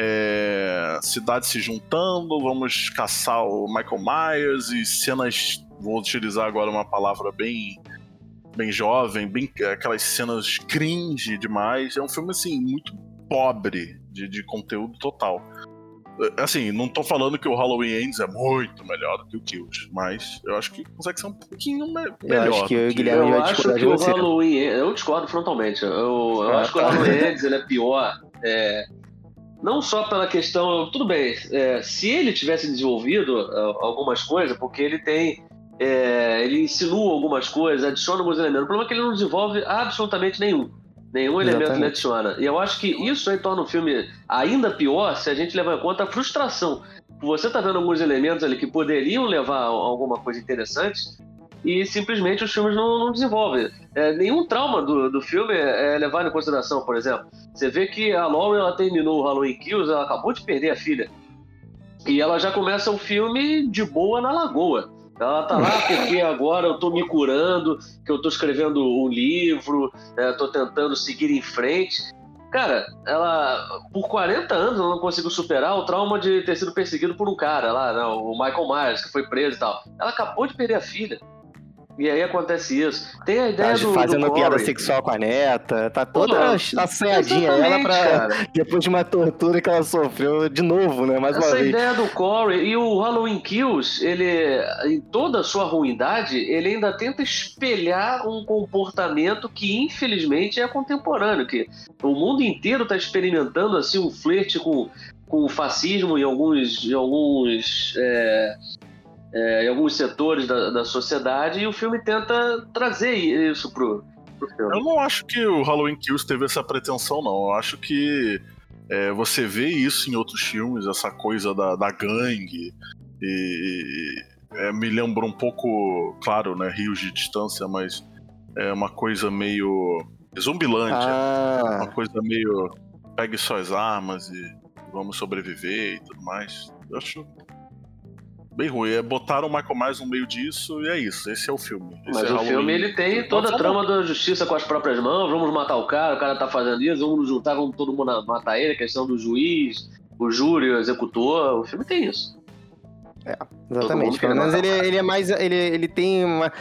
É, 0.01 0.99
cidade 1.03 1.47
se 1.47 1.61
juntando, 1.61 2.41
vamos 2.41 2.89
caçar 2.91 3.45
o 3.45 3.67
Michael 3.67 4.01
Myers 4.01 4.71
e 4.71 4.87
cenas. 4.87 5.63
Vou 5.79 5.99
utilizar 5.99 6.47
agora 6.47 6.71
uma 6.71 6.87
palavra 6.87 7.31
bem. 7.31 7.79
Bem 8.57 8.73
jovem, 8.73 9.29
bem 9.29 9.53
aquelas 9.71 10.01
cenas 10.01 10.57
cringe 10.57 11.37
demais. 11.37 11.97
É 11.99 12.03
um 12.03 12.09
filme 12.09 12.31
assim 12.31 12.59
muito 12.59 12.97
pobre 13.29 14.01
de, 14.11 14.27
de 14.27 14.43
conteúdo 14.43 14.99
total. 14.99 15.45
Assim, 16.37 16.73
não 16.73 16.89
tô 16.89 17.03
falando 17.05 17.39
que 17.39 17.49
o 17.49 17.55
Halloween 17.55 18.03
Ends 18.03 18.19
é 18.21 18.27
muito 18.27 18.85
melhor 18.87 19.19
do 19.19 19.27
que 19.27 19.37
o 19.37 19.41
Kills, 19.41 19.89
mas 19.93 20.41
eu 20.45 20.57
acho 20.57 20.73
que 20.73 20.85
consegue 20.97 21.21
ser 21.21 21.27
um 21.29 21.33
pouquinho 21.33 21.87
me- 21.87 22.13
melhor. 22.25 22.49
acho 22.49 22.67
que 22.67 22.75
eu 22.75 22.89
o 22.91 22.95
Guilherme 22.95 23.23
Eu 23.23 23.31
vai 23.31 23.39
acho 23.41 23.55
discordar 23.55 23.75
que 23.81 23.87
de 23.87 23.87
o 23.87 23.99
você. 23.99 24.11
Halloween. 24.11 24.57
Eu 24.59 24.95
discordo 24.95 25.29
frontalmente. 25.29 25.83
Eu, 25.85 25.91
eu 25.93 26.43
Ah, 26.53 26.61
acho 26.61 26.73
que 26.73 26.79
o 26.79 26.83
tá. 26.83 26.91
Halloween 26.91 27.19
Ends 27.31 27.45
ele 27.45 27.55
é 27.55 27.63
pior. 27.67 28.15
é, 28.45 28.85
não 29.63 29.81
só 29.83 30.05
pela 30.09 30.27
questão. 30.27 30.91
Tudo 30.91 31.07
bem, 31.07 31.35
é, 31.53 31.83
se 31.83 32.09
ele 32.11 32.33
tivesse 32.33 32.67
desenvolvido 32.69 33.41
é, 33.41 33.61
algumas 33.81 34.23
coisas, 34.23 34.57
porque 34.57 34.83
ele 34.83 34.99
tem. 35.01 35.45
é, 35.81 36.45
ele 36.45 36.63
insinua 36.63 37.13
algumas 37.13 37.49
coisas, 37.49 37.87
adiciona 37.87 38.21
alguns 38.21 38.39
elementos. 38.39 38.65
O 38.65 38.67
problema 38.67 38.85
é 38.85 38.89
que 38.89 38.95
ele 38.95 39.03
não 39.03 39.13
desenvolve 39.13 39.63
absolutamente 39.65 40.41
nenhum. 40.41 40.69
Nenhum 41.13 41.41
elemento 41.41 41.63
Exatamente. 41.63 41.87
adiciona. 41.87 42.37
E 42.39 42.45
eu 42.45 42.59
acho 42.59 42.79
que 42.81 42.89
isso 42.89 43.31
aí 43.31 43.39
torna 43.39 43.63
o 43.63 43.67
filme 43.67 44.09
ainda 44.29 44.71
pior 44.71 45.15
se 45.17 45.31
a 45.31 45.35
gente 45.35 45.57
levar 45.57 45.77
em 45.77 45.81
conta 45.81 46.05
a 46.05 46.07
frustração. 46.07 46.83
Você 47.21 47.51
tá 47.51 47.61
vendo 47.61 47.79
alguns 47.79 48.01
elementos 48.01 48.45
ali 48.45 48.57
que 48.57 48.67
poderiam 48.67 49.25
levar 49.25 49.61
a 49.61 49.67
alguma 49.67 50.19
coisa 50.19 50.39
interessante 50.39 51.01
e 51.65 51.85
simplesmente 51.85 52.45
os 52.45 52.53
filmes 52.53 52.77
não, 52.77 52.99
não 52.99 53.13
desenvolvem. 53.13 53.71
É, 53.95 54.13
nenhum 54.13 54.47
trauma 54.47 54.83
do, 54.83 55.11
do 55.11 55.21
filme 55.21 55.55
é, 55.55 55.95
é 55.95 55.99
levado 55.99 56.29
em 56.29 56.33
consideração, 56.33 56.85
por 56.85 56.97
exemplo. 56.97 57.27
Você 57.55 57.69
vê 57.69 57.87
que 57.87 58.13
a 58.13 58.27
Lauren 58.27 58.61
ela 58.61 58.77
terminou 58.77 59.21
o 59.21 59.25
Halloween 59.25 59.59
Kills, 59.59 59.91
ela 59.91 60.05
acabou 60.05 60.33
de 60.33 60.43
perder 60.43 60.71
a 60.71 60.77
filha. 60.77 61.11
E 62.07 62.21
ela 62.21 62.39
já 62.39 62.53
começa 62.53 62.91
o 62.91 62.99
filme 62.99 63.67
de 63.69 63.85
boa 63.85 64.21
na 64.21 64.31
lagoa. 64.31 64.91
Ela 65.21 65.43
tá 65.45 65.59
lá 65.59 65.71
porque 65.87 66.21
agora 66.21 66.67
eu 66.67 66.79
tô 66.79 66.91
me 66.91 67.07
curando, 67.07 67.79
que 68.05 68.13
eu 68.13 68.21
tô 68.23 68.29
escrevendo 68.29 68.81
um 68.81 69.09
livro, 69.09 69.93
é, 70.17 70.33
tô 70.33 70.49
tentando 70.49 70.95
seguir 70.95 71.31
em 71.31 71.43
frente. 71.43 72.03
Cara, 72.51 72.87
ela, 73.07 73.83
por 73.93 74.09
40 74.09 74.55
anos, 74.55 74.81
ela 74.81 74.89
não 74.89 75.01
conseguiu 75.01 75.31
superar 75.31 75.77
o 75.77 75.85
trauma 75.85 76.19
de 76.19 76.43
ter 76.43 76.57
sido 76.57 76.73
perseguido 76.73 77.15
por 77.15 77.29
um 77.29 77.37
cara 77.37 77.73
lá, 77.73 77.93
né, 77.93 78.03
o 78.05 78.31
Michael 78.33 78.69
Myers, 78.69 79.05
que 79.05 79.13
foi 79.13 79.27
preso 79.27 79.57
e 79.57 79.61
tal. 79.61 79.83
Ela 80.01 80.11
acabou 80.11 80.47
de 80.47 80.55
perder 80.55 80.75
a 80.75 80.81
filha. 80.81 81.21
E 81.99 82.09
aí 82.09 82.23
acontece 82.23 82.81
isso. 82.81 83.09
Tem 83.27 83.41
a 83.41 83.51
ideia 83.51 83.73
Tá 83.77 83.79
do. 83.85 83.93
fazendo 83.93 84.27
do 84.27 84.33
piada 84.33 84.59
sexual 84.59 85.03
com 85.03 85.11
a 85.11 85.19
neta, 85.19 85.91
tá 85.91 86.07
toda 86.07 86.55
assanhadinha 86.55 87.51
ela 87.51 87.81
pra. 87.83 87.95
cara. 87.99 88.49
Depois 88.55 88.83
de 88.83 88.89
uma 88.89 89.05
tortura 89.05 89.61
que 89.61 89.69
ela 89.69 89.83
sofreu 89.83 90.49
de 90.49 90.63
novo, 90.63 91.05
né? 91.07 91.19
Mais 91.19 91.37
uma 91.37 91.45
Essa 91.47 91.57
vez. 91.57 91.69
ideia 91.71 91.95
do 91.95 92.07
Corey 92.11 92.65
e 92.69 92.77
o 92.77 93.01
Halloween 93.01 93.41
Kills, 93.41 94.05
ele, 94.07 94.61
em 94.87 95.01
toda 95.01 95.41
a 95.41 95.43
sua 95.45 95.65
ruindade, 95.65 96.37
ele 96.39 96.69
ainda 96.69 96.93
tenta 96.97 97.21
espelhar 97.23 98.29
um 98.29 98.45
comportamento 98.45 99.49
que 99.49 99.77
infelizmente 99.83 100.61
é 100.61 100.69
contemporâneo, 100.69 101.47
que 101.47 101.67
o 102.03 102.09
mundo 102.15 102.43
inteiro 102.43 102.85
está 102.85 102.97
experimentando 102.97 103.77
assim 103.77 103.99
um 103.99 104.11
flerte 104.11 104.59
com, 104.61 104.89
com 105.27 105.45
o 105.45 105.49
fascismo 105.49 106.17
em 106.17 106.23
alguns, 106.23 106.91
alguns, 106.93 107.95
é, 107.97 108.57
é, 109.33 109.65
em 109.65 109.69
alguns 109.69 109.97
setores 109.97 110.47
da, 110.47 110.71
da 110.71 110.85
sociedade 110.85 111.61
e 111.61 111.67
o 111.67 111.73
filme 111.73 111.99
tenta 112.03 112.67
trazer 112.73 113.15
isso 113.15 113.73
pro, 113.73 114.05
pro 114.39 114.49
filme. 114.49 114.77
Eu 114.77 114.83
não 114.83 114.99
acho 115.01 115.25
que 115.27 115.45
o 115.45 115.63
Halloween 115.63 115.97
Kills 115.97 116.27
teve 116.27 116.45
essa 116.45 116.63
pretensão, 116.63 117.23
não. 117.23 117.49
Eu 117.49 117.53
acho 117.53 117.77
que 117.77 118.41
é, 118.91 119.13
você 119.13 119.47
vê 119.47 119.69
isso 119.69 120.11
em 120.11 120.17
outros 120.17 120.41
filmes, 120.43 120.87
essa 120.87 121.11
coisa 121.11 121.55
da, 121.55 121.77
da 121.77 121.91
gangue. 121.91 122.73
E 123.21 124.25
é, 124.55 124.73
me 124.73 124.89
lembra 124.89 125.25
um 125.27 125.33
pouco, 125.33 126.17
claro, 126.23 126.57
né, 126.57 126.71
rios 126.71 126.99
de 126.99 127.13
distância, 127.13 127.69
mas 127.69 128.03
é 128.57 128.73
uma 128.73 128.89
coisa 128.89 129.31
meio 129.31 130.07
Zumbilândia. 130.39 130.97
Uma 130.97 131.85
Ah, 131.85 131.93
coisa 131.95 132.21
meio 132.23 132.71
pegue 133.17 133.37
suas 133.37 133.73
armas 133.73 134.29
e 134.31 134.57
vamos 134.93 135.17
sobreviver 135.17 135.97
e 135.97 136.01
tudo 136.01 136.23
mais. 136.23 136.73
Eu 136.91 136.99
acho 136.99 137.27
bem 138.59 138.69
ruim. 138.69 138.91
É, 138.91 139.01
botaram 139.01 139.47
o 139.47 139.51
Michael 139.51 139.79
Myers 139.79 140.01
no 140.01 140.07
meio 140.07 140.27
disso 140.27 140.83
e 140.83 140.89
é 140.89 140.99
isso. 140.99 141.31
Esse 141.31 141.49
é 141.49 141.53
o 141.53 141.57
filme. 141.57 141.95
Esse 142.09 142.11
Mas 142.13 142.25
é 142.25 142.27
o 142.27 142.29
Halloween. 142.31 142.49
filme 142.49 142.73
ele 142.73 142.93
tem 142.93 143.29
toda 143.29 143.55
a 143.55 143.57
trama 143.57 143.87
da 143.87 144.03
justiça 144.03 144.45
com 144.45 144.57
as 144.57 144.65
próprias 144.65 145.01
mãos, 145.01 145.31
vamos 145.31 145.55
matar 145.55 145.77
o 145.77 145.87
cara, 145.87 146.17
o 146.17 146.19
cara 146.19 146.35
tá 146.35 146.49
fazendo 146.49 146.83
isso, 146.83 147.01
vamos 147.01 147.21
nos 147.21 147.29
juntar, 147.29 147.55
vamos 147.55 147.77
todo 147.77 147.93
mundo 147.93 148.27
matar 148.27 148.59
ele, 148.59 148.73
a 148.73 148.77
questão 148.77 149.07
do 149.07 149.17
juiz, 149.17 149.89
o 150.19 150.29
júri, 150.33 150.71
o 150.71 150.79
executor, 150.79 151.61
o 151.61 151.65
filme 151.65 151.85
tem 151.85 152.07
isso. 152.07 152.37
Mundo 153.71 153.81
exatamente. 153.81 154.19
Pelo 154.19 154.35
menos 154.35 154.55
ele, 154.55 154.69
cara. 154.69 154.87
ele 154.87 154.97
é 154.97 155.03
mais. 155.03 155.31
Ele, 155.31 155.55
ele 155.55 155.89
tem 155.89 156.25
uma. 156.25 156.53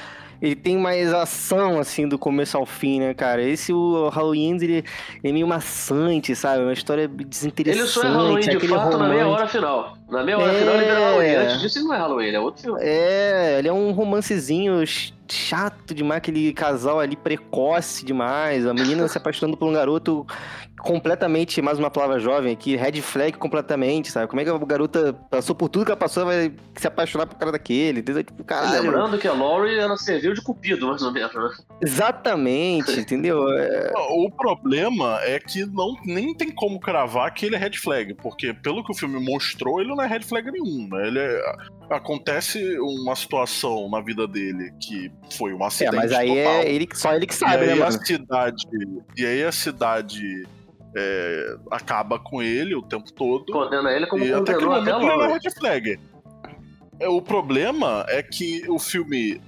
Ele 0.42 0.56
tem 0.56 0.78
mais 0.78 1.14
ação, 1.14 1.80
assim, 1.80 2.08
do 2.08 2.18
começo 2.18 2.58
ao 2.58 2.66
fim, 2.66 3.00
né, 3.00 3.14
cara? 3.14 3.42
Esse, 3.42 3.74
o 3.74 4.10
Halloween, 4.10 4.56
ele, 4.56 4.66
ele 4.66 4.86
é 5.24 5.32
meio 5.32 5.48
maçante, 5.48 6.36
sabe? 6.36 6.64
Uma 6.64 6.74
história 6.74 7.08
desinteressante. 7.08 7.84
Ele 7.84 7.88
só 7.88 8.04
é 8.04 8.12
Halloween 8.12 8.42
de 8.42 8.68
fato 8.68 8.84
romance. 8.84 8.98
na 8.98 9.10
meia 9.10 9.28
hora 9.28 9.48
final. 9.48 9.98
Na 10.10 10.24
meia 10.24 10.38
hora 10.38 10.52
é... 10.52 10.60
final 10.60 10.76
ele 10.76 10.86
vira 10.86 11.00
Halloween. 11.00 11.36
Antes 11.36 11.62
disso 11.62 11.80
ele 11.80 11.86
não 11.86 11.94
é 11.94 11.98
Halloween, 11.98 12.32
é 12.32 12.40
outro 12.40 12.62
filme. 12.64 12.80
É, 12.82 13.56
ele 13.60 13.68
é 13.68 13.74
um 13.74 13.92
romancezinho 13.92 14.84
chato 15.30 15.94
demais, 15.94 16.20
aquele 16.20 16.54
casal 16.54 17.00
ali 17.00 17.16
precoce 17.16 18.06
demais, 18.06 18.66
a 18.66 18.74
menina 18.74 19.08
se 19.08 19.18
apaixonando 19.18 19.58
por 19.58 19.68
um 19.68 19.74
garoto 19.74 20.26
completamente, 20.80 21.62
mais 21.62 21.80
uma 21.80 21.90
palavra 21.90 22.20
jovem 22.20 22.54
aqui, 22.54 22.76
red 22.76 23.02
flag 23.02 23.38
completamente, 23.38 24.12
sabe? 24.12 24.28
Como 24.28 24.40
é 24.40 24.44
que 24.44 24.50
a 24.50 24.58
garota 24.58 25.14
passou 25.30 25.56
por 25.56 25.70
tudo 25.70 25.86
que 25.86 25.92
ela 25.92 26.00
passou, 26.00 26.26
vai 26.26 26.54
se 26.76 26.88
apaixonar 26.88 27.26
por 27.26 27.38
cara 27.38 27.52
daquele, 27.52 28.00
entendeu? 28.00 28.24
Tipo, 28.24 28.44
caralho. 28.44 28.84
Lembrando 28.84 29.18
que 29.18 29.28
a 29.28 29.34
Laurie, 29.34 29.78
ela 29.78 29.98
serviu 29.98 30.34
de 30.34 30.42
cupido, 30.42 30.88
mais 30.88 31.02
ou 31.02 31.12
menos, 31.12 31.34
né? 31.34 31.50
Exatamente, 31.82 32.92
entendeu? 33.00 33.48
É... 33.50 33.92
O 34.12 34.30
problema 34.30 35.20
é 35.24 35.40
que 35.40 35.66
não, 35.66 35.96
nem 36.06 36.34
tem 36.34 36.52
como 36.52 36.80
cravar 36.80 37.34
que 37.34 37.46
ele 37.46 37.56
é 37.56 37.60
red 37.60 37.78
flag, 37.78 38.14
porque 38.16 38.54
pelo 38.54 38.84
que 38.84 38.92
o 38.92 38.96
filme 38.96 39.20
mostrou, 39.20 39.82
ele 39.82 39.90
não 39.90 40.02
é 40.02 40.08
red 40.08 40.22
flag 40.22 40.50
nenhum, 40.52 40.88
né? 40.90 41.08
Ele 41.08 41.20
é... 41.20 41.42
Acontece 41.90 42.78
uma 42.80 43.16
situação 43.16 43.90
na 43.90 44.02
vida 44.02 44.28
dele 44.28 44.74
que 44.78 45.10
foi 45.32 45.54
um 45.54 45.64
acidente 45.64 45.96
É, 45.96 46.00
mas 46.00 46.12
aí 46.12 46.28
total. 46.28 46.54
é 46.54 46.70
ele, 46.70 46.90
só 46.94 47.14
ele 47.14 47.26
que 47.26 47.34
sabe, 47.34 47.64
e 47.64 47.68
né, 47.68 47.76
mano? 47.76 47.86
A 47.86 47.92
cidade, 47.92 48.68
e 49.16 49.26
aí 49.26 49.44
a 49.44 49.52
cidade 49.54 50.46
é, 50.98 51.58
acaba 51.70 52.18
com 52.18 52.42
ele 52.42 52.74
o 52.76 52.82
tempo 52.82 53.12
todo. 53.14 53.46
Condena 53.52 53.92
ele 53.92 54.08
como 54.08 54.24
e 54.24 54.34
até, 54.34 54.54
até 54.54 54.66
logo. 54.66 55.34
Red 55.34 55.52
flag. 55.52 56.00
É, 57.00 57.08
o 57.08 57.22
problema 57.22 58.04
é 58.10 58.24
que 58.24 58.68
o 58.68 58.80
filme, 58.80 59.40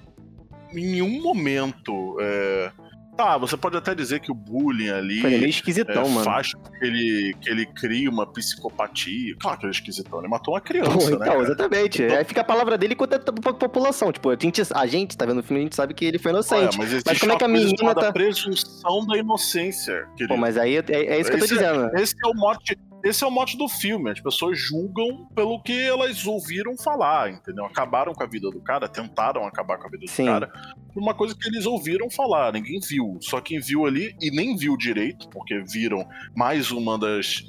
em 0.71 1.01
um 1.01 1.21
momento, 1.21 2.17
é, 2.21 2.71
Tá, 3.19 3.37
você 3.37 3.57
pode 3.57 3.75
até 3.75 3.93
dizer 3.93 4.21
que 4.21 4.31
o 4.31 4.33
bullying 4.33 4.91
ali 4.91 5.19
Foi 5.19 5.31
meio 5.31 5.49
esquisitão, 5.49 6.03
é, 6.03 6.09
mano. 6.09 6.23
faz 6.23 6.53
que 6.53 6.85
ele, 6.85 7.35
que 7.41 7.49
ele 7.49 7.65
cria 7.65 8.09
uma 8.09 8.25
psicopatia. 8.25 9.35
Claro 9.41 9.57
que 9.57 9.65
ele 9.65 9.71
é 9.71 9.75
esquisitão, 9.75 10.19
ele 10.19 10.29
matou 10.29 10.53
uma 10.53 10.61
criança, 10.61 10.91
Pô, 10.91 11.03
então, 11.03 11.19
né? 11.19 11.43
exatamente. 11.43 12.01
Então... 12.01 12.17
Aí 12.17 12.23
fica 12.23 12.39
a 12.39 12.45
palavra 12.45 12.77
dele 12.77 12.95
contra 12.95 13.17
a 13.17 13.53
população. 13.53 14.09
Tipo, 14.13 14.29
a 14.29 14.37
gente, 14.39 14.61
a 14.73 14.87
gente 14.87 15.17
tá 15.17 15.25
vendo 15.25 15.39
o 15.39 15.43
filme, 15.43 15.59
a 15.59 15.63
gente 15.63 15.75
sabe 15.75 15.93
que 15.93 16.05
ele 16.05 16.17
foi 16.17 16.31
inocente. 16.31 16.75
É, 16.75 16.77
mas, 16.77 17.03
mas 17.05 17.19
como 17.19 17.33
é 17.33 17.35
que 17.35 17.43
a 17.43 17.47
menina 17.49 17.93
tá. 17.93 18.13
presunção 18.13 19.05
da 19.05 19.17
inocência. 19.17 20.07
Querido. 20.15 20.33
Pô, 20.33 20.37
mas 20.39 20.57
aí 20.57 20.77
é, 20.77 20.85
é 20.87 21.19
isso 21.19 21.29
que 21.29 21.35
esse, 21.35 21.55
eu 21.55 21.59
tô 21.59 21.65
dizendo. 21.73 21.99
Esse 21.99 22.15
é 22.23 22.27
o 22.29 22.33
mote 22.33 22.73
esse 23.03 23.23
é 23.23 23.27
o 23.27 23.31
mote 23.31 23.57
do 23.57 23.67
filme. 23.67 24.11
As 24.11 24.19
pessoas 24.19 24.59
julgam 24.59 25.27
pelo 25.35 25.61
que 25.61 25.79
elas 25.81 26.25
ouviram 26.25 26.77
falar, 26.77 27.31
entendeu? 27.31 27.65
Acabaram 27.65 28.13
com 28.13 28.23
a 28.23 28.27
vida 28.27 28.49
do 28.49 28.61
cara, 28.61 28.87
tentaram 28.87 29.45
acabar 29.45 29.77
com 29.77 29.87
a 29.87 29.89
vida 29.89 30.05
Sim. 30.07 30.25
do 30.25 30.31
cara 30.31 30.51
por 30.93 31.01
uma 31.01 31.13
coisa 31.13 31.35
que 31.35 31.47
eles 31.47 31.65
ouviram 31.65 32.09
falar, 32.09 32.53
ninguém 32.53 32.79
viu. 32.79 33.17
Só 33.21 33.39
quem 33.39 33.59
viu 33.59 33.85
ali, 33.85 34.15
e 34.21 34.29
nem 34.29 34.55
viu 34.55 34.75
direito, 34.75 35.29
porque 35.29 35.63
viram 35.67 36.05
mais 36.35 36.71
uma 36.71 36.97
das. 36.97 37.43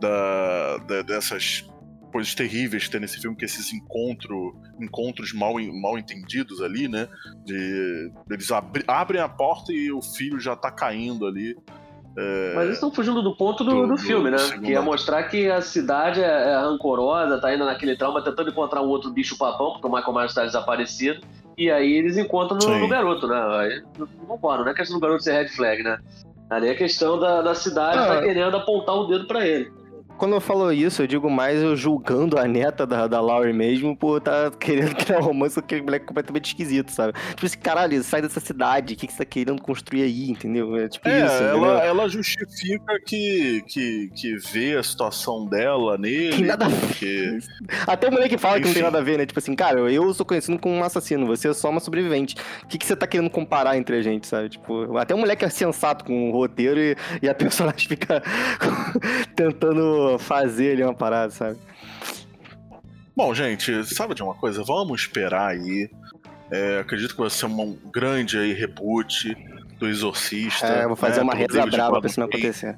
Da, 0.00 0.76
da, 0.78 1.02
dessas 1.02 1.66
coisas 2.12 2.34
terríveis 2.34 2.84
que 2.84 2.90
tem 2.90 3.00
nesse 3.00 3.20
filme, 3.20 3.36
que 3.36 3.44
esses 3.44 3.72
encontro, 3.72 4.60
encontros 4.80 5.32
mal, 5.32 5.54
mal 5.80 5.96
entendidos 5.96 6.60
ali, 6.60 6.88
né? 6.88 7.08
De, 7.44 8.12
eles 8.30 8.50
abri, 8.50 8.84
abrem 8.86 9.20
a 9.20 9.28
porta 9.28 9.72
e 9.72 9.90
o 9.90 10.02
filho 10.02 10.38
já 10.38 10.56
tá 10.56 10.70
caindo 10.70 11.26
ali. 11.26 11.56
É... 12.16 12.52
Mas 12.54 12.64
eles 12.64 12.76
estão 12.76 12.92
fugindo 12.92 13.22
do 13.22 13.34
ponto 13.34 13.64
do, 13.64 13.70
do, 13.70 13.86
do 13.88 13.96
filme, 13.96 14.30
né? 14.30 14.38
Que 14.62 14.74
é 14.74 14.80
mostrar 14.80 15.24
que 15.24 15.50
a 15.50 15.60
cidade 15.60 16.20
é, 16.20 16.52
é 16.52 16.56
rancorosa, 16.56 17.40
tá 17.40 17.52
indo 17.54 17.64
naquele 17.64 17.96
trauma, 17.96 18.22
tentando 18.22 18.50
encontrar 18.50 18.82
um 18.82 18.88
outro 18.88 19.10
bicho 19.10 19.36
papão, 19.36 19.72
porque 19.72 19.86
o 19.86 19.90
Michael 19.90 20.12
Myers 20.12 20.30
está 20.30 20.44
desaparecido. 20.44 21.20
E 21.56 21.70
aí 21.70 21.92
eles 21.92 22.16
encontram 22.16 22.58
no, 22.58 22.78
no 22.78 22.88
garoto, 22.88 23.26
né? 23.26 23.36
Aí 23.36 23.82
não 23.98 24.06
concordo, 24.26 24.64
não 24.64 24.72
é 24.72 24.74
questão 24.74 24.98
do 24.98 25.00
garoto 25.00 25.22
ser 25.22 25.32
red 25.32 25.48
flag, 25.48 25.82
né? 25.82 25.98
Ali 26.50 26.68
é 26.68 26.74
questão 26.74 27.18
da, 27.18 27.42
da 27.42 27.54
cidade 27.54 27.98
ah, 27.98 28.06
tá 28.06 28.22
querendo 28.22 28.56
apontar 28.56 28.94
o 28.94 29.06
dedo 29.06 29.26
para 29.26 29.46
ele. 29.46 29.72
Quando 30.16 30.34
eu 30.34 30.40
falo 30.40 30.72
isso, 30.72 31.02
eu 31.02 31.06
digo 31.06 31.28
mais 31.28 31.60
eu 31.60 31.76
julgando 31.76 32.38
a 32.38 32.46
neta 32.46 32.86
da, 32.86 33.06
da 33.06 33.20
Laurie 33.20 33.52
mesmo 33.52 33.96
por 33.96 34.18
estar 34.18 34.50
tá 34.50 34.56
querendo 34.56 34.94
criar 34.96 35.18
um 35.18 35.22
romance 35.22 35.54
com 35.54 35.60
aquele 35.60 35.82
moleque 35.82 36.06
completamente 36.06 36.46
esquisito, 36.46 36.90
sabe? 36.90 37.12
Tipo 37.30 37.46
assim, 37.46 37.58
caralho, 37.58 38.02
sai 38.02 38.22
dessa 38.22 38.40
cidade, 38.40 38.94
o 38.94 38.96
que, 38.96 39.06
que 39.06 39.12
você 39.12 39.18
tá 39.18 39.24
querendo 39.24 39.60
construir 39.60 40.02
aí, 40.02 40.30
entendeu? 40.30 40.76
É 40.76 40.88
tipo 40.88 41.08
é, 41.08 41.24
isso. 41.24 41.42
Ela, 41.42 41.84
ela 41.84 42.08
justifica 42.08 42.98
que, 43.04 43.62
que, 43.66 44.10
que 44.14 44.36
vê 44.36 44.76
a 44.76 44.82
situação 44.82 45.46
dela 45.46 45.98
nele. 45.98 46.36
Que 46.36 46.42
nada 46.42 46.66
porque... 46.68 47.38
Até 47.86 48.08
o 48.08 48.12
moleque 48.12 48.38
fala 48.38 48.58
Enfim. 48.58 48.62
que 48.62 48.68
não 48.68 48.74
tem 48.74 48.82
nada 48.82 48.98
a 48.98 49.02
ver, 49.02 49.18
né? 49.18 49.26
Tipo 49.26 49.38
assim, 49.38 49.54
cara, 49.54 49.80
eu 49.80 50.12
sou 50.14 50.24
conhecido 50.24 50.58
como 50.58 50.74
um 50.74 50.84
assassino, 50.84 51.26
você 51.26 51.48
é 51.48 51.54
só 51.54 51.70
uma 51.70 51.80
sobrevivente. 51.80 52.36
O 52.62 52.66
que, 52.66 52.78
que 52.78 52.86
você 52.86 52.94
tá 52.94 53.06
querendo 53.06 53.30
comparar 53.30 53.76
entre 53.76 53.96
a 53.96 54.02
gente, 54.02 54.26
sabe? 54.26 54.48
Tipo, 54.48 54.96
até 54.96 55.14
o 55.14 55.18
moleque 55.18 55.44
é 55.44 55.48
sensato 55.48 56.04
com 56.04 56.30
o 56.30 56.32
roteiro 56.32 56.78
e, 56.78 56.96
e 57.22 57.28
a 57.28 57.34
personagem 57.34 57.88
fica 57.88 58.22
tentando 59.34 60.03
fazer 60.18 60.72
ali 60.72 60.82
uma 60.82 60.94
parada, 60.94 61.30
sabe? 61.30 61.58
Bom, 63.16 63.32
gente, 63.34 63.84
sabe 63.84 64.14
de 64.14 64.22
uma 64.22 64.34
coisa? 64.34 64.62
Vamos 64.64 65.02
esperar 65.02 65.50
aí. 65.50 65.88
É, 66.50 66.80
acredito 66.80 67.14
que 67.14 67.20
vai 67.20 67.30
ser 67.30 67.46
um 67.46 67.78
grande 67.92 68.38
aí 68.38 68.52
reboot 68.52 69.34
do 69.78 69.88
Exorcista. 69.88 70.66
É, 70.66 70.86
vou 70.86 70.96
fazer 70.96 71.18
né, 71.18 71.22
uma 71.22 71.34
reza 71.34 71.66
brava 71.66 72.00
pra 72.00 72.10
isso 72.10 72.18
não 72.18 72.26
acontecer. 72.26 72.76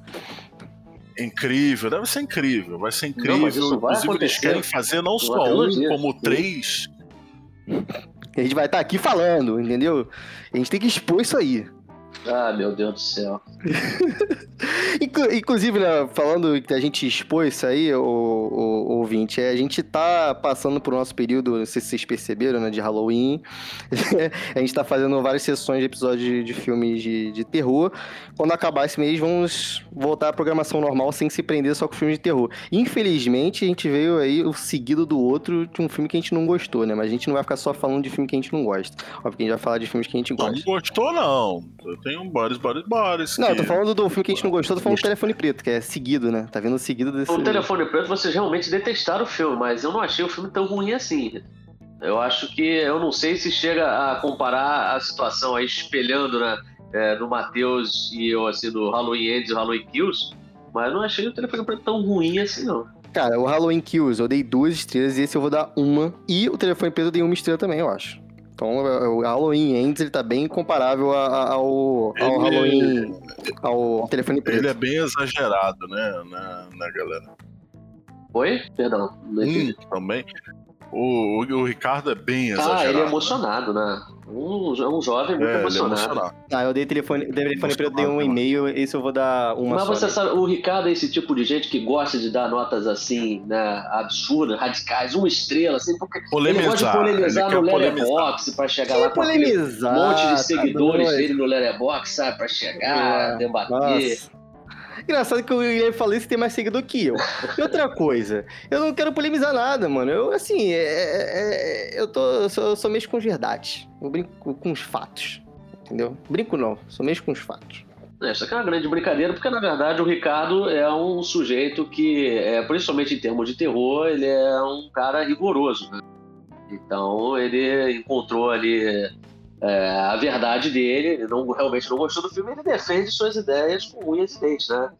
Incrível, 1.18 1.88
deve 1.88 2.06
ser 2.06 2.20
incrível, 2.20 2.78
vai 2.78 2.92
ser 2.92 3.06
incrível. 3.06 3.38
Não, 3.38 3.48
Inclusive, 3.48 4.14
eles 4.16 4.38
querem 4.38 4.62
fazer 4.62 5.02
não 5.02 5.18
só 5.18 5.44
um, 5.44 5.88
como 5.88 6.12
três. 6.20 6.88
A 8.36 8.42
gente 8.42 8.54
vai 8.54 8.66
estar 8.66 8.78
tá 8.78 8.80
aqui 8.80 8.98
falando, 8.98 9.58
entendeu? 9.58 10.08
A 10.52 10.56
gente 10.56 10.70
tem 10.70 10.78
que 10.78 10.86
expor 10.86 11.22
isso 11.22 11.36
aí. 11.36 11.66
Ah, 12.26 12.52
meu 12.52 12.74
Deus 12.74 12.94
do 12.94 13.00
céu. 13.00 13.40
Inclusive, 15.32 15.78
né, 15.78 16.08
falando 16.14 16.60
que 16.62 16.72
a 16.72 16.80
gente 16.80 17.06
expôs 17.06 17.54
isso 17.54 17.66
aí, 17.66 17.94
o, 17.94 18.02
o, 18.02 18.92
o 18.92 18.98
ouvinte, 18.98 19.40
é, 19.40 19.50
a 19.50 19.56
gente 19.56 19.82
tá 19.82 20.34
passando 20.34 20.80
por 20.80 20.94
nosso 20.94 21.14
período, 21.14 21.58
não 21.58 21.66
sei 21.66 21.82
se 21.82 21.88
vocês 21.88 22.04
perceberam, 22.04 22.60
né, 22.60 22.70
de 22.70 22.80
Halloween. 22.80 23.42
a 24.54 24.58
gente 24.58 24.72
tá 24.72 24.84
fazendo 24.84 25.20
várias 25.22 25.42
sessões 25.42 25.80
de 25.80 25.86
episódios 25.86 26.22
de, 26.22 26.42
de 26.42 26.54
filmes 26.54 27.02
de, 27.02 27.32
de 27.32 27.44
terror. 27.44 27.92
Quando 28.36 28.52
acabar 28.52 28.86
esse 28.86 28.98
mês, 28.98 29.18
vamos 29.18 29.84
voltar 29.92 30.30
à 30.30 30.32
programação 30.32 30.80
normal 30.80 31.12
sem 31.12 31.28
se 31.28 31.42
prender 31.42 31.74
só 31.74 31.86
com 31.86 31.94
filmes 31.94 32.16
de 32.16 32.22
terror. 32.22 32.50
Infelizmente, 32.72 33.64
a 33.64 33.68
gente 33.68 33.88
veio 33.88 34.18
aí 34.18 34.42
o 34.42 34.52
seguido 34.52 35.04
do 35.04 35.18
outro 35.20 35.66
de 35.66 35.82
um 35.82 35.88
filme 35.88 36.08
que 36.08 36.16
a 36.16 36.20
gente 36.20 36.34
não 36.34 36.46
gostou, 36.46 36.86
né? 36.86 36.94
Mas 36.94 37.06
a 37.06 37.10
gente 37.10 37.28
não 37.28 37.34
vai 37.34 37.42
ficar 37.42 37.56
só 37.56 37.72
falando 37.72 38.02
de 38.02 38.10
filme 38.10 38.28
que 38.28 38.34
a 38.34 38.40
gente 38.40 38.52
não 38.52 38.64
gosta. 38.64 38.96
Óbvio 39.18 39.36
que 39.36 39.42
a 39.42 39.46
gente 39.46 39.50
vai 39.50 39.58
falar 39.58 39.78
de 39.78 39.86
filmes 39.86 40.06
que 40.06 40.16
a 40.16 40.18
gente 40.18 40.34
gosta. 40.34 40.52
Não 40.52 40.62
gostou, 40.62 41.12
não. 41.12 41.64
Um 42.14 42.28
Boris, 42.28 42.58
Boris, 42.58 42.84
Boris. 42.86 43.38
Não, 43.38 43.46
que... 43.46 43.52
eu 43.52 43.56
tô 43.56 43.64
falando 43.64 43.94
do 43.94 44.08
filme 44.08 44.24
que 44.24 44.32
a 44.32 44.34
gente 44.34 44.44
não 44.44 44.50
gostou, 44.50 44.76
tô 44.76 44.82
falando 44.82 44.98
do 44.98 45.02
Telefone 45.02 45.34
Preto, 45.34 45.64
que 45.64 45.70
é 45.70 45.80
seguido, 45.80 46.30
né? 46.30 46.46
Tá 46.52 46.60
vendo 46.60 46.78
seguido 46.78 47.10
desse. 47.10 47.32
O 47.32 47.42
Telefone 47.42 47.86
Preto, 47.86 48.08
vocês 48.08 48.34
realmente 48.34 48.70
detestaram 48.70 49.24
o 49.24 49.26
filme, 49.26 49.56
mas 49.56 49.82
eu 49.82 49.92
não 49.92 50.00
achei 50.00 50.24
o 50.24 50.28
filme 50.28 50.50
tão 50.50 50.66
ruim 50.66 50.92
assim. 50.92 51.42
Eu 52.00 52.20
acho 52.20 52.54
que, 52.54 52.62
eu 52.62 53.00
não 53.00 53.10
sei 53.10 53.36
se 53.36 53.50
chega 53.50 54.12
a 54.12 54.16
comparar 54.16 54.94
a 54.94 55.00
situação 55.00 55.56
aí, 55.56 55.64
espelhando, 55.64 56.38
né? 56.38 56.58
É, 56.92 57.16
do 57.16 57.28
Matheus 57.28 58.12
e 58.12 58.28
eu, 58.28 58.46
assim, 58.46 58.70
do 58.70 58.90
Halloween 58.90 59.38
Ends 59.38 59.50
e 59.50 59.54
Halloween 59.54 59.86
Kills, 59.86 60.30
mas 60.72 60.88
eu 60.88 60.94
não 60.94 61.02
achei 61.02 61.26
o 61.26 61.32
Telefone 61.32 61.64
Preto 61.64 61.82
tão 61.82 62.02
ruim 62.02 62.38
assim, 62.38 62.64
não. 62.64 62.86
Cara, 63.12 63.40
o 63.40 63.46
Halloween 63.46 63.80
Kills 63.80 64.20
eu 64.20 64.28
dei 64.28 64.42
duas 64.42 64.74
estrelas 64.74 65.16
e 65.16 65.22
esse 65.22 65.34
eu 65.36 65.40
vou 65.40 65.48
dar 65.48 65.72
uma. 65.74 66.12
E 66.28 66.50
o 66.50 66.58
Telefone 66.58 66.90
Preto 66.90 67.06
eu 67.06 67.10
dei 67.10 67.22
uma 67.22 67.32
estrela 67.32 67.56
também, 67.56 67.78
eu 67.78 67.88
acho. 67.88 68.20
Então 68.56 68.78
o 68.78 69.20
Halloween 69.20 69.74
Ends 69.76 70.00
ele 70.00 70.08
tá 70.08 70.22
bem 70.22 70.48
comparável 70.48 71.12
ao, 71.12 71.60
ao 71.62 72.14
ele, 72.16 72.38
Halloween. 72.38 73.20
ao 73.62 74.08
telefone 74.08 74.40
preto. 74.40 74.60
Ele 74.60 74.68
é 74.68 74.72
bem 74.72 74.96
exagerado, 74.96 75.86
né, 75.86 76.22
na, 76.30 76.66
na 76.74 76.90
galera. 76.90 77.36
Oi? 78.32 78.62
Perdão. 78.74 79.10
Hum, 79.26 79.74
também. 79.90 80.24
O, 80.90 81.44
o, 81.44 81.54
o, 81.54 81.64
Ricardo 81.66 82.10
é 82.10 82.14
bem 82.14 82.48
exagerado. 82.48 82.80
Ah, 82.80 82.88
ele 82.88 83.00
é 83.00 83.06
emocionado, 83.06 83.74
né? 83.74 84.02
Um, 84.28 84.72
um 84.72 85.00
jovem 85.00 85.36
muito 85.36 85.48
é, 85.48 85.60
emocionado. 85.60 85.94
É 85.94 86.04
emocionado. 86.04 86.36
Ah, 86.52 86.64
eu 86.64 86.74
dei 86.74 86.84
telefone, 86.84 87.26
dei 87.26 87.44
telefone 87.44 87.76
pra 87.76 87.86
eu 87.86 87.90
dei 87.90 88.06
um 88.06 88.20
e-mail, 88.20 88.66
esse 88.68 88.94
eu 88.94 89.00
vou 89.00 89.12
dar 89.12 89.54
uma 89.54 89.76
Mas 89.76 89.84
só, 89.84 89.94
você 89.94 90.06
né? 90.06 90.10
sabe, 90.10 90.30
o 90.30 90.44
Ricardo 90.44 90.88
é 90.88 90.92
esse 90.92 91.10
tipo 91.10 91.34
de 91.34 91.44
gente 91.44 91.68
que 91.68 91.78
gosta 91.78 92.18
de 92.18 92.30
dar 92.30 92.48
notas 92.48 92.88
assim, 92.88 93.42
né, 93.46 93.84
absurdas, 93.90 94.58
radicais, 94.58 95.14
uma 95.14 95.28
estrela, 95.28 95.76
assim, 95.76 95.96
porque 95.96 96.20
polemizar, 96.28 96.64
ele 96.64 96.70
gosta 96.70 96.86
de 96.86 96.92
polemizar 96.92 97.50
no 97.52 97.60
Letterboxd 97.60 98.56
pra 98.56 98.68
chegar 98.68 98.94
que 98.94 99.00
lá 99.00 99.10
com 99.10 99.20
um 99.20 99.26
monte 99.26 100.22
de 100.22 100.30
tá 100.30 100.36
seguidores 100.38 101.08
tá 101.08 101.16
dele 101.16 101.34
no 101.34 101.44
Letterboxd, 101.44 102.14
sabe, 102.14 102.38
pra 102.38 102.48
chegar, 102.48 103.34
é, 103.34 103.36
debater. 103.36 103.70
Nossa. 103.70 104.35
Engraçado 105.08 105.42
que 105.44 105.54
o 105.54 105.60
Guilherme 105.60 105.92
falou 105.92 106.14
isso 106.14 106.28
tem 106.28 106.36
mais 106.36 106.52
seguidor 106.52 106.82
que 106.82 107.06
eu. 107.06 107.14
E 107.56 107.62
outra 107.62 107.88
coisa, 107.88 108.44
eu 108.68 108.80
não 108.80 108.92
quero 108.92 109.12
polemizar 109.12 109.52
nada, 109.52 109.88
mano. 109.88 110.10
Eu, 110.10 110.32
assim, 110.32 110.72
é, 110.72 110.82
é, 110.82 111.94
é 111.94 112.00
eu, 112.00 112.08
tô, 112.08 112.20
eu 112.20 112.48
sou, 112.48 112.64
eu 112.64 112.76
sou 112.76 112.90
mesmo 112.90 113.10
com 113.10 113.20
verdades. 113.20 113.88
Eu 114.02 114.10
brinco 114.10 114.54
com 114.54 114.72
os 114.72 114.80
fatos. 114.80 115.40
Entendeu? 115.84 116.16
Brinco 116.28 116.56
não, 116.56 116.76
sou 116.88 117.06
mesmo 117.06 117.24
com 117.24 117.32
os 117.32 117.38
fatos. 117.38 117.84
Essa 118.20 118.44
é, 118.46 118.48
é 118.50 118.54
uma 118.54 118.64
grande 118.64 118.88
brincadeira, 118.88 119.32
porque 119.32 119.48
na 119.48 119.60
verdade 119.60 120.02
o 120.02 120.04
Ricardo 120.04 120.68
é 120.68 120.92
um 120.92 121.22
sujeito 121.22 121.84
que, 121.84 122.36
é, 122.38 122.62
principalmente 122.62 123.14
em 123.14 123.20
termos 123.20 123.48
de 123.48 123.56
terror, 123.56 124.08
ele 124.08 124.26
é 124.26 124.62
um 124.62 124.90
cara 124.92 125.22
rigoroso, 125.22 125.90
né? 125.92 126.00
Então 126.70 127.38
ele 127.38 127.98
encontrou 127.98 128.50
ali 128.50 129.08
é, 129.60 129.90
a 129.90 130.16
verdade 130.16 130.70
dele, 130.70 131.08
ele 131.08 131.26
não, 131.26 131.50
realmente 131.50 131.88
não 131.88 131.96
gostou 131.96 132.22
do 132.22 132.30
filme, 132.30 132.52
ele 132.52 132.62
defende 132.62 133.10
suas 133.10 133.36
ideias 133.36 133.86
com 133.86 134.12
unhas 134.12 134.34
e 134.34 134.40
dentes, 134.40 134.68
né? 134.68 134.90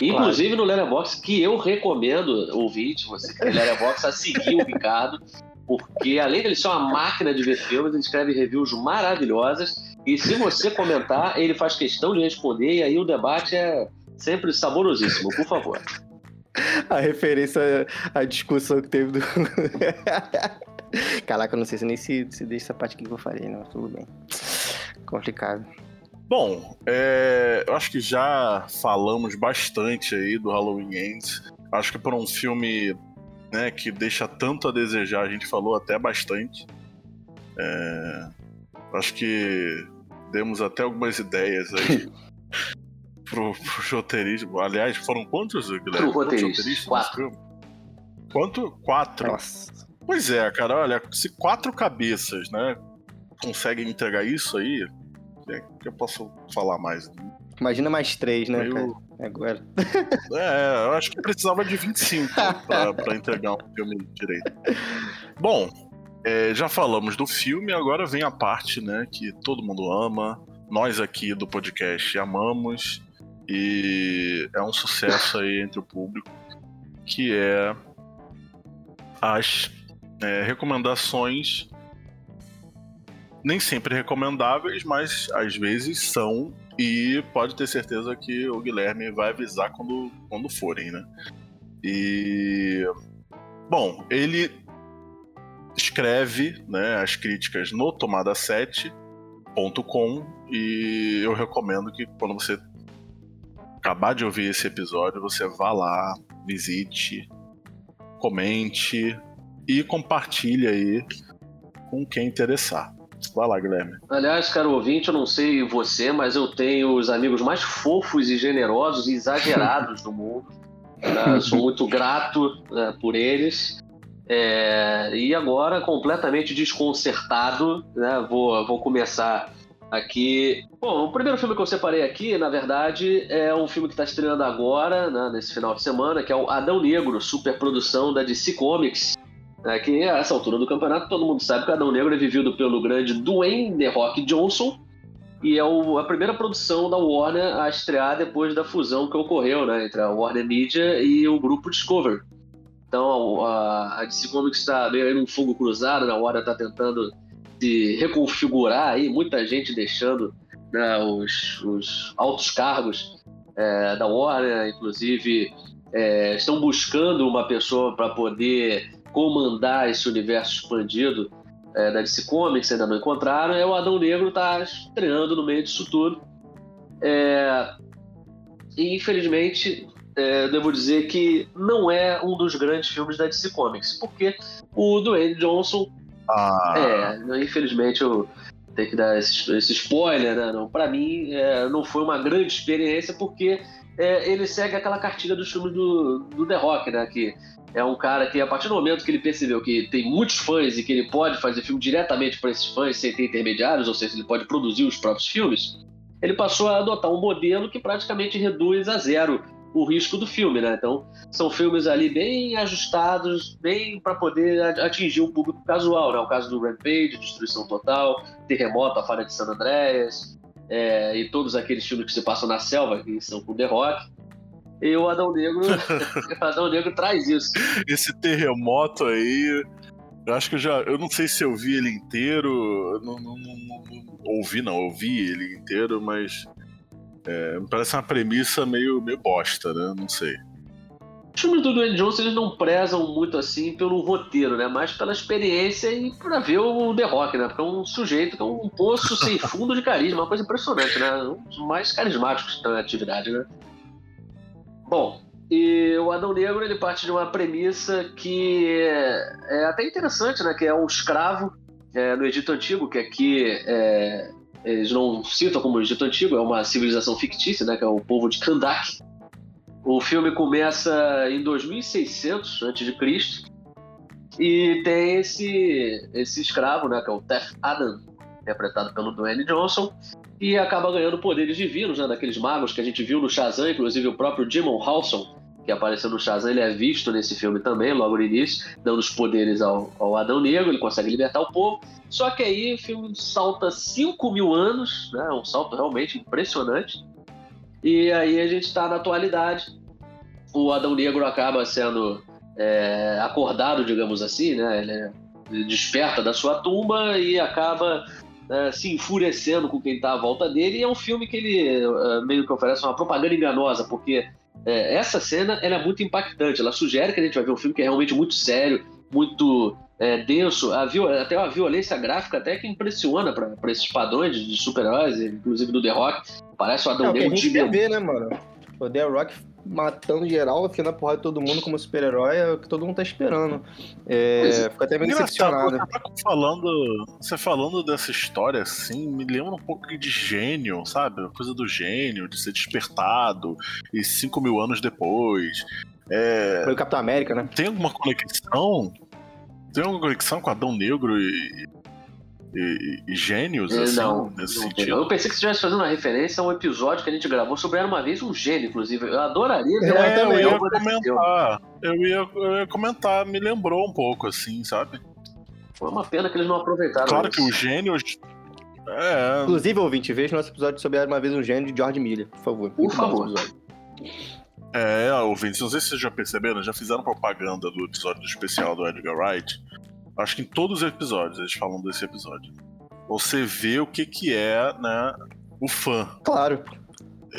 Inclusive 0.00 0.50
claro. 0.50 0.62
no 0.62 0.64
Letterboxd, 0.64 1.22
que 1.22 1.42
eu 1.42 1.56
recomendo, 1.56 2.54
ouvinte, 2.56 3.06
você 3.06 3.32
que 3.32 3.40
tem 3.40 3.52
Letterboxd, 3.52 4.06
a 4.06 4.12
seguir 4.12 4.54
o 4.54 4.64
Ricardo, 4.64 5.18
porque 5.66 6.18
além 6.18 6.42
de 6.42 6.48
ele 6.48 6.54
ser 6.54 6.68
uma 6.68 6.90
máquina 6.90 7.34
de 7.34 7.42
ver 7.42 7.56
filmes, 7.56 7.92
ele 7.92 8.00
escreve 8.00 8.32
reviews 8.32 8.72
maravilhosas, 8.72 9.74
e 10.06 10.16
se 10.16 10.34
você 10.34 10.70
comentar, 10.70 11.38
ele 11.38 11.54
faz 11.54 11.74
questão 11.74 12.14
de 12.14 12.20
responder, 12.20 12.74
e 12.74 12.82
aí 12.82 12.98
o 12.98 13.04
debate 13.04 13.56
é 13.56 13.88
sempre 14.16 14.52
saborosíssimo, 14.52 15.30
por 15.34 15.46
favor. 15.46 15.80
A 16.88 17.00
referência 17.00 17.86
à 18.14 18.24
discussão 18.24 18.80
que 18.80 18.88
teve 18.88 19.12
do. 19.12 19.20
Caraca, 21.26 21.54
eu 21.54 21.58
não 21.58 21.64
sei 21.64 21.78
se 21.78 21.84
nem 21.84 21.96
se, 21.96 22.26
se 22.30 22.44
deixa 22.44 22.66
essa 22.66 22.74
parte 22.74 22.94
aqui 22.94 23.04
que 23.04 23.12
eu 23.12 23.18
falei, 23.18 23.48
não, 23.48 23.62
tudo 23.64 23.88
bem. 23.88 24.06
Complicado. 25.04 25.64
Bom, 26.28 26.76
é, 26.86 27.64
eu 27.66 27.74
acho 27.74 27.90
que 27.90 28.00
já 28.00 28.66
falamos 28.80 29.36
bastante 29.36 30.14
aí 30.14 30.38
do 30.38 30.50
Halloween 30.50 30.94
Ends. 30.96 31.42
Acho 31.72 31.92
que 31.92 31.98
por 31.98 32.14
um 32.14 32.26
filme 32.26 32.96
né, 33.52 33.70
que 33.70 33.92
deixa 33.92 34.26
tanto 34.26 34.68
a 34.68 34.72
desejar, 34.72 35.22
a 35.22 35.28
gente 35.28 35.46
falou 35.46 35.76
até 35.76 35.98
bastante. 35.98 36.66
É, 37.58 38.28
acho 38.94 39.14
que 39.14 39.86
demos 40.32 40.60
até 40.60 40.82
algumas 40.82 41.18
ideias 41.18 41.72
aí 41.74 42.10
pro, 43.24 43.52
pro 43.52 43.96
roteirismo. 43.96 44.58
Aliás, 44.58 44.96
foram 44.96 45.24
quantos, 45.24 45.70
Guilherme? 45.70 46.10
Pro 46.10 46.10
roteirismo, 46.10 46.88
quatro. 46.88 47.32
Quanto? 48.32 48.70
Quatro. 48.82 49.28
Nossa. 49.28 49.85
Pois 50.06 50.30
é, 50.30 50.48
cara, 50.52 50.76
olha, 50.76 51.02
se 51.10 51.28
quatro 51.28 51.72
cabeças, 51.72 52.48
né, 52.50 52.76
conseguem 53.42 53.88
entregar 53.88 54.24
isso 54.24 54.56
aí, 54.56 54.88
é 55.50 55.60
que 55.80 55.88
eu 55.88 55.92
posso 55.92 56.30
falar 56.54 56.78
mais? 56.78 57.10
Imagina 57.60 57.90
mais 57.90 58.14
três, 58.14 58.48
né, 58.48 58.68
eu... 58.68 58.96
Agora. 59.18 59.66
É, 60.34 60.86
eu 60.86 60.92
acho 60.92 61.10
que 61.10 61.20
precisava 61.22 61.64
de 61.64 61.76
25 61.76 62.32
pra, 62.66 62.92
pra 62.92 63.16
entregar 63.16 63.54
um 63.54 63.74
filme 63.74 63.96
direito. 64.12 64.52
Bom, 65.40 65.70
é, 66.24 66.54
já 66.54 66.68
falamos 66.68 67.16
do 67.16 67.26
filme, 67.26 67.72
agora 67.72 68.06
vem 68.06 68.22
a 68.22 68.30
parte, 68.30 68.80
né, 68.80 69.06
que 69.10 69.32
todo 69.42 69.62
mundo 69.62 69.90
ama, 69.90 70.40
nós 70.70 71.00
aqui 71.00 71.34
do 71.34 71.46
podcast 71.46 72.18
amamos, 72.18 73.02
e 73.48 74.48
é 74.54 74.62
um 74.62 74.72
sucesso 74.72 75.38
aí 75.38 75.62
entre 75.62 75.78
o 75.78 75.82
público, 75.82 76.30
que 77.04 77.32
é 77.32 77.74
as 79.20 79.70
é, 80.22 80.42
recomendações 80.42 81.68
nem 83.46 83.58
sempre 83.60 83.94
recomendáveis, 83.94 84.82
mas 84.82 85.28
às 85.32 85.56
vezes 85.56 86.10
são 86.10 86.52
e 86.76 87.22
pode 87.32 87.54
ter 87.54 87.68
certeza 87.68 88.16
que 88.16 88.48
o 88.48 88.60
Guilherme 88.60 89.12
vai 89.12 89.30
avisar 89.30 89.70
quando, 89.70 90.10
quando 90.28 90.48
forem, 90.48 90.90
né? 90.90 91.06
E 91.82 92.84
bom, 93.70 94.04
ele 94.10 94.50
escreve 95.76 96.60
né, 96.68 96.96
as 96.96 97.14
críticas 97.14 97.70
no 97.70 97.96
tomada7.com 97.96 100.26
e 100.50 101.22
eu 101.24 101.32
recomendo 101.32 101.92
que 101.92 102.04
quando 102.18 102.34
você 102.34 102.58
acabar 103.76 104.12
de 104.12 104.24
ouvir 104.24 104.50
esse 104.50 104.66
episódio, 104.66 105.20
você 105.20 105.46
vá 105.46 105.72
lá, 105.72 106.16
visite, 106.44 107.28
comente 108.18 109.16
e 109.66 109.82
compartilhe 109.82 110.66
aí 110.66 111.04
com 111.90 112.04
quem 112.04 112.26
interessar. 112.26 112.94
Vai 113.34 113.48
lá, 113.48 113.58
Guilherme. 113.58 113.96
Aliás, 114.08 114.52
caro 114.52 114.72
ouvinte, 114.72 115.08
eu 115.08 115.14
não 115.14 115.26
sei 115.26 115.66
você, 115.66 116.12
mas 116.12 116.36
eu 116.36 116.48
tenho 116.48 116.94
os 116.94 117.08
amigos 117.08 117.40
mais 117.40 117.62
fofos 117.62 118.28
e 118.28 118.36
generosos 118.36 119.08
e 119.08 119.14
exagerados 119.14 120.02
do 120.02 120.12
mundo. 120.12 120.46
Né? 121.02 121.40
Sou 121.40 121.58
muito 121.58 121.86
grato 121.86 122.62
né, 122.70 122.94
por 123.00 123.14
eles. 123.14 123.78
É, 124.28 125.12
e 125.14 125.34
agora, 125.34 125.80
completamente 125.80 126.52
desconcertado, 126.52 127.84
né, 127.94 128.26
vou, 128.28 128.66
vou 128.66 128.80
começar 128.80 129.52
aqui. 129.90 130.64
Bom, 130.80 131.06
o 131.06 131.12
primeiro 131.12 131.38
filme 131.38 131.54
que 131.54 131.62
eu 131.62 131.66
separei 131.66 132.02
aqui, 132.02 132.36
na 132.36 132.48
verdade, 132.48 133.24
é 133.30 133.54
um 133.54 133.68
filme 133.68 133.88
que 133.88 133.94
está 133.94 134.04
estreando 134.04 134.42
agora, 134.42 135.10
né, 135.10 135.30
nesse 135.32 135.54
final 135.54 135.74
de 135.74 135.82
semana, 135.82 136.22
que 136.22 136.32
é 136.32 136.36
o 136.36 136.50
Adão 136.50 136.82
Negro, 136.82 137.20
superprodução 137.20 138.12
da 138.12 138.22
DC 138.22 138.54
Comics. 138.54 139.14
É 139.66 139.80
que 139.80 140.04
a 140.04 140.18
essa 140.18 140.32
altura 140.32 140.58
do 140.58 140.66
campeonato 140.66 141.08
todo 141.08 141.26
mundo 141.26 141.42
sabe 141.42 141.64
que 141.64 141.70
o 141.70 141.74
Adão 141.74 141.90
Negro 141.90 142.14
é 142.14 142.16
vivido 142.16 142.56
pelo 142.56 142.80
grande 142.80 143.14
Dwayne 143.14 143.76
The 143.76 143.88
Rock 143.88 144.22
Johnson 144.24 144.78
e 145.42 145.58
é 145.58 145.64
o, 145.64 145.98
a 145.98 146.04
primeira 146.04 146.32
produção 146.34 146.88
da 146.88 146.96
Warner 146.96 147.56
a 147.56 147.68
estrear 147.68 148.16
depois 148.16 148.54
da 148.54 148.64
fusão 148.64 149.10
que 149.10 149.16
ocorreu 149.16 149.66
né, 149.66 149.86
entre 149.86 150.00
a 150.00 150.08
Warner 150.08 150.46
Media 150.46 151.02
e 151.02 151.26
o 151.26 151.40
grupo 151.40 151.68
Discovery. 151.68 152.20
Então 152.86 153.44
a, 153.44 154.00
a 154.00 154.04
DC 154.04 154.28
Comics 154.28 154.60
está 154.60 154.88
meio 154.88 155.06
aí 155.06 155.14
num 155.14 155.26
fogo 155.26 155.54
cruzado, 155.54 156.06
né, 156.06 156.12
a 156.12 156.16
Warner 156.16 156.40
está 156.42 156.54
tentando 156.54 157.12
se 157.60 157.96
reconfigurar 157.96 158.94
aí, 158.94 159.08
muita 159.08 159.44
gente 159.46 159.74
deixando 159.74 160.32
né, 160.72 160.98
os, 160.98 161.62
os, 161.64 162.14
altos 162.16 162.50
cargos 162.50 163.22
é, 163.56 163.96
da 163.96 164.06
Warner, 164.06 164.68
inclusive 164.68 165.52
é, 165.92 166.36
estão 166.36 166.60
buscando 166.60 167.26
uma 167.26 167.48
pessoa 167.48 167.96
para 167.96 168.10
poder 168.10 168.95
comandar 169.16 169.88
esse 169.88 170.06
universo 170.10 170.56
expandido 170.56 171.30
é, 171.74 171.90
da 171.90 172.02
DC 172.02 172.26
Comics, 172.26 172.70
ainda 172.70 172.86
não 172.86 172.98
encontraram, 172.98 173.54
é 173.54 173.64
o 173.64 173.74
Adão 173.74 173.98
Negro 173.98 174.30
tá 174.30 174.60
estreando 174.60 175.34
no 175.34 175.42
meio 175.42 175.62
disso 175.62 175.90
tudo. 175.90 176.20
É, 177.00 177.74
e 178.76 178.94
infelizmente, 178.94 179.88
é, 180.14 180.48
devo 180.48 180.70
dizer 180.70 181.06
que 181.06 181.48
não 181.56 181.90
é 181.90 182.22
um 182.22 182.36
dos 182.36 182.56
grandes 182.56 182.90
filmes 182.90 183.16
da 183.16 183.24
DC 183.24 183.52
Comics, 183.52 183.98
porque 183.98 184.36
o 184.74 185.00
Dwayne 185.00 185.36
Johnson. 185.36 185.90
Ah. 186.28 186.74
É, 186.76 187.42
infelizmente 187.42 188.02
eu 188.02 188.28
tenho 188.74 188.90
que 188.90 188.96
dar 188.96 189.16
esse, 189.18 189.50
esse 189.56 189.72
spoiler, 189.72 190.36
né? 190.36 190.52
Não, 190.52 190.68
pra 190.68 190.90
mim, 190.90 191.32
é, 191.32 191.66
não 191.70 191.82
foi 191.82 192.02
uma 192.02 192.18
grande 192.18 192.48
experiência, 192.48 193.14
porque 193.14 193.62
é, 193.96 194.30
ele 194.30 194.46
segue 194.46 194.76
aquela 194.76 194.98
cartilha 194.98 195.34
dos 195.34 195.50
filmes 195.50 195.72
do, 195.72 196.18
do 196.36 196.46
The 196.46 196.56
Rock, 196.56 196.90
né? 196.90 197.06
Que 197.06 197.34
é 197.76 197.84
um 197.84 197.94
cara 197.94 198.26
que, 198.26 198.40
a 198.40 198.46
partir 198.46 198.68
do 198.68 198.74
momento 198.74 199.04
que 199.04 199.10
ele 199.10 199.18
percebeu 199.18 199.62
que 199.62 199.86
tem 199.90 200.10
muitos 200.10 200.38
fãs 200.38 200.78
e 200.78 200.82
que 200.82 200.90
ele 200.90 201.10
pode 201.10 201.38
fazer 201.42 201.60
filme 201.60 201.78
diretamente 201.78 202.40
para 202.40 202.50
esses 202.50 202.64
fãs 202.68 202.96
sem 202.96 203.14
ter 203.14 203.26
intermediários, 203.26 203.86
ou 203.86 203.92
seja, 203.92 204.14
ele 204.14 204.24
pode 204.24 204.46
produzir 204.46 204.84
os 204.84 204.96
próprios 204.96 205.26
filmes, 205.26 205.76
ele 206.22 206.32
passou 206.32 206.68
a 206.68 206.78
adotar 206.78 207.12
um 207.12 207.20
modelo 207.20 207.70
que 207.70 207.78
praticamente 207.78 208.38
reduz 208.38 208.88
a 208.88 208.96
zero 208.96 209.44
o 209.74 209.84
risco 209.84 210.16
do 210.16 210.26
filme, 210.26 210.58
né? 210.58 210.74
Então, 210.78 211.06
são 211.30 211.50
filmes 211.50 211.86
ali 211.86 212.08
bem 212.08 212.56
ajustados, 212.56 213.58
bem 213.60 214.00
para 214.00 214.14
poder 214.14 214.62
atingir 214.80 215.20
o 215.20 215.30
público 215.30 215.62
casual, 215.66 216.14
né? 216.14 216.18
O 216.18 216.26
caso 216.26 216.48
do 216.48 216.58
Rampage, 216.58 217.18
Destruição 217.18 217.68
Total, 217.68 218.24
Terremoto, 218.48 218.98
A 218.98 219.02
Falha 219.02 219.22
de 219.22 219.34
San 219.34 219.52
Andreas, 219.52 220.38
é, 220.70 221.14
e 221.14 221.28
todos 221.28 221.54
aqueles 221.54 221.86
filmes 221.86 222.06
que 222.06 222.12
se 222.12 222.22
passam 222.22 222.48
na 222.48 222.58
selva, 222.58 223.02
que 223.02 223.20
são 223.20 223.42
com 223.42 223.54
The 223.54 223.66
Rock. 223.66 224.15
E 224.82 224.96
o 224.96 225.08
Adão 225.08 225.32
Negro, 225.32 225.62
o 226.40 226.44
Adão 226.44 226.70
Negro 226.70 226.94
traz 226.94 227.28
isso. 227.28 227.52
Esse 227.88 228.14
terremoto 228.20 229.04
aí, 229.04 229.64
eu 230.26 230.34
acho 230.34 230.50
que 230.50 230.56
eu 230.56 230.60
já. 230.60 230.80
Eu 230.80 230.98
não 230.98 231.08
sei 231.08 231.28
se 231.28 231.44
eu 231.44 231.54
vi 231.54 231.76
ele 231.76 231.88
inteiro. 231.88 233.00
Não, 233.02 233.16
não, 233.16 233.36
não, 233.36 233.56
não 233.56 234.36
ouvi, 234.36 234.60
não, 234.60 234.76
ouvi 234.84 235.30
ele 235.30 235.56
inteiro, 235.56 236.00
mas. 236.00 236.44
É, 237.24 237.58
me 237.58 237.68
parece 237.68 237.96
uma 237.96 238.02
premissa 238.02 238.66
meio, 238.66 239.00
meio 239.00 239.18
bosta, 239.18 239.72
né? 239.72 239.94
Não 239.96 240.08
sei. 240.08 240.34
Os 241.34 241.40
filmes 241.40 241.62
do 241.62 241.74
Dwayne 241.74 241.96
Johnson 241.96 242.22
eles 242.22 242.34
não 242.34 242.56
prezam 242.56 243.14
muito 243.14 243.36
assim 243.36 243.76
pelo 243.76 244.00
roteiro, 244.00 244.56
né? 244.56 244.66
Mais 244.68 244.92
pela 244.92 245.12
experiência 245.12 245.92
e 245.92 246.10
pra 246.16 246.40
ver 246.40 246.58
o 246.58 246.94
The 246.94 247.04
Rock, 247.04 247.36
né? 247.36 247.46
Porque 247.46 247.60
é 247.60 247.64
um 247.64 247.84
sujeito 247.84 248.36
que 248.36 248.42
é 248.42 248.46
um 248.46 248.68
poço 248.68 249.16
sem 249.16 249.38
fundo 249.46 249.74
de 249.74 249.82
carisma, 249.82 250.22
uma 250.22 250.28
coisa 250.28 250.42
impressionante, 250.42 250.98
né? 250.98 251.22
Um 251.22 251.42
dos 251.42 251.58
mais 251.58 251.92
carismáticos 251.92 252.62
em 252.64 252.78
atividade, 252.78 253.30
né? 253.30 253.44
Bom, 254.88 255.20
e 255.50 255.96
o 255.98 256.10
Adão 256.10 256.32
Negro 256.32 256.64
ele 256.64 256.76
parte 256.76 257.06
de 257.06 257.12
uma 257.12 257.26
premissa 257.26 258.04
que 258.16 258.80
é, 258.80 259.64
até 259.66 259.86
interessante, 259.86 260.42
né? 260.42 260.54
Que 260.54 260.66
é 260.66 260.74
um 260.74 260.86
escravo 260.86 261.52
é, 261.94 262.16
no 262.16 262.26
Egito 262.26 262.52
Antigo, 262.52 262.88
que 262.88 262.98
aqui 262.98 263.44
é, 263.44 264.30
eles 264.64 264.90
não 264.90 265.22
citam 265.24 265.62
como 265.62 265.80
Egito 265.80 266.04
Antigo, 266.04 266.36
é 266.36 266.40
uma 266.40 266.64
civilização 266.64 267.16
fictícia, 267.16 267.64
né? 267.64 267.76
Que 267.76 267.84
é 267.84 267.86
o 267.86 268.00
povo 268.00 268.28
de 268.28 268.40
Kandak. 268.40 268.98
O 269.84 270.00
filme 270.00 270.32
começa 270.32 271.30
em 271.30 271.44
2600 271.44 272.62
a.C. 272.64 272.96
e 274.38 274.82
tem 274.82 275.16
esse, 275.16 276.10
esse 276.12 276.40
escravo, 276.40 276.88
né? 276.88 277.00
Que 277.02 277.10
é 277.10 277.14
o 277.14 277.22
Tef 277.22 277.54
Adam, 277.62 278.00
interpretado 278.42 278.92
pelo 278.92 279.12
Dwayne 279.12 279.44
Johnson, 279.44 279.92
e 280.40 280.56
acaba 280.58 280.92
ganhando 280.92 281.18
poderes 281.18 281.56
divinos, 281.56 281.98
né, 281.98 282.06
daqueles 282.06 282.36
magos 282.36 282.72
que 282.72 282.80
a 282.80 282.84
gente 282.84 283.02
viu 283.02 283.20
no 283.20 283.28
Shazam, 283.28 283.70
inclusive 283.70 284.08
o 284.08 284.14
próprio 284.14 284.50
Jimon 284.50 284.82
Halson, 284.82 285.36
que 285.64 285.72
apareceu 285.72 286.08
no 286.08 286.18
Shazam, 286.18 286.50
ele 286.50 286.60
é 286.60 286.72
visto 286.72 287.10
nesse 287.10 287.34
filme 287.34 287.58
também, 287.58 287.92
logo 287.92 288.16
no 288.16 288.22
início, 288.22 288.64
dando 288.84 288.98
os 288.98 289.10
poderes 289.10 289.60
ao, 289.60 289.92
ao 289.98 290.16
Adão 290.16 290.40
Negro, 290.40 290.70
ele 290.70 290.78
consegue 290.78 291.10
libertar 291.10 291.40
o 291.40 291.50
povo. 291.50 291.80
Só 292.08 292.30
que 292.30 292.42
aí 292.42 292.74
o 292.74 292.78
filme 292.78 293.16
salta 293.16 293.70
5 293.70 294.32
mil 294.32 294.54
anos, 294.54 295.10
né? 295.12 295.28
Um 295.30 295.44
salto 295.44 295.74
realmente 295.74 296.18
impressionante. 296.18 297.04
E 297.82 298.12
aí 298.12 298.40
a 298.40 298.46
gente 298.46 298.62
está 298.62 298.88
na 298.88 298.96
atualidade. 298.96 299.76
O 300.54 300.70
Adão 300.72 300.94
Negro 300.94 301.26
acaba 301.26 301.64
sendo 301.66 302.22
é, 302.56 303.18
acordado, 303.22 303.84
digamos 303.84 304.22
assim, 304.22 304.54
né? 304.54 304.82
Ele 305.50 305.64
desperta 305.64 306.22
da 306.22 306.32
sua 306.32 306.60
tumba 306.60 307.18
e 307.18 307.38
acaba 307.38 308.04
é, 308.50 308.72
se 308.72 308.94
enfurecendo 308.94 309.68
com 309.68 309.80
quem 309.80 309.96
está 309.96 310.12
à 310.12 310.16
volta 310.16 310.48
dele. 310.48 310.78
E 310.78 310.82
é 310.82 310.88
um 310.88 310.94
filme 310.94 311.26
que 311.26 311.36
ele 311.36 311.68
é, 311.68 312.20
meio 312.24 312.46
que 312.46 312.52
oferece 312.52 312.84
uma 312.84 312.94
propaganda 312.94 313.34
enganosa, 313.34 313.84
porque 313.84 314.26
é, 314.64 314.94
essa 314.94 315.20
cena 315.20 315.54
é 315.62 315.84
muito 315.84 316.02
impactante. 316.02 316.60
Ela 316.60 316.72
sugere 316.72 317.12
que 317.12 317.20
a 317.20 317.22
gente 317.22 317.34
vai 317.34 317.44
ver 317.44 317.52
um 317.52 317.56
filme 317.56 317.74
que 317.74 317.82
é 317.82 317.84
realmente 317.84 318.14
muito 318.14 318.34
sério, 318.34 318.84
muito 319.10 319.76
é, 319.98 320.18
denso. 320.18 320.72
A 320.72 320.84
viol... 320.86 321.08
Até 321.08 321.36
a 321.36 321.46
violência 321.48 321.96
gráfica 321.96 322.38
até 322.38 322.56
que 322.56 322.66
impressiona 322.66 323.32
para 323.32 323.70
esses 323.70 323.86
padrões 323.88 324.36
de 324.36 324.56
super-heróis, 324.56 325.20
inclusive 325.20 325.72
do 325.72 325.82
The 325.82 325.90
Rock. 325.90 326.28
Parece 326.56 326.88
o 326.88 326.90
Adão 326.92 327.12
Negro 327.12 327.34
de 327.34 327.48
ver, 327.48 327.90
né, 327.90 327.98
mano? 327.98 328.30
O 328.78 328.90
The 328.90 329.04
Rock 329.04 329.34
matando 329.68 330.28
geral, 330.28 330.64
afiando 330.64 330.90
a 330.90 330.92
porrada 330.92 331.18
de 331.18 331.22
todo 331.22 331.40
mundo 331.40 331.60
como 331.62 331.78
super-herói, 331.78 332.36
é 332.36 332.50
o 332.52 332.58
que 332.58 332.68
todo 332.68 332.84
mundo 332.84 332.96
tá 332.96 333.02
esperando. 333.02 333.62
É, 334.06 334.48
é. 334.48 334.70
fico 334.70 334.84
até 334.84 334.98
meio 334.98 335.12
Engraçado, 335.12 335.26
decepcionado. 335.26 335.70
você 335.70 335.98
tá 335.98 336.12
falando, 336.22 337.06
você 337.20 337.38
falando 337.38 337.82
dessa 337.82 338.10
história 338.10 338.62
assim, 338.62 339.08
me 339.08 339.24
lembra 339.24 339.54
um 339.54 339.58
pouco 339.58 339.86
de 339.98 340.10
gênio, 340.10 340.84
sabe? 340.86 341.28
Coisa 341.34 341.52
do 341.54 341.66
gênio, 341.66 342.28
de 342.28 342.38
ser 342.38 342.52
despertado 342.52 343.56
e 343.92 344.04
cinco 344.04 344.40
mil 344.40 344.60
anos 344.60 344.80
depois. 344.80 345.64
É, 346.10 346.62
Foi 346.64 346.72
o 346.72 346.76
Capitão 346.76 347.00
América, 347.00 347.34
né? 347.34 347.48
tem 347.54 347.66
alguma 347.66 347.90
conexão? 347.92 348.92
Tem 349.72 349.82
alguma 349.82 350.00
conexão 350.00 350.40
com 350.40 350.50
Adão 350.50 350.72
Negro 350.72 351.20
e, 351.20 351.66
e- 352.58 353.12
e 353.12 353.16
gênios, 353.16 353.76
É, 353.76 353.82
assim, 353.82 353.96
não, 353.96 354.30
nesse 354.36 354.56
não 354.56 354.62
sentido? 354.68 354.88
Eu 354.90 355.08
pensei 355.08 355.28
que 355.28 355.36
você 355.36 355.46
estivesse 355.46 355.60
fazendo 355.60 355.78
uma 355.78 355.88
referência 355.88 356.40
a 356.42 356.46
um 356.46 356.52
episódio 356.52 357.04
que 357.04 357.10
a 357.10 357.12
gente 357.12 357.28
gravou 357.28 357.56
sobre 357.56 357.78
Era 357.78 357.86
Uma 357.88 358.02
Vez 358.02 358.22
um 358.22 358.32
Gênio, 358.32 358.68
inclusive. 358.70 359.06
Eu 359.06 359.20
adoraria 359.20 359.80
ver 359.80 359.88
É, 359.88 359.92
uma 359.92 360.06
eu 360.06 360.14
também, 360.20 360.38
ia 360.40 360.58
comentar. 360.58 361.60
Eu 361.82 361.94
ia, 361.96 362.28
eu 362.34 362.56
ia 362.58 362.66
comentar, 362.66 363.26
me 363.26 363.38
lembrou 363.38 363.88
um 363.88 363.92
pouco, 363.92 364.26
assim, 364.26 364.64
sabe? 364.64 365.00
Foi 365.74 365.90
uma 365.90 366.04
pena 366.04 366.30
que 366.30 366.36
eles 366.38 366.48
não 366.48 366.56
aproveitaram 366.56 367.06
Claro 367.06 367.28
isso. 367.28 367.36
que 367.36 367.42
os 367.50 367.56
gênios. 367.56 368.02
É, 368.88 369.42
Inclusive, 369.42 369.78
ouvinte, 369.80 370.12
veja 370.12 370.36
nosso 370.36 370.50
episódio 370.50 370.80
sobre 370.80 370.98
Era 370.98 371.06
Uma 371.08 371.20
Vez 371.20 371.34
um 371.34 371.42
Gênio 371.42 371.70
de 371.72 371.76
George 371.76 371.98
Miller, 372.00 372.28
por 372.28 372.38
favor. 372.40 372.70
Por 372.70 372.90
favor. 372.92 373.34
É, 374.72 375.12
ouvintes, 375.22 375.60
não 375.60 375.68
sei 375.70 375.80
se 375.80 375.88
vocês 375.88 376.00
já 376.00 376.10
perceberam, 376.10 376.62
já 376.62 376.72
fizeram 376.72 377.02
propaganda 377.02 377.70
do 377.70 377.84
episódio 377.84 378.20
do 378.20 378.26
especial 378.26 378.76
do 378.76 378.86
Edgar 378.86 379.16
Wright. 379.16 379.60
Acho 380.18 380.36
que 380.36 380.42
em 380.42 380.46
todos 380.46 380.82
os 380.82 380.88
episódios 380.88 381.38
eles 381.38 381.52
falam 381.52 381.80
desse 381.82 382.04
episódio. 382.04 382.52
Você 383.08 383.44
vê 383.44 383.78
o 383.80 383.86
que 383.86 384.04
que 384.06 384.34
é, 384.34 384.72
né, 384.80 385.14
o 385.60 385.68
fã. 385.68 386.08
Claro. 386.24 386.64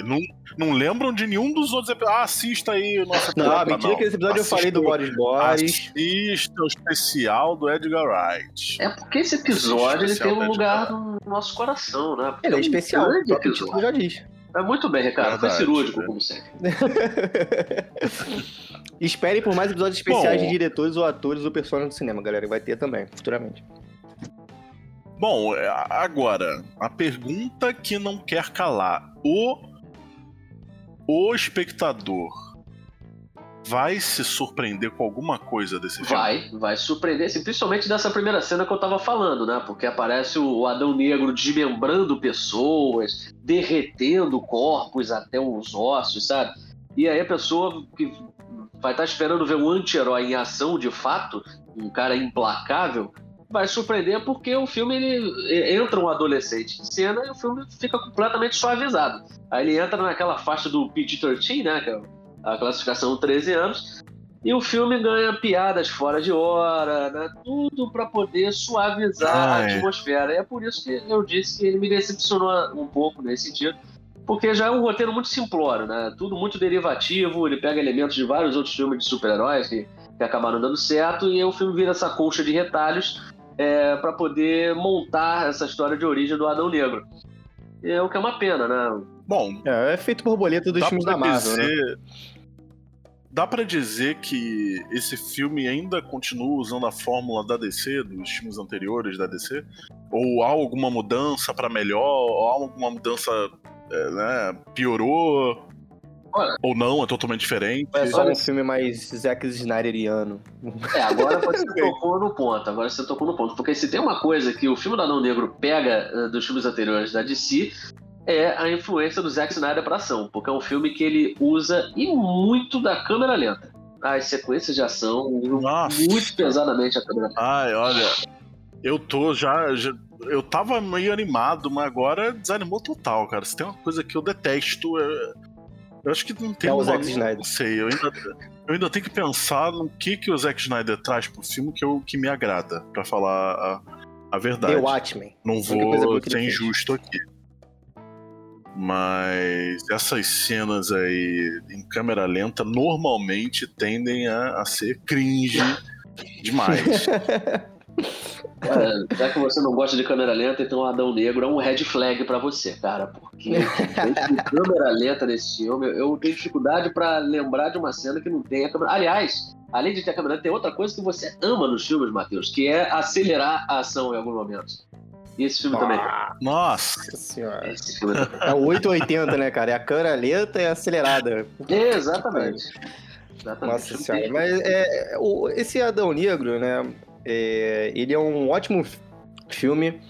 Não, 0.03 0.19
não 0.57 0.73
lembram 0.73 1.11
de 1.11 1.25
nenhum 1.25 1.51
dos 1.53 1.73
outros 1.73 1.89
episódios. 1.89 2.19
Ah, 2.19 2.23
assista 2.23 2.71
aí 2.73 2.99
o 2.99 3.05
nosso 3.07 3.33
Não, 3.35 3.65
mentira 3.65 3.95
que 3.95 4.03
esse 4.03 4.15
episódio 4.15 4.41
eu 4.41 4.45
falei 4.45 4.69
do 4.69 4.83
Boris 4.83 5.15
Boris. 5.15 5.91
Assista 5.95 6.61
o 6.61 6.67
especial 6.67 7.55
do 7.55 7.69
Edgar 7.69 8.05
Wright. 8.05 8.77
É 8.79 8.89
porque 8.89 9.19
esse 9.19 9.35
episódio 9.35 10.05
ele 10.05 10.15
tem 10.15 10.31
um 10.31 10.47
lugar 10.47 10.91
no 10.91 11.17
nosso 11.25 11.55
coração, 11.55 12.15
né? 12.15 12.31
Porque 12.31 12.47
Ele 12.47 12.55
é 12.55 12.57
um 12.57 12.61
especial, 12.61 13.09
o 13.09 13.25
próprio 13.25 13.51
episódio. 13.51 13.81
já 13.81 13.91
diz. 13.91 14.23
É 14.57 14.61
muito 14.63 14.89
bem, 14.89 15.03
Ricardo. 15.03 15.39
Foi 15.39 15.51
cirúrgico, 15.51 16.03
como 16.03 16.19
sempre. 16.19 16.49
Esperem 18.99 19.41
por 19.41 19.53
mais 19.53 19.69
episódios 19.69 19.97
especiais 19.97 20.41
Bom. 20.41 20.47
de 20.47 20.51
diretores 20.51 20.95
ou 20.95 21.05
atores 21.05 21.45
ou 21.45 21.51
personagens 21.51 21.93
do 21.93 21.97
cinema, 21.97 22.23
galera. 22.23 22.47
Vai 22.47 22.59
ter 22.59 22.75
também, 22.75 23.05
futuramente. 23.05 23.63
Bom, 25.19 25.55
é, 25.55 25.67
agora, 25.89 26.63
a 26.79 26.89
pergunta 26.89 27.71
que 27.71 27.99
não 27.99 28.17
quer 28.17 28.49
calar. 28.49 29.13
O, 29.23 29.57
o 31.07 31.35
espectador 31.35 32.46
vai 33.67 33.99
se 33.99 34.23
surpreender 34.23 34.91
com 34.91 35.03
alguma 35.03 35.37
coisa 35.37 35.79
desse 35.79 35.97
filme? 35.97 36.09
Vai, 36.09 36.49
vai 36.53 36.77
surpreender, 36.77 37.27
assim, 37.27 37.43
principalmente 37.43 37.89
dessa 37.89 38.09
primeira 38.09 38.41
cena 38.41 38.65
que 38.65 38.71
eu 38.71 38.79
tava 38.79 38.97
falando, 38.97 39.45
né? 39.45 39.61
Porque 39.65 39.85
aparece 39.85 40.39
o 40.39 40.65
Adão 40.65 40.95
Negro 40.95 41.33
desmembrando 41.33 42.19
pessoas, 42.19 43.33
derretendo 43.43 44.39
corpos 44.41 45.11
até 45.11 45.39
os 45.39 45.75
ossos, 45.75 46.27
sabe? 46.27 46.51
E 46.95 47.07
aí 47.07 47.19
a 47.19 47.25
pessoa 47.25 47.85
que 47.95 48.11
vai 48.81 48.93
estar 48.93 49.03
esperando 49.03 49.45
ver 49.45 49.55
um 49.55 49.69
anti-herói 49.69 50.27
em 50.27 50.35
ação 50.35 50.79
de 50.79 50.89
fato, 50.89 51.43
um 51.75 51.89
cara 51.89 52.15
implacável, 52.15 53.13
vai 53.49 53.67
surpreender 53.67 54.23
porque 54.23 54.55
o 54.55 54.67
filme 54.67 54.95
ele 54.95 55.73
entra 55.73 55.99
um 55.99 56.09
adolescente 56.09 56.81
em 56.81 56.85
cena 56.85 57.25
e 57.25 57.29
o 57.29 57.35
filme 57.35 57.65
fica 57.79 57.97
completamente 57.97 58.55
suavizado. 58.55 59.23
Aí 59.49 59.65
ele 59.67 59.79
entra 59.79 60.01
naquela 60.01 60.37
faixa 60.37 60.69
do 60.69 60.89
PG-13, 60.89 61.63
né? 61.63 62.01
É 62.47 62.53
a 62.53 62.57
classificação 62.57 63.17
13 63.17 63.53
anos. 63.53 64.03
E 64.45 64.53
o 64.53 64.61
filme 64.61 64.97
ganha 65.01 65.33
piadas 65.33 65.89
fora 65.89 66.21
de 66.21 66.31
hora, 66.31 67.09
né? 67.09 67.29
Tudo 67.43 67.91
para 67.91 68.05
poder 68.05 68.53
suavizar 68.53 69.35
a 69.35 69.55
Ai. 69.55 69.73
atmosfera. 69.73 70.33
E 70.33 70.37
é 70.37 70.43
por 70.43 70.63
isso 70.63 70.83
que 70.83 71.03
eu 71.07 71.23
disse 71.23 71.59
que 71.59 71.67
ele 71.67 71.77
me 71.77 71.89
decepcionou 71.89 72.49
um 72.73 72.87
pouco 72.87 73.21
nesse 73.21 73.47
sentido. 73.47 73.77
Porque 74.25 74.53
já 74.53 74.67
é 74.67 74.71
um 74.71 74.81
roteiro 74.81 75.11
muito 75.11 75.27
simplório, 75.27 75.87
né? 75.87 76.13
Tudo 76.17 76.35
muito 76.35 76.57
derivativo, 76.59 77.47
ele 77.47 77.57
pega 77.57 77.79
elementos 77.79 78.15
de 78.15 78.23
vários 78.23 78.55
outros 78.55 78.75
filmes 78.75 79.03
de 79.03 79.09
super-heróis 79.09 79.67
que, 79.67 79.87
que 80.17 80.23
acabaram 80.23 80.59
dando 80.59 80.77
certo, 80.77 81.27
e 81.27 81.37
aí 81.37 81.43
o 81.43 81.51
filme 81.51 81.73
vira 81.73 81.91
essa 81.91 82.09
colcha 82.09 82.43
de 82.43 82.51
retalhos 82.51 83.21
é, 83.57 83.95
para 83.95 84.13
poder 84.13 84.75
montar 84.75 85.47
essa 85.47 85.65
história 85.65 85.97
de 85.97 86.05
origem 86.05 86.37
do 86.37 86.45
Adão 86.45 86.69
Negro. 86.69 87.05
É 87.81 88.01
o 88.01 88.09
que 88.09 88.17
é 88.17 88.19
uma 88.19 88.37
pena, 88.37 88.67
né? 88.67 89.01
Bom, 89.25 89.61
É, 89.65 89.93
é 89.93 89.97
feito 89.97 90.23
borboleta 90.23 90.71
dos 90.71 90.85
filmes 90.85 91.05
da 91.05 91.17
Marvel, 91.17 91.57
né? 91.57 91.95
Dá 93.29 93.45
pra 93.45 93.63
dizer 93.63 94.15
que 94.15 94.83
esse 94.91 95.17
filme 95.17 95.67
ainda 95.67 96.01
continua 96.01 96.59
usando 96.59 96.85
a 96.85 96.91
fórmula 96.91 97.45
da 97.45 97.57
DC, 97.57 98.03
dos 98.03 98.29
filmes 98.29 98.57
anteriores 98.57 99.17
da 99.17 99.27
DC? 99.27 99.63
Ou 100.11 100.43
há 100.43 100.47
alguma 100.47 100.89
mudança 100.89 101.53
pra 101.53 101.69
melhor? 101.69 102.01
Ou 102.01 102.47
há 102.47 102.53
alguma 102.53 102.89
mudança, 102.89 103.31
é, 103.91 104.09
né, 104.11 104.59
piorou? 104.73 105.67
Olha. 106.33 106.55
Ou 106.61 106.75
não, 106.75 107.03
é 107.03 107.07
totalmente 107.07 107.41
diferente? 107.41 107.89
É 107.95 108.05
só 108.07 108.27
um 108.27 108.35
filme 108.35 108.63
mais 108.63 109.09
Zack 109.09 109.45
Snyderiano. 109.47 110.41
É, 110.95 111.01
agora 111.01 111.39
você 111.39 111.65
tocou 111.75 112.19
no 112.19 112.33
ponto, 112.33 112.69
agora 112.69 112.89
você 112.89 113.05
tocou 113.05 113.27
no 113.27 113.35
ponto. 113.35 113.55
Porque 113.55 113.73
se 113.73 113.89
tem 113.89 113.99
uma 113.99 114.19
coisa 114.19 114.53
que 114.53 114.69
o 114.69 114.75
filme 114.75 114.95
do 114.95 115.03
Adão 115.03 115.21
Negro 115.21 115.55
pega 115.59 116.11
eh, 116.13 116.29
dos 116.29 116.45
filmes 116.45 116.65
anteriores 116.65 117.11
da 117.11 117.23
DC, 117.23 117.71
é 118.27 118.55
a 118.57 118.69
influência 118.69 119.21
do 119.21 119.29
Zack 119.29 119.53
Snyder 119.53 119.83
pra 119.83 119.95
ação. 119.95 120.29
Porque 120.31 120.49
é 120.49 120.53
um 120.53 120.61
filme 120.61 120.91
que 120.93 121.03
ele 121.03 121.35
usa 121.39 121.91
e 121.95 122.05
muito 122.13 122.79
da 122.81 123.03
câmera 123.03 123.33
lenta. 123.35 123.73
As 124.03 124.25
sequências 124.25 124.75
de 124.75 124.81
ação 124.83 125.25
usam 125.27 125.61
Nossa. 125.61 125.97
muito 125.97 126.35
pesadamente 126.35 126.97
a 126.99 127.01
câmera 127.05 127.29
lenta. 127.29 127.41
Ai, 127.41 127.73
olha, 127.73 128.05
eu 128.83 128.99
tô 128.99 129.33
já, 129.33 129.73
já- 129.75 129.93
Eu 130.29 130.41
tava 130.41 130.81
meio 130.81 131.13
animado, 131.13 131.69
mas 131.69 131.85
agora 131.85 132.31
desanimou 132.33 132.81
total, 132.81 133.27
cara. 133.27 133.45
Se 133.45 133.55
tem 133.55 133.65
uma 133.65 133.75
coisa 133.75 134.03
que 134.03 134.15
eu 134.17 134.21
detesto, 134.21 134.97
é- 134.99 135.33
eu 136.03 136.11
acho 136.11 136.25
que 136.25 136.33
não 136.41 136.53
tem 136.55 136.69
É 136.71 136.73
o 136.73 136.83
Zack 136.83 137.03
não- 137.03 137.09
Snyder. 137.09 137.37
Não 137.37 137.43
sei, 137.43 137.81
eu 137.81 137.85
ainda, 137.87 138.11
eu 138.67 138.73
ainda 138.73 138.89
tenho 138.89 139.05
que 139.05 139.11
pensar 139.11 139.71
no 139.71 139.87
que, 139.87 140.17
que 140.17 140.31
o 140.31 140.37
Zack 140.37 140.59
Snyder 140.59 140.97
traz 141.01 141.27
pro 141.27 141.43
filme 141.43 141.71
que, 141.71 141.85
eu, 141.85 142.01
que 142.05 142.17
me 142.17 142.27
agrada, 142.27 142.81
pra 142.93 143.05
falar 143.05 143.53
a, 143.53 143.81
a 144.31 144.39
verdade. 144.39 144.73
The 144.73 144.79
Watchmen. 144.81 145.35
Não 145.45 145.61
vou 145.61 146.19
ser 146.21 146.39
injusto 146.39 146.93
aqui. 146.93 147.19
Mas 148.77 149.81
essas 149.89 150.27
cenas 150.27 150.91
aí 150.91 151.61
em 151.71 151.81
câmera 151.89 152.27
lenta 152.27 152.63
normalmente 152.63 153.65
tendem 153.65 154.27
a, 154.27 154.61
a 154.61 154.65
ser 154.65 154.99
cringe 155.05 155.59
demais. 156.43 157.07
Cara, 158.59 159.05
já 159.15 159.29
que 159.29 159.39
você 159.39 159.61
não 159.61 159.73
gosta 159.73 159.95
de 159.95 160.03
câmera 160.03 160.33
lenta, 160.33 160.63
então 160.63 160.79
o 160.79 160.85
Adão 160.85 161.13
Negro 161.13 161.45
é 161.45 161.47
um 161.47 161.57
red 161.57 161.77
flag 161.77 162.23
pra 162.25 162.39
você, 162.39 162.73
cara. 162.73 163.07
Porque 163.07 163.51
câmera 164.49 164.91
lenta 164.91 165.25
nesse 165.25 165.57
filme, 165.57 165.87
eu 165.87 166.17
tenho 166.17 166.35
dificuldade 166.35 166.91
pra 166.91 167.19
lembrar 167.19 167.69
de 167.69 167.77
uma 167.77 167.93
cena 167.93 168.19
que 168.19 168.29
não 168.29 168.41
tem 168.41 168.65
a 168.65 168.71
câmera. 168.71 168.91
Aliás, 168.91 169.55
além 169.71 169.93
de 169.93 170.03
ter 170.03 170.11
a 170.11 170.13
câmera 170.13 170.35
lenta, 170.35 170.43
tem 170.43 170.51
outra 170.51 170.71
coisa 170.71 170.95
que 170.95 171.01
você 171.01 171.35
ama 171.41 171.67
nos 171.67 171.85
filmes, 171.85 172.11
Matheus, 172.11 172.49
que 172.49 172.67
é 172.67 172.91
acelerar 172.91 173.65
a 173.69 173.79
ação 173.79 174.13
em 174.13 174.17
alguns 174.17 174.35
momentos. 174.35 174.87
E 175.37 175.45
esse 175.45 175.61
filme 175.61 175.77
também. 175.77 175.99
Nossa, 176.41 177.15
senhora. 177.15 177.69
Esse 177.71 177.99
filme 177.99 178.15
também. 178.15 178.39
É 178.41 178.53
o 178.53 178.65
880, 178.65 179.37
né, 179.37 179.51
cara? 179.51 179.71
É 179.71 179.75
a 179.75 179.79
câmera 179.79 180.15
lenta 180.15 180.61
e 180.61 180.65
acelerada. 180.67 181.45
Exatamente. 181.69 182.63
Exatamente. 183.39 183.71
Nossa 183.73 183.97
senhora. 183.97 184.29
Mas 184.33 184.59
é, 184.61 185.15
o- 185.19 185.47
esse 185.49 185.81
Adão 185.81 186.11
Negro, 186.11 186.59
né? 186.59 186.85
é, 187.23 187.91
ele 187.95 188.13
é 188.13 188.17
um 188.19 188.49
ótimo 188.49 188.85
filme 189.49 190.01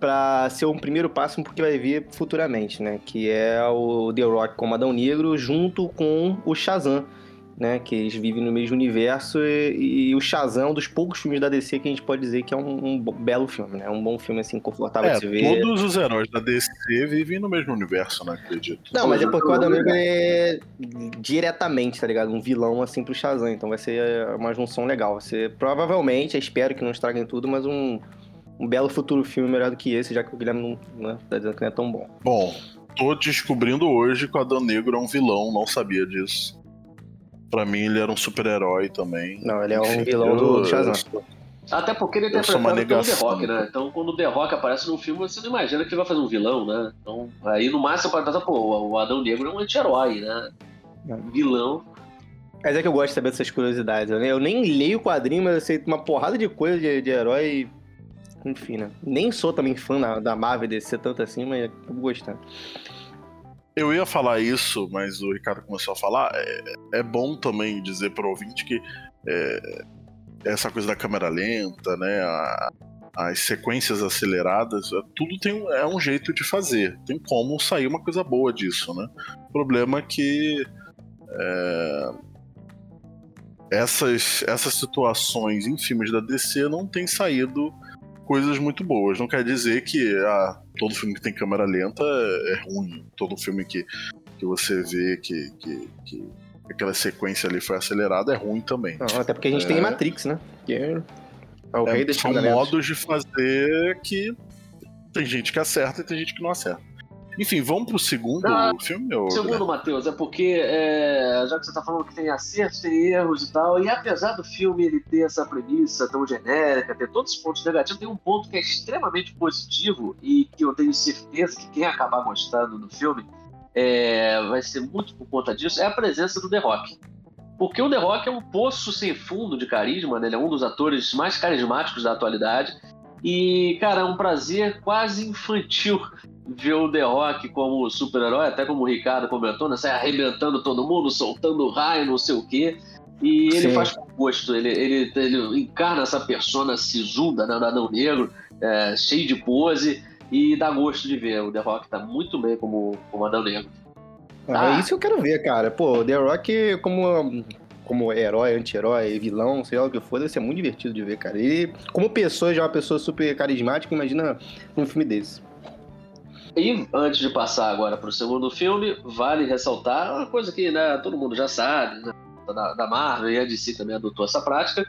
pra 0.00 0.48
ser 0.50 0.66
um 0.66 0.78
primeiro 0.78 1.08
passo 1.10 1.42
porque 1.42 1.60
vai 1.62 1.78
vir 1.78 2.06
futuramente, 2.10 2.82
né? 2.82 2.98
Que 3.04 3.28
é 3.30 3.62
o 3.68 4.12
The 4.12 4.22
Rock 4.22 4.54
como 4.56 4.74
Adão 4.74 4.92
Negro 4.92 5.36
junto 5.36 5.88
com 5.90 6.38
o 6.44 6.54
Shazam. 6.54 7.04
Né? 7.58 7.78
Que 7.78 7.94
eles 7.94 8.14
vivem 8.14 8.44
no 8.44 8.52
mesmo 8.52 8.76
universo 8.76 9.38
e, 9.40 10.10
e 10.10 10.14
o 10.14 10.20
Shazam 10.20 10.64
é 10.64 10.70
um 10.70 10.74
dos 10.74 10.86
poucos 10.86 11.20
filmes 11.20 11.40
da 11.40 11.48
DC 11.48 11.78
que 11.78 11.88
a 11.88 11.90
gente 11.90 12.02
pode 12.02 12.20
dizer 12.20 12.42
que 12.42 12.52
é 12.52 12.56
um, 12.56 12.86
um 12.86 12.98
belo 13.00 13.48
filme, 13.48 13.78
né? 13.78 13.88
Um 13.88 14.02
bom 14.02 14.18
filme, 14.18 14.40
assim, 14.40 14.60
confortável 14.60 15.10
é, 15.10 15.14
de 15.14 15.20
se 15.20 15.26
ver. 15.26 15.60
Todos 15.60 15.82
os 15.82 15.96
heróis 15.96 16.28
da 16.30 16.38
DC 16.38 16.70
vivem 17.06 17.38
no 17.38 17.48
mesmo 17.48 17.72
universo, 17.72 18.24
né? 18.24 18.34
Acredito. 18.34 18.90
Não, 18.92 19.08
mas 19.08 19.22
é 19.22 19.30
porque 19.30 19.48
o 19.48 19.52
Adão 19.52 19.70
Negro 19.70 19.90
é 19.90 20.60
diretamente, 21.18 22.00
tá 22.00 22.06
ligado? 22.06 22.30
Um 22.32 22.40
vilão, 22.40 22.82
assim, 22.82 23.02
pro 23.02 23.14
Shazam. 23.14 23.48
Então 23.48 23.70
vai 23.70 23.78
ser 23.78 24.28
uma 24.36 24.52
junção 24.52 24.84
legal. 24.84 25.12
Vai 25.12 25.22
ser, 25.22 25.54
provavelmente, 25.56 26.36
espero 26.36 26.74
que 26.74 26.84
não 26.84 26.90
estraguem 26.90 27.24
tudo, 27.24 27.48
mas 27.48 27.64
um, 27.64 27.98
um 28.60 28.66
belo 28.66 28.88
futuro 28.88 29.24
filme 29.24 29.50
melhor 29.50 29.70
do 29.70 29.76
que 29.76 29.94
esse, 29.94 30.12
já 30.12 30.22
que 30.22 30.34
o 30.34 30.36
Guilherme 30.38 30.78
não 30.94 31.08
né, 31.08 31.18
tá 31.30 31.38
dizendo 31.38 31.54
que 31.54 31.62
não 31.62 31.68
é 31.68 31.70
tão 31.70 31.90
bom. 31.90 32.06
Bom, 32.22 32.54
tô 32.96 33.14
descobrindo 33.14 33.88
hoje 33.88 34.28
que 34.28 34.36
o 34.36 34.40
Adão 34.40 34.60
Negro 34.60 34.96
é 34.96 35.00
um 35.00 35.06
vilão, 35.06 35.50
não 35.52 35.66
sabia 35.66 36.06
disso. 36.06 36.58
Pra 37.56 37.64
mim, 37.64 37.86
ele 37.86 37.98
era 37.98 38.12
um 38.12 38.16
super-herói 38.18 38.90
também. 38.90 39.40
Não, 39.42 39.64
ele 39.64 39.72
é 39.72 39.80
um 39.80 40.04
vilão 40.04 40.36
do 40.36 40.62
Shazam. 40.66 40.92
Até 41.72 41.94
porque 41.94 42.18
ele 42.18 42.26
é 42.26 42.28
interpretado 42.28 42.86
pelo 42.86 43.02
The 43.02 43.14
Rock, 43.14 43.46
né? 43.46 43.66
Então, 43.70 43.90
quando 43.90 44.10
o 44.10 44.16
The 44.16 44.26
Rock 44.26 44.54
aparece 44.54 44.86
no 44.86 44.98
filme, 44.98 45.20
você 45.20 45.40
não 45.40 45.48
imagina 45.48 45.82
que 45.82 45.88
ele 45.88 45.96
vai 45.96 46.04
fazer 46.04 46.20
um 46.20 46.26
vilão, 46.26 46.66
né? 46.66 46.92
Então, 47.00 47.30
aí 47.46 47.70
no 47.70 47.78
máximo 47.78 48.10
pode 48.10 48.26
pensar, 48.26 48.42
pô, 48.42 48.88
o 48.88 48.98
Adão 48.98 49.22
Negro 49.22 49.48
é 49.48 49.54
um 49.54 49.58
anti-herói, 49.58 50.20
né? 50.20 50.50
Um 51.08 51.30
vilão. 51.30 51.82
Mas 52.62 52.76
é 52.76 52.82
que 52.82 52.88
eu 52.88 52.92
gosto 52.92 53.08
de 53.08 53.14
saber 53.14 53.30
dessas 53.30 53.50
curiosidades. 53.50 54.10
Eu 54.10 54.20
nem, 54.20 54.28
eu 54.28 54.38
nem 54.38 54.62
leio 54.76 54.98
o 54.98 55.00
quadrinho, 55.00 55.42
mas 55.42 55.54
eu 55.54 55.60
sei 55.62 55.82
uma 55.86 56.04
porrada 56.04 56.36
de 56.36 56.50
coisa 56.50 56.78
de, 56.78 57.00
de 57.00 57.08
herói. 57.08 57.70
Enfim, 58.44 58.76
né? 58.76 58.90
Nem 59.02 59.32
sou 59.32 59.50
também 59.50 59.74
fã 59.74 59.98
da, 59.98 60.20
da 60.20 60.36
Marvel 60.36 60.68
DC 60.68 60.98
tanto 60.98 61.22
assim, 61.22 61.46
mas 61.46 61.70
tô 61.86 61.94
gostando. 61.94 62.38
Eu 63.76 63.92
ia 63.92 64.06
falar 64.06 64.40
isso, 64.40 64.88
mas 64.90 65.20
o 65.20 65.30
Ricardo 65.32 65.60
começou 65.60 65.92
a 65.92 65.96
falar. 65.96 66.30
É, 66.34 66.74
é 66.94 67.02
bom 67.02 67.36
também 67.36 67.82
dizer 67.82 68.10
para 68.10 68.26
o 68.26 68.30
ouvinte 68.30 68.64
que 68.64 68.80
é, 69.28 69.84
essa 70.46 70.70
coisa 70.70 70.88
da 70.88 70.96
câmera 70.96 71.28
lenta, 71.28 71.94
né? 71.98 72.22
A, 72.22 72.70
as 73.16 73.40
sequências 73.40 74.02
aceleradas, 74.02 74.90
é, 74.92 75.00
tudo 75.14 75.38
tem 75.40 75.62
é 75.74 75.86
um 75.86 76.00
jeito 76.00 76.32
de 76.32 76.42
fazer. 76.42 76.98
Tem 77.04 77.18
como 77.18 77.60
sair 77.60 77.86
uma 77.86 78.02
coisa 78.02 78.24
boa 78.24 78.50
disso, 78.50 78.94
né? 78.94 79.08
O 79.48 79.52
problema 79.52 79.98
é 79.98 80.02
que 80.02 80.64
é, 81.28 82.10
essas, 83.70 84.42
essas 84.46 84.72
situações 84.72 85.66
em 85.66 85.76
filmes 85.76 86.10
da 86.10 86.20
DC 86.20 86.66
não 86.68 86.86
têm 86.86 87.06
saído 87.06 87.74
coisas 88.24 88.58
muito 88.58 88.82
boas. 88.82 89.18
Não 89.18 89.28
quer 89.28 89.44
dizer 89.44 89.82
que 89.84 90.16
ah, 90.16 90.62
todo 90.76 90.94
filme 90.94 91.14
que 91.14 91.20
tem 91.20 91.32
câmera 91.32 91.64
lenta 91.64 92.02
é, 92.02 92.52
é 92.52 92.62
ruim. 92.64 93.06
Todo 93.16 93.36
filme 93.36 93.64
que, 93.64 93.84
que 94.38 94.46
você 94.46 94.82
vê 94.82 95.16
que, 95.16 95.50
que, 95.58 95.88
que 96.04 96.24
aquela 96.70 96.94
sequência 96.94 97.48
ali 97.48 97.60
foi 97.60 97.76
acelerada 97.76 98.32
é 98.32 98.36
ruim 98.36 98.60
também. 98.60 98.98
Não, 98.98 99.20
até 99.20 99.32
porque 99.32 99.48
a 99.48 99.50
gente 99.50 99.64
é... 99.64 99.68
tem 99.68 99.80
Matrix, 99.80 100.24
né? 100.24 100.38
Que 100.64 100.74
é, 100.74 101.02
é 101.72 101.78
o 101.78 101.88
é, 101.88 101.92
rei 101.92 102.04
das 102.04 102.16
São 102.16 102.32
modos 102.32 102.86
de 102.86 102.94
fazer 102.94 104.00
que 104.02 104.36
tem 105.12 105.24
gente 105.24 105.52
que 105.52 105.58
acerta 105.58 106.00
e 106.00 106.04
tem 106.04 106.18
gente 106.18 106.34
que 106.34 106.42
não 106.42 106.50
acerta. 106.50 106.82
Enfim, 107.38 107.60
vamos 107.60 107.88
pro 107.88 107.98
segundo 107.98 108.46
ah, 108.46 108.72
filme? 108.80 109.14
Ou... 109.14 109.30
Segundo, 109.30 109.66
Matheus, 109.66 110.06
é 110.06 110.12
porque, 110.12 110.58
é, 110.62 111.44
já 111.48 111.58
que 111.58 111.66
você 111.66 111.72
tá 111.72 111.82
falando 111.82 112.04
que 112.04 112.14
tem 112.14 112.28
acertos, 112.30 112.80
tem 112.80 113.08
erros 113.08 113.42
e 113.42 113.52
tal, 113.52 113.82
e 113.82 113.88
apesar 113.88 114.32
do 114.32 114.44
filme 114.44 114.86
ele 114.86 115.00
ter 115.00 115.20
essa 115.20 115.44
premissa 115.44 116.08
tão 116.10 116.26
genérica, 116.26 116.94
ter 116.94 117.10
todos 117.10 117.32
os 117.32 117.38
pontos 117.38 117.64
negativos, 117.64 117.98
tem 117.98 118.08
um 118.08 118.16
ponto 118.16 118.48
que 118.48 118.56
é 118.56 118.60
extremamente 118.60 119.34
positivo 119.34 120.16
e 120.22 120.48
que 120.56 120.64
eu 120.64 120.74
tenho 120.74 120.94
certeza 120.94 121.60
que 121.60 121.68
quem 121.70 121.84
acabar 121.84 122.22
gostando 122.22 122.78
do 122.78 122.88
filme 122.88 123.26
é, 123.74 124.42
vai 124.48 124.62
ser 124.62 124.80
muito 124.80 125.14
por 125.14 125.28
conta 125.28 125.54
disso, 125.54 125.82
é 125.82 125.86
a 125.86 125.90
presença 125.90 126.40
do 126.40 126.48
The 126.48 126.58
Rock. 126.58 126.98
Porque 127.58 127.80
o 127.80 127.88
The 127.88 127.96
Rock 127.96 128.28
é 128.28 128.32
um 128.32 128.42
poço 128.42 128.92
sem 128.92 129.14
fundo 129.14 129.56
de 129.56 129.66
carisma, 129.66 130.20
né? 130.20 130.26
ele 130.26 130.34
é 130.34 130.38
um 130.38 130.48
dos 130.48 130.62
atores 130.62 131.14
mais 131.14 131.38
carismáticos 131.38 132.02
da 132.02 132.12
atualidade. 132.12 132.76
E, 133.22 133.76
cara, 133.80 134.02
é 134.02 134.04
um 134.04 134.16
prazer 134.16 134.80
quase 134.82 135.28
infantil 135.28 136.00
ver 136.48 136.74
o 136.74 136.90
The 136.90 137.02
Rock 137.02 137.48
como 137.48 137.88
super-herói, 137.90 138.46
até 138.46 138.64
como 138.64 138.82
o 138.82 138.86
Ricardo 138.86 139.28
comentou, 139.28 139.68
né? 139.68 139.76
Sai 139.76 139.90
arrebentando 139.90 140.62
todo 140.62 140.86
mundo, 140.86 141.10
soltando 141.10 141.68
raio, 141.70 142.06
não 142.06 142.18
sei 142.18 142.36
o 142.36 142.46
quê. 142.46 142.78
E 143.22 143.48
ele 143.48 143.68
Sim. 143.68 143.74
faz 143.74 143.92
com 143.92 144.04
gosto, 144.14 144.54
ele, 144.54 144.68
ele, 144.68 145.12
ele 145.16 145.60
encarna 145.60 146.02
essa 146.02 146.20
persona 146.20 146.76
sisuda, 146.76 147.46
né, 147.46 147.54
Adão 147.54 147.90
Negro, 147.90 148.30
é, 148.60 148.94
cheio 148.94 149.26
de 149.26 149.36
pose, 149.36 150.04
e 150.30 150.54
dá 150.54 150.70
gosto 150.70 151.08
de 151.08 151.16
ver. 151.16 151.40
O 151.42 151.50
The 151.50 151.60
Rock 151.60 151.88
tá 151.88 151.98
muito 151.98 152.40
bem 152.40 152.56
como, 152.56 152.96
como 153.10 153.24
Adão 153.24 153.42
Negro. 153.42 153.70
Ah, 154.48 154.76
é 154.76 154.78
isso 154.78 154.88
que 154.88 154.94
eu 154.94 154.98
quero 154.98 155.20
ver, 155.20 155.42
cara. 155.42 155.70
Pô, 155.70 156.04
The 156.04 156.16
Rock 156.16 156.78
como, 156.82 157.44
como 157.86 158.12
herói, 158.12 158.56
anti-herói, 158.56 159.18
vilão, 159.18 159.64
sei 159.64 159.78
lá 159.78 159.86
o 159.86 159.90
que 159.90 160.00
for, 160.00 160.18
deve 160.18 160.30
ser 160.30 160.40
muito 160.40 160.56
divertido 160.56 160.92
de 160.92 161.02
ver, 161.02 161.16
cara. 161.16 161.38
Ele, 161.38 161.72
como 161.92 162.10
pessoa, 162.10 162.52
já 162.52 162.62
é 162.62 162.64
uma 162.64 162.70
pessoa 162.70 162.98
super 162.98 163.34
carismática, 163.34 163.94
imagina 163.94 164.36
um 164.76 164.84
filme 164.84 165.04
desse. 165.04 165.40
E 166.56 166.86
antes 166.92 167.20
de 167.20 167.30
passar 167.30 167.70
agora 167.70 167.96
para 167.96 168.08
o 168.08 168.12
segundo 168.12 168.50
filme, 168.50 168.96
vale 169.04 169.46
ressaltar 169.46 170.16
uma 170.16 170.26
coisa 170.26 170.50
que 170.50 170.70
né, 170.70 170.98
todo 170.98 171.16
mundo 171.16 171.36
já 171.36 171.46
sabe, 171.46 172.00
né, 172.00 172.12
da, 172.46 172.74
da 172.74 172.86
Marvel 172.86 173.30
e 173.30 173.38
a 173.38 173.44
DC 173.44 173.76
também 173.76 173.94
adotou 173.94 174.24
essa 174.24 174.40
prática. 174.40 174.86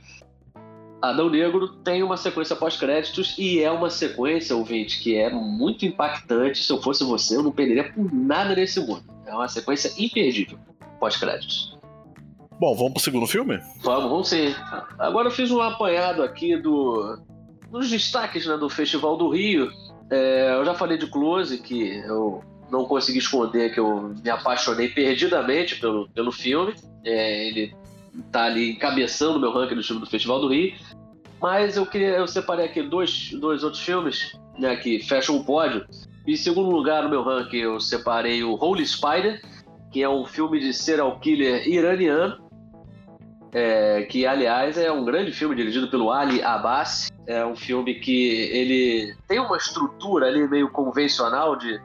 Adão 1.00 1.30
Negro 1.30 1.68
tem 1.68 2.02
uma 2.02 2.18
sequência 2.18 2.56
pós-créditos 2.56 3.36
e 3.38 3.62
é 3.62 3.70
uma 3.70 3.89
sequência, 3.89 4.56
ouvinte, 4.56 5.00
que 5.00 5.16
é 5.16 5.30
muito 5.30 5.86
impactante. 5.86 6.64
Se 6.64 6.72
eu 6.72 6.82
fosse 6.82 7.04
você, 7.04 7.36
eu 7.36 7.43
não 7.43 7.52
perderia 7.52 7.91
por 7.91 8.12
nada 8.12 8.56
nesse 8.56 8.80
mundo. 8.80 9.04
É 9.26 9.34
uma 9.34 9.48
sequência 9.48 9.91
imperdível 10.02 10.58
pós-créditos. 11.00 11.76
Bom, 12.60 12.76
vamos 12.76 12.93
pro 12.93 13.03
segundo 13.03 13.28
filme? 13.28 13.60
Vamos, 13.84 14.10
vamos 14.10 14.30
sim. 14.30 14.53
Agora 14.97 15.28
eu 15.28 15.32
fiz 15.32 15.51
um 15.51 15.62
apanhado 15.62 16.24
aqui 16.24 16.58
do, 16.58 17.20
dos 17.72 17.89
destaques 17.89 18.45
né, 18.45 18.58
do 18.58 18.70
Festival 18.70 19.16
do 19.16 19.30
Rio 19.30 19.72
é, 20.10 20.53
eu 20.55 20.66
já 20.66 20.74
falei 20.74 20.97
de 20.97 21.08
Close, 21.08 21.58
que 21.58 21.97
eu 22.05 22.41
não 22.72 22.86
consegui 22.86 23.20
esconder 23.20 23.74
que 23.74 23.80
eu 23.80 24.14
me 24.24 24.30
apaixonei 24.30 24.89
perdidamente 24.89 25.80
pelo, 25.80 26.08
pelo 26.10 26.32
filme. 26.32 26.74
É, 27.03 27.47
ele 27.47 27.76
tá 28.32 28.45
ali 28.45 28.72
encabeçando 28.72 29.38
o 29.38 29.41
meu 29.41 29.51
ranking 29.51 29.76
do 29.76 29.84
filme 29.84 30.01
do 30.01 30.10
Festival 30.10 30.39
do 30.39 30.47
Rio. 30.47 30.74
Mas 31.41 31.78
eu 31.78 31.86
queria, 31.86 32.18
eu 32.18 32.28
separei 32.28 32.66
aqui 32.66 32.82
dois, 32.82 33.32
dois 33.34 33.64
outros 33.64 33.84
filmes 33.84 34.38
né, 34.58 34.76
que 34.78 34.99
fecham 34.99 35.38
o 35.38 35.43
pódio. 35.43 35.86
Em 36.26 36.36
segundo 36.36 36.70
lugar 36.70 37.03
no 37.03 37.10
meu 37.10 37.24
ranking 37.24 37.58
eu 37.58 37.80
separei 37.80 38.43
o 38.43 38.55
Holy 38.55 38.86
Spider, 38.86 39.41
que 39.91 40.01
é 40.01 40.10
um 40.10 40.26
filme 40.26 40.60
de 40.60 40.74
serial 40.74 41.20
killer 41.20 41.68
iraniano, 41.68 42.47
é, 43.52 44.04
que 44.04 44.26
aliás 44.26 44.78
é 44.78 44.91
um 44.91 45.06
grande 45.06 45.32
filme 45.32 45.56
dirigido 45.56 45.88
pelo 45.88 46.12
Ali 46.12 46.41
Abbas. 46.41 47.10
É 47.26 47.45
um 47.45 47.56
filme 47.56 47.95
que 47.95 48.50
ele 48.52 49.16
tem 49.28 49.39
uma 49.39 49.58
estrutura 49.58 50.28
ali 50.28 50.48
meio 50.48 50.70
convencional 50.70 51.56
de, 51.56 51.80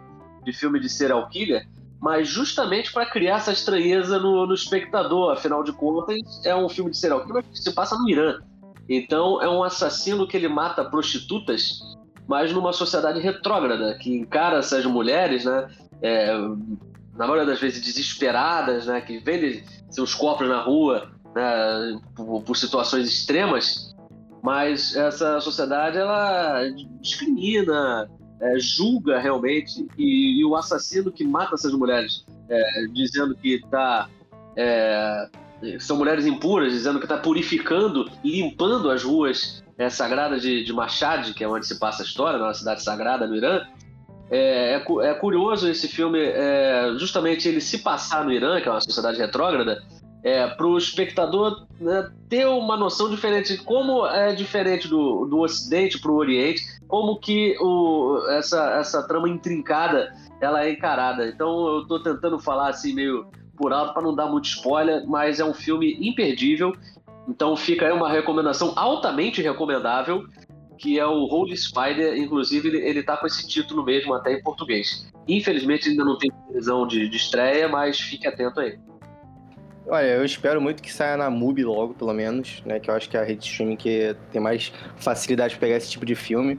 de 0.44 0.52
filme 0.52 0.78
de 0.78 0.88
serial 0.88 1.28
killer, 1.28 1.66
mas 2.00 2.28
justamente 2.28 2.92
para 2.92 3.06
criar 3.06 3.36
essa 3.36 3.52
estranheza 3.52 4.18
no, 4.18 4.46
no, 4.46 4.54
espectador. 4.54 5.32
Afinal 5.32 5.62
de 5.62 5.72
contas, 5.72 6.16
é 6.44 6.54
um 6.54 6.68
filme 6.68 6.90
de 6.90 6.98
serial 6.98 7.24
killer 7.24 7.42
que 7.42 7.58
se 7.58 7.72
passa 7.74 7.96
no 7.96 8.08
Irã. 8.08 8.38
Então, 8.88 9.40
é 9.40 9.48
um 9.48 9.62
assassino 9.62 10.26
que 10.26 10.36
ele 10.36 10.48
mata 10.48 10.84
prostitutas, 10.84 11.80
mas 12.26 12.52
numa 12.52 12.72
sociedade 12.72 13.20
retrógrada, 13.20 13.96
que 13.98 14.14
encara 14.14 14.58
essas 14.58 14.84
mulheres, 14.84 15.44
né? 15.44 15.68
É, 16.02 16.36
na 17.14 17.26
maioria 17.26 17.46
das 17.46 17.60
vezes 17.60 17.84
desesperadas, 17.84 18.86
né? 18.86 19.00
Que 19.00 19.18
vendem 19.18 19.64
seus 19.88 20.14
corpos 20.14 20.48
na 20.48 20.60
rua 20.60 21.11
né? 21.34 22.00
por, 22.14 22.42
por 22.42 22.56
situações 22.56 23.08
extremas 23.08 23.92
mas 24.42 24.96
essa 24.96 25.40
sociedade 25.40 25.96
ela 25.96 26.68
discrimina, 27.00 28.10
é, 28.40 28.58
julga 28.58 29.20
realmente 29.20 29.86
e, 29.96 30.40
e, 30.40 30.44
o 30.44 30.56
assassino 30.56 31.12
que 31.12 31.24
mata 31.24 31.54
essas 31.54 31.72
mulheres, 31.72 32.26
é, 32.48 32.86
dizendo 32.92 33.36
que 33.36 33.54
está 33.54 34.08
é, 34.56 35.28
são 35.78 35.96
mulheres 35.96 36.26
impuras, 36.26 36.72
dizendo 36.72 36.98
que 36.98 37.04
está 37.04 37.16
purificando 37.16 38.10
e 38.24 38.42
limpando 38.42 38.90
as 38.90 39.04
ruas 39.04 39.62
é, 39.78 39.88
sagradas 39.88 40.42
de, 40.42 40.64
de 40.64 40.72
Mashhad, 40.72 41.32
que 41.34 41.44
é 41.44 41.48
onde 41.48 41.64
se 41.64 41.78
passa 41.78 42.02
a 42.02 42.04
história, 42.04 42.36
na 42.36 42.52
cidade 42.52 42.82
sagrada 42.82 43.28
no 43.28 43.36
Irã. 43.36 43.64
É, 44.28 44.74
é, 44.74 45.06
é 45.06 45.14
curioso 45.14 45.68
esse 45.68 45.86
filme, 45.86 46.18
é, 46.18 46.92
justamente 46.98 47.48
ele 47.48 47.60
se 47.60 47.78
passar 47.78 48.24
no 48.24 48.32
Irã, 48.32 48.60
que 48.60 48.68
é 48.68 48.72
uma 48.72 48.80
sociedade 48.80 49.18
retrógrada, 49.18 49.84
é, 50.22 50.46
para 50.46 50.66
o 50.66 50.78
espectador 50.78 51.66
né, 51.80 52.10
ter 52.28 52.46
uma 52.46 52.76
noção 52.76 53.10
diferente 53.10 53.56
de 53.56 53.64
como 53.64 54.06
é 54.06 54.32
diferente 54.34 54.86
do, 54.88 55.26
do 55.26 55.40
Ocidente 55.40 56.00
para 56.00 56.10
o 56.10 56.16
Oriente, 56.16 56.62
como 56.86 57.18
que 57.18 57.56
o, 57.60 58.24
essa, 58.30 58.78
essa 58.78 59.06
trama 59.06 59.28
intrincada 59.28 60.14
ela 60.40 60.64
é 60.64 60.72
encarada. 60.72 61.26
Então 61.26 61.66
eu 61.66 61.82
estou 61.82 62.00
tentando 62.00 62.38
falar 62.38 62.68
assim 62.68 62.94
meio 62.94 63.26
por 63.56 63.72
alto 63.72 63.94
para 63.94 64.02
não 64.02 64.14
dar 64.14 64.26
muito 64.26 64.46
spoiler, 64.46 65.06
mas 65.06 65.40
é 65.40 65.44
um 65.44 65.54
filme 65.54 65.96
imperdível. 66.00 66.72
Então 67.28 67.56
fica 67.56 67.86
aí 67.86 67.92
uma 67.92 68.10
recomendação 68.10 68.72
altamente 68.76 69.40
recomendável, 69.42 70.24
que 70.78 70.98
é 70.98 71.06
o 71.06 71.24
Holy 71.26 71.56
Spider. 71.56 72.16
Inclusive 72.16 72.68
ele, 72.68 72.78
ele 72.78 73.02
tá 73.02 73.16
com 73.16 73.26
esse 73.26 73.46
título 73.46 73.84
mesmo 73.84 74.14
até 74.14 74.32
em 74.32 74.42
português. 74.42 75.10
Infelizmente 75.26 75.88
ainda 75.88 76.04
não 76.04 76.18
tem 76.18 76.30
previsão 76.30 76.86
de, 76.86 77.08
de 77.08 77.16
estreia, 77.16 77.68
mas 77.68 78.00
fique 78.00 78.26
atento 78.26 78.60
aí. 78.60 78.78
Olha, 79.86 80.06
eu 80.06 80.24
espero 80.24 80.60
muito 80.60 80.82
que 80.82 80.92
saia 80.92 81.16
na 81.16 81.28
MUBI 81.28 81.64
logo, 81.64 81.94
pelo 81.94 82.12
menos, 82.12 82.62
né? 82.64 82.78
Que 82.78 82.88
eu 82.88 82.94
acho 82.94 83.10
que 83.10 83.16
é 83.16 83.20
a 83.20 83.24
rede 83.24 83.40
de 83.40 83.46
streaming 83.48 83.76
que 83.76 84.14
tem 84.30 84.40
mais 84.40 84.72
facilidade 84.96 85.54
de 85.54 85.60
pegar 85.60 85.76
esse 85.76 85.90
tipo 85.90 86.06
de 86.06 86.14
filme. 86.14 86.58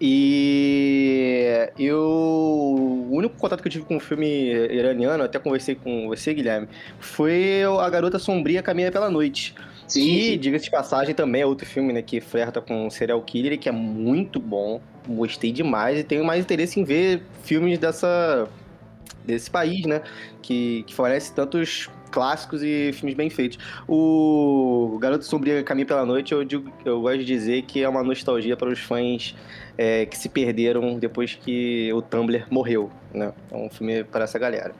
E 0.00 1.70
eu. 1.78 1.98
O 1.98 3.08
único 3.10 3.36
contato 3.36 3.62
que 3.62 3.68
eu 3.68 3.72
tive 3.72 3.84
com 3.84 3.96
um 3.96 4.00
filme 4.00 4.52
iraniano, 4.52 5.24
até 5.24 5.38
conversei 5.38 5.74
com 5.74 6.08
você, 6.08 6.34
Guilherme, 6.34 6.68
foi 7.00 7.62
A 7.80 7.88
Garota 7.88 8.18
Sombria 8.18 8.62
Caminha 8.62 8.92
pela 8.92 9.10
Noite. 9.10 9.54
Sim, 9.86 10.20
sim. 10.20 10.38
diga-se 10.38 10.66
de 10.66 10.70
passagem, 10.70 11.14
também 11.14 11.40
é 11.40 11.46
outro 11.46 11.66
filme, 11.66 11.94
né, 11.94 12.02
que 12.02 12.20
flerta 12.20 12.60
com 12.60 12.90
serial 12.90 13.22
killer, 13.22 13.58
que 13.58 13.70
é 13.70 13.72
muito 13.72 14.38
bom. 14.38 14.82
Gostei 15.08 15.50
demais 15.50 15.98
e 15.98 16.04
tenho 16.04 16.22
mais 16.22 16.44
interesse 16.44 16.78
em 16.78 16.84
ver 16.84 17.22
filmes 17.42 17.78
dessa 17.78 18.46
desse 19.24 19.50
país, 19.50 19.84
né, 19.86 20.02
que, 20.42 20.84
que 20.86 20.94
fornece 20.94 21.32
tantos 21.34 21.88
clássicos 22.10 22.62
e 22.62 22.90
filmes 22.92 23.14
bem 23.14 23.30
feitos. 23.30 23.58
O 23.86 24.98
Garoto 25.00 25.24
Sombria 25.24 25.62
Caminho 25.62 25.86
pela 25.86 26.04
Noite, 26.04 26.32
eu, 26.32 26.44
digo, 26.44 26.72
eu 26.84 27.00
gosto 27.00 27.18
de 27.18 27.24
dizer 27.24 27.62
que 27.62 27.82
é 27.82 27.88
uma 27.88 28.02
nostalgia 28.02 28.56
para 28.56 28.68
os 28.68 28.80
fãs 28.80 29.34
é, 29.76 30.06
que 30.06 30.16
se 30.16 30.28
perderam 30.28 30.98
depois 30.98 31.34
que 31.34 31.92
o 31.92 32.02
Tumblr 32.02 32.46
morreu, 32.50 32.90
né? 33.12 33.32
É 33.50 33.56
um 33.56 33.70
filme 33.70 34.04
para 34.04 34.24
essa 34.24 34.38
galera. 34.38 34.74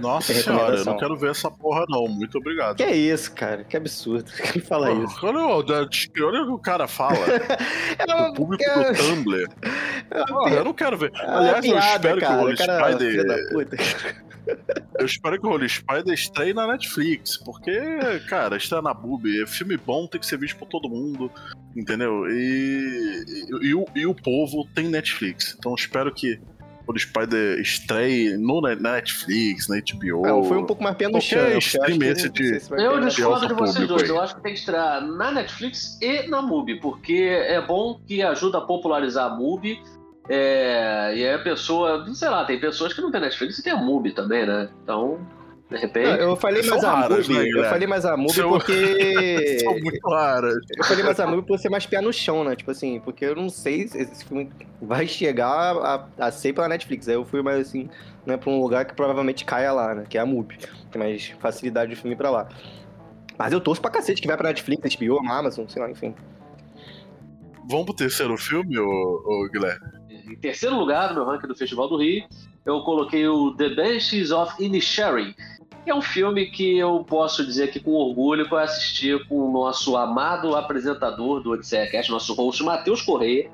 Nossa 0.00 0.32
Fica 0.34 0.50
a 0.50 0.54
senhora, 0.54 0.76
eu 0.76 0.84
não 0.84 0.96
quero 0.96 1.16
ver 1.16 1.30
essa 1.30 1.50
porra 1.50 1.84
não. 1.88 2.06
Muito 2.08 2.38
obrigado. 2.38 2.76
Que 2.76 2.82
é 2.82 2.94
isso, 2.96 3.32
cara? 3.32 3.64
Que 3.64 3.76
absurdo. 3.76 4.30
Quem 4.52 4.60
fala 4.62 4.88
Pô, 4.94 5.04
isso? 5.04 5.26
Olha, 5.26 5.38
o- 5.38 5.64
olha 5.64 5.82
o 6.42 6.46
que 6.46 6.52
o 6.52 6.58
cara 6.58 6.86
fala. 6.88 7.18
É 7.98 8.14
o 8.28 8.32
público 8.32 8.62
é- 8.64 8.92
do 8.92 8.98
Tumblr. 8.98 9.46
é 10.10 10.18
uma 10.18 10.26
Porra, 10.26 10.54
eu 10.54 10.64
não 10.64 10.74
quero 10.74 10.96
ver. 10.96 11.10
É 11.14 11.20
Aliás, 11.28 11.64
eu 11.64 11.72
piada, 11.72 11.96
espero 11.96 12.18
que 12.18 12.24
o 12.24 12.28
cara. 12.28 12.42
Holy 12.42 12.54
O 12.54 12.56
cara 12.56 12.90
é 12.90 12.98
filho 12.98 13.48
Spider. 13.48 14.28
Eu 14.98 15.04
espero 15.06 15.40
que 15.40 15.46
o 15.46 15.50
Holy 15.50 15.68
Spider 15.68 16.14
estreie 16.14 16.54
na 16.54 16.66
Netflix. 16.66 17.36
Porque, 17.36 17.78
cara, 18.28 18.56
estreia 18.56 18.80
na 18.82 18.94
Boob. 18.94 19.46
Filme 19.46 19.76
bom 19.76 20.06
tem 20.06 20.20
que 20.20 20.26
ser 20.26 20.38
visto 20.38 20.56
por 20.56 20.68
todo 20.68 20.88
mundo. 20.88 21.30
Entendeu? 21.76 22.26
E, 22.30 23.24
e, 23.62 23.66
e 23.68 23.74
o, 23.74 23.84
e 23.94 24.06
o 24.06 24.14
povo 24.14 24.66
tem 24.74 24.88
Netflix. 24.88 25.54
Então 25.58 25.72
eu 25.72 25.76
espero 25.76 26.12
que 26.12 26.40
o 26.88 26.90
Holy 26.90 27.00
Spider 27.00 27.60
estreie 27.60 28.36
no, 28.38 28.60
na 28.62 28.74
Netflix, 28.74 29.68
na 29.68 29.76
HBO. 29.76 30.22
Não, 30.22 30.42
foi 30.42 30.56
um 30.56 30.64
pouco 30.64 30.82
mais 30.82 30.96
pé 30.96 31.06
no 31.08 31.20
chão. 31.20 31.38
eu 31.38 31.58
esse 31.58 32.28
de- 32.30 32.60
se 32.60 32.72
Eu 32.72 33.00
discordo 33.00 33.34
alto 33.44 33.46
de 33.48 33.54
vocês 33.54 33.86
dois. 33.86 34.02
aí. 34.04 34.08
Eu 34.08 34.20
acho 34.20 34.34
que 34.36 34.42
tem 34.42 34.52
que 34.54 34.58
estrear 34.58 35.06
na 35.06 35.30
Netflix 35.30 35.98
e 36.00 36.26
na 36.28 36.40
MUBI, 36.40 36.80
porque 36.80 37.28
é 37.46 37.60
bom 37.60 38.00
que 38.06 38.22
ajuda 38.22 38.58
a 38.58 38.60
popularizar 38.62 39.30
a 39.30 39.36
MUBI. 39.36 39.80
É, 40.30 41.12
e 41.14 41.26
aí 41.26 41.34
a 41.34 41.38
pessoa, 41.38 42.06
sei 42.14 42.28
lá, 42.28 42.44
tem 42.44 42.58
pessoas 42.58 42.92
que 42.92 43.00
não 43.00 43.10
tem 43.10 43.20
Netflix 43.20 43.58
e 43.58 43.62
tem 43.62 43.72
a 43.72 43.76
MUBI 43.76 44.12
também, 44.12 44.46
né? 44.46 44.68
Então, 44.82 45.18
de 45.68 45.74
Não, 45.74 45.80
repente. 45.80 46.20
eu 46.20 46.34
falei 46.36 46.62
mais 46.62 46.82
a 46.82 46.94
raras, 46.94 47.28
Mubi, 47.28 47.38
né, 47.52 47.60
eu 47.60 47.64
falei 47.68 47.86
mais 47.86 48.04
a 48.06 48.16
Mubi 48.16 48.32
São- 48.32 48.48
porque... 48.50 49.58
São 49.60 49.72
muito 49.78 50.00
claras. 50.00 50.54
Eu 50.76 50.84
falei 50.84 51.04
mais 51.04 51.20
a 51.20 51.26
Mubi 51.26 51.46
por 51.46 51.58
ser 51.58 51.68
mais 51.68 51.84
pé 51.84 52.00
no 52.00 52.12
chão, 52.12 52.42
né? 52.42 52.56
Tipo 52.56 52.70
assim, 52.70 53.00
porque 53.00 53.24
eu 53.26 53.36
não 53.36 53.48
sei 53.50 53.86
se 53.86 53.98
esse 53.98 54.24
filme 54.24 54.50
vai 54.80 55.06
chegar 55.06 55.46
a, 55.76 56.06
a 56.18 56.30
ser 56.30 56.54
pela 56.54 56.68
Netflix. 56.68 57.06
Aí 57.08 57.14
eu 57.14 57.24
fui 57.24 57.42
mais 57.42 57.60
assim, 57.68 57.88
né, 58.24 58.36
pra 58.38 58.50
um 58.50 58.60
lugar 58.60 58.86
que 58.86 58.94
provavelmente 58.94 59.44
caia 59.44 59.70
lá, 59.72 59.94
né? 59.94 60.04
Que 60.08 60.16
é 60.16 60.20
a 60.22 60.26
Mubi. 60.26 60.56
Tem 60.90 60.98
mais 61.02 61.26
facilidade 61.38 61.90
de 61.94 62.00
filme 62.00 62.16
pra 62.16 62.30
lá. 62.30 62.48
Mas 63.38 63.52
eu 63.52 63.60
torço 63.60 63.80
pra 63.80 63.90
cacete 63.90 64.20
que 64.22 64.26
vai 64.26 64.36
pra 64.36 64.48
Netflix, 64.48 64.96
HBO, 64.96 65.18
Amazon, 65.30 65.66
sei 65.68 65.82
lá, 65.82 65.90
enfim. 65.90 66.14
Vamos 67.68 67.84
pro 67.84 67.94
terceiro 67.94 68.36
filme, 68.38 68.78
ô, 68.78 68.86
ô 68.86 69.48
Guilherme? 69.52 69.86
Em 70.30 70.36
terceiro 70.36 70.76
lugar 70.76 71.10
no 71.10 71.16
meu 71.16 71.24
ranking 71.26 71.46
do 71.46 71.54
Festival 71.54 71.88
do 71.88 71.98
Rio, 71.98 72.24
eu 72.64 72.80
coloquei 72.82 73.26
o 73.28 73.54
The 73.56 73.74
Banshees 73.74 74.30
of 74.30 74.52
Inisherin. 74.62 75.34
Que 75.88 75.92
É 75.92 75.94
um 75.94 76.02
filme 76.02 76.46
que 76.50 76.76
eu 76.76 77.02
posso 77.02 77.44
dizer 77.46 77.64
aqui 77.64 77.80
com 77.80 77.92
orgulho 77.92 78.46
que 78.46 78.52
eu 78.52 78.58
assisti 78.58 79.18
com 79.24 79.48
o 79.48 79.52
nosso 79.52 79.96
amado 79.96 80.54
apresentador 80.54 81.42
do 81.42 81.52
Odisseia 81.52 81.90
Cast, 81.90 82.10
nosso 82.12 82.34
host 82.34 82.62
Matheus 82.62 83.00
Correia. 83.00 83.50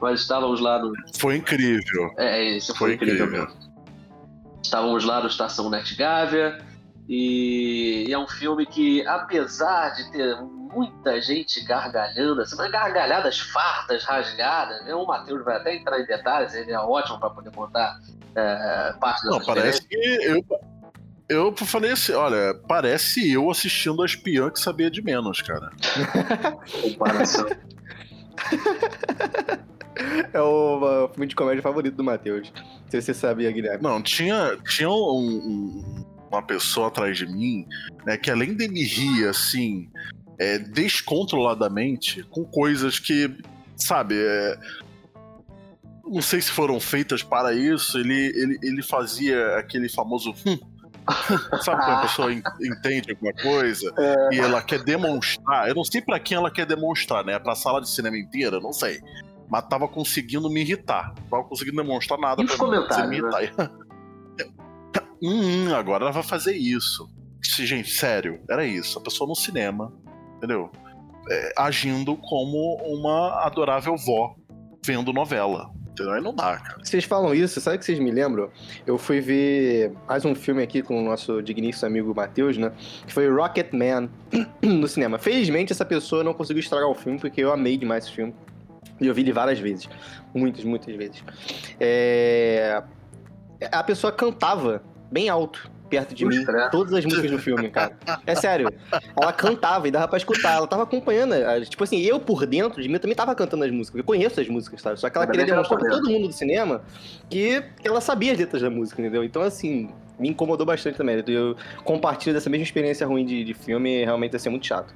Nós 0.00 0.20
estávamos 0.20 0.58
lá 0.58 0.78
no. 0.78 0.94
Foi 1.18 1.36
incrível. 1.36 2.10
É, 2.16 2.56
esse 2.56 2.68
foi, 2.68 2.76
Foi 2.76 2.94
incrível 2.94 3.26
incrível. 3.26 3.46
mesmo. 3.46 3.76
Estávamos 4.62 5.04
lá 5.04 5.20
no 5.20 5.26
Estação 5.26 5.68
Net 5.68 5.94
Gávea 5.94 6.58
e 7.08 8.06
é 8.10 8.18
um 8.18 8.26
filme 8.26 8.64
que, 8.64 9.06
apesar 9.06 9.90
de 9.90 10.10
ter 10.10 10.36
muita 10.40 11.20
gente 11.20 11.62
gargalhando, 11.62 12.40
assim, 12.40 12.56
mas 12.56 12.70
gargalhadas 12.70 13.38
fartas, 13.38 14.02
rasgadas, 14.04 14.84
né? 14.84 14.94
o 14.94 15.06
Matheus 15.06 15.44
vai 15.44 15.56
até 15.56 15.76
entrar 15.76 16.00
em 16.00 16.06
detalhes, 16.06 16.54
ele 16.54 16.72
é 16.72 16.80
ótimo 16.80 17.20
para 17.20 17.30
poder 17.30 17.50
contar 17.52 18.00
é, 18.34 18.94
parte 18.98 19.24
Não, 19.24 19.38
dessa 19.38 19.54
parece 19.54 19.86
que 19.86 19.94
eu. 19.94 20.44
Eu 21.28 21.54
falei 21.56 21.90
assim, 21.90 22.12
olha, 22.12 22.54
parece 22.68 23.32
eu 23.32 23.50
assistindo 23.50 24.00
a 24.02 24.06
espiã 24.06 24.48
que 24.48 24.60
sabia 24.60 24.90
de 24.90 25.02
menos, 25.02 25.42
cara. 25.42 25.72
comparação. 26.82 27.48
É 30.32 30.40
o, 30.40 31.04
uh, 31.06 31.08
filme 31.12 31.26
de 31.26 31.34
comédia 31.34 31.62
favorito 31.62 31.96
do 31.96 32.04
Matheus. 32.04 32.52
Não 32.54 32.90
sei 32.90 33.00
se 33.00 33.06
você 33.06 33.14
sabia, 33.14 33.50
Guilherme. 33.50 33.82
Não, 33.82 34.00
tinha, 34.00 34.56
tinha 34.68 34.88
um- 34.88 34.94
um- 34.94 36.04
uma 36.30 36.42
pessoa 36.42 36.88
atrás 36.88 37.16
de 37.18 37.26
mim, 37.26 37.66
né, 38.04 38.16
que 38.16 38.30
além 38.30 38.54
de 38.54 38.68
me 38.68 38.84
rir, 38.84 39.26
assim, 39.26 39.88
é, 40.38 40.58
descontroladamente, 40.58 42.22
com 42.24 42.44
coisas 42.44 42.98
que, 43.00 43.34
sabe, 43.76 44.14
é, 44.16 44.58
não 46.04 46.20
sei 46.22 46.40
se 46.40 46.50
foram 46.50 46.78
feitas 46.78 47.22
para 47.22 47.52
isso, 47.54 47.98
ele, 47.98 48.26
ele, 48.36 48.58
ele 48.62 48.82
fazia 48.82 49.56
aquele 49.56 49.88
famoso 49.88 50.34
hum. 50.46 50.58
Sabe 51.62 51.84
quando 51.84 51.98
a 51.98 52.02
pessoa 52.02 52.32
en- 52.32 52.42
entende 52.62 53.10
alguma 53.12 53.32
coisa 53.34 53.92
e 54.32 54.38
ela 54.38 54.60
quer 54.62 54.82
demonstrar? 54.82 55.68
Eu 55.68 55.74
não 55.74 55.84
sei 55.84 56.00
pra 56.02 56.18
quem 56.18 56.36
ela 56.36 56.50
quer 56.50 56.66
demonstrar, 56.66 57.24
né? 57.24 57.38
Pra 57.38 57.54
sala 57.54 57.80
de 57.80 57.88
cinema 57.88 58.16
inteira? 58.18 58.58
Não 58.60 58.72
sei. 58.72 59.00
Mas 59.48 59.64
tava 59.68 59.86
conseguindo 59.86 60.50
me 60.50 60.60
irritar. 60.62 61.14
Tava 61.30 61.44
conseguindo 61.44 61.76
demonstrar 61.82 62.18
nada 62.18 62.42
E 62.42 62.46
pra 62.46 62.56
comentários, 62.56 63.08
me 63.08 63.18
irritar. 63.18 63.70
hum, 65.22 65.74
agora 65.74 66.04
ela 66.04 66.12
vai 66.12 66.22
fazer 66.22 66.56
isso. 66.56 67.08
Gente, 67.42 67.90
sério, 67.90 68.40
era 68.50 68.64
isso. 68.66 68.98
A 68.98 69.02
pessoa 69.02 69.28
no 69.28 69.34
cinema, 69.36 69.92
entendeu? 70.36 70.70
É, 71.30 71.52
agindo 71.58 72.16
como 72.16 72.76
uma 72.84 73.44
adorável 73.44 73.96
vó 73.96 74.34
vendo 74.84 75.12
novela. 75.12 75.70
Entendeu? 75.96 76.12
Aí 76.12 76.20
não 76.22 76.34
dá, 76.34 76.58
cara. 76.58 76.78
Vocês 76.84 77.04
falam 77.04 77.34
isso, 77.34 77.58
sabe 77.58 77.76
o 77.76 77.78
que 77.78 77.86
vocês 77.86 77.98
me 77.98 78.10
lembram? 78.10 78.50
Eu 78.86 78.98
fui 78.98 79.18
ver 79.18 79.92
mais 80.06 80.26
um 80.26 80.34
filme 80.34 80.62
aqui 80.62 80.82
com 80.82 81.00
o 81.00 81.02
nosso 81.02 81.40
digníssimo 81.40 81.86
amigo 81.86 82.14
Matheus, 82.14 82.58
né? 82.58 82.70
Que 83.06 83.14
foi 83.14 83.30
Rocket 83.30 83.72
Man 83.72 84.10
no 84.62 84.86
cinema. 84.86 85.18
Felizmente 85.18 85.72
essa 85.72 85.86
pessoa 85.86 86.22
não 86.22 86.34
conseguiu 86.34 86.60
estragar 86.60 86.86
o 86.86 86.94
filme, 86.94 87.18
porque 87.18 87.40
eu 87.40 87.50
amei 87.50 87.78
demais 87.78 88.04
esse 88.04 88.12
filme. 88.12 88.34
E 89.00 89.06
eu 89.06 89.14
vi 89.14 89.22
ele 89.22 89.32
várias 89.32 89.58
vezes. 89.58 89.88
Muitas, 90.34 90.64
muitas 90.64 90.94
vezes. 90.94 91.24
É... 91.80 92.82
A 93.72 93.82
pessoa 93.82 94.12
cantava 94.12 94.82
bem 95.10 95.30
alto 95.30 95.70
perto 95.88 96.14
de 96.14 96.24
mim 96.24 96.44
Credo. 96.44 96.70
todas 96.70 96.92
as 96.92 97.04
músicas 97.04 97.30
do 97.30 97.38
filme, 97.38 97.70
cara. 97.70 97.96
É 98.26 98.34
sério. 98.34 98.68
Ela 99.20 99.32
cantava 99.32 99.86
e 99.88 99.90
dava 99.90 100.08
pra 100.08 100.16
escutar. 100.18 100.56
Ela 100.56 100.66
tava 100.66 100.82
acompanhando. 100.82 101.32
a- 101.34 101.60
Tipo 101.64 101.84
assim, 101.84 102.00
eu 102.00 102.18
por 102.20 102.44
dentro 102.46 102.82
de 102.82 102.88
mim 102.88 102.98
também 102.98 103.14
tava 103.16 103.34
cantando 103.34 103.64
as 103.64 103.70
músicas. 103.70 103.98
Eu 103.98 104.04
conheço 104.04 104.40
as 104.40 104.48
músicas, 104.48 104.80
sabe? 104.82 104.98
Só 105.00 105.08
que 105.08 105.16
ela 105.16 105.26
queria 105.26 105.46
demonstrar 105.46 105.78
pra 105.78 105.90
todo 105.90 106.10
mundo 106.10 106.28
do 106.28 106.32
cinema 106.34 106.82
que 107.30 107.62
ela 107.84 108.00
sabia 108.00 108.32
as 108.32 108.38
letras 108.38 108.62
da 108.62 108.70
música, 108.70 109.00
entendeu? 109.00 109.22
Então, 109.24 109.42
assim, 109.42 109.88
me 110.18 110.28
incomodou 110.28 110.66
bastante 110.66 110.96
também. 110.96 111.22
Eu 111.26 111.56
compartilho 111.84 112.34
dessa 112.34 112.50
mesma 112.50 112.64
experiência 112.64 113.06
ruim 113.06 113.24
de, 113.24 113.44
de 113.44 113.54
filme, 113.54 114.04
realmente 114.04 114.32
ia 114.32 114.38
ser 114.38 114.50
muito 114.50 114.66
chato. 114.66 114.94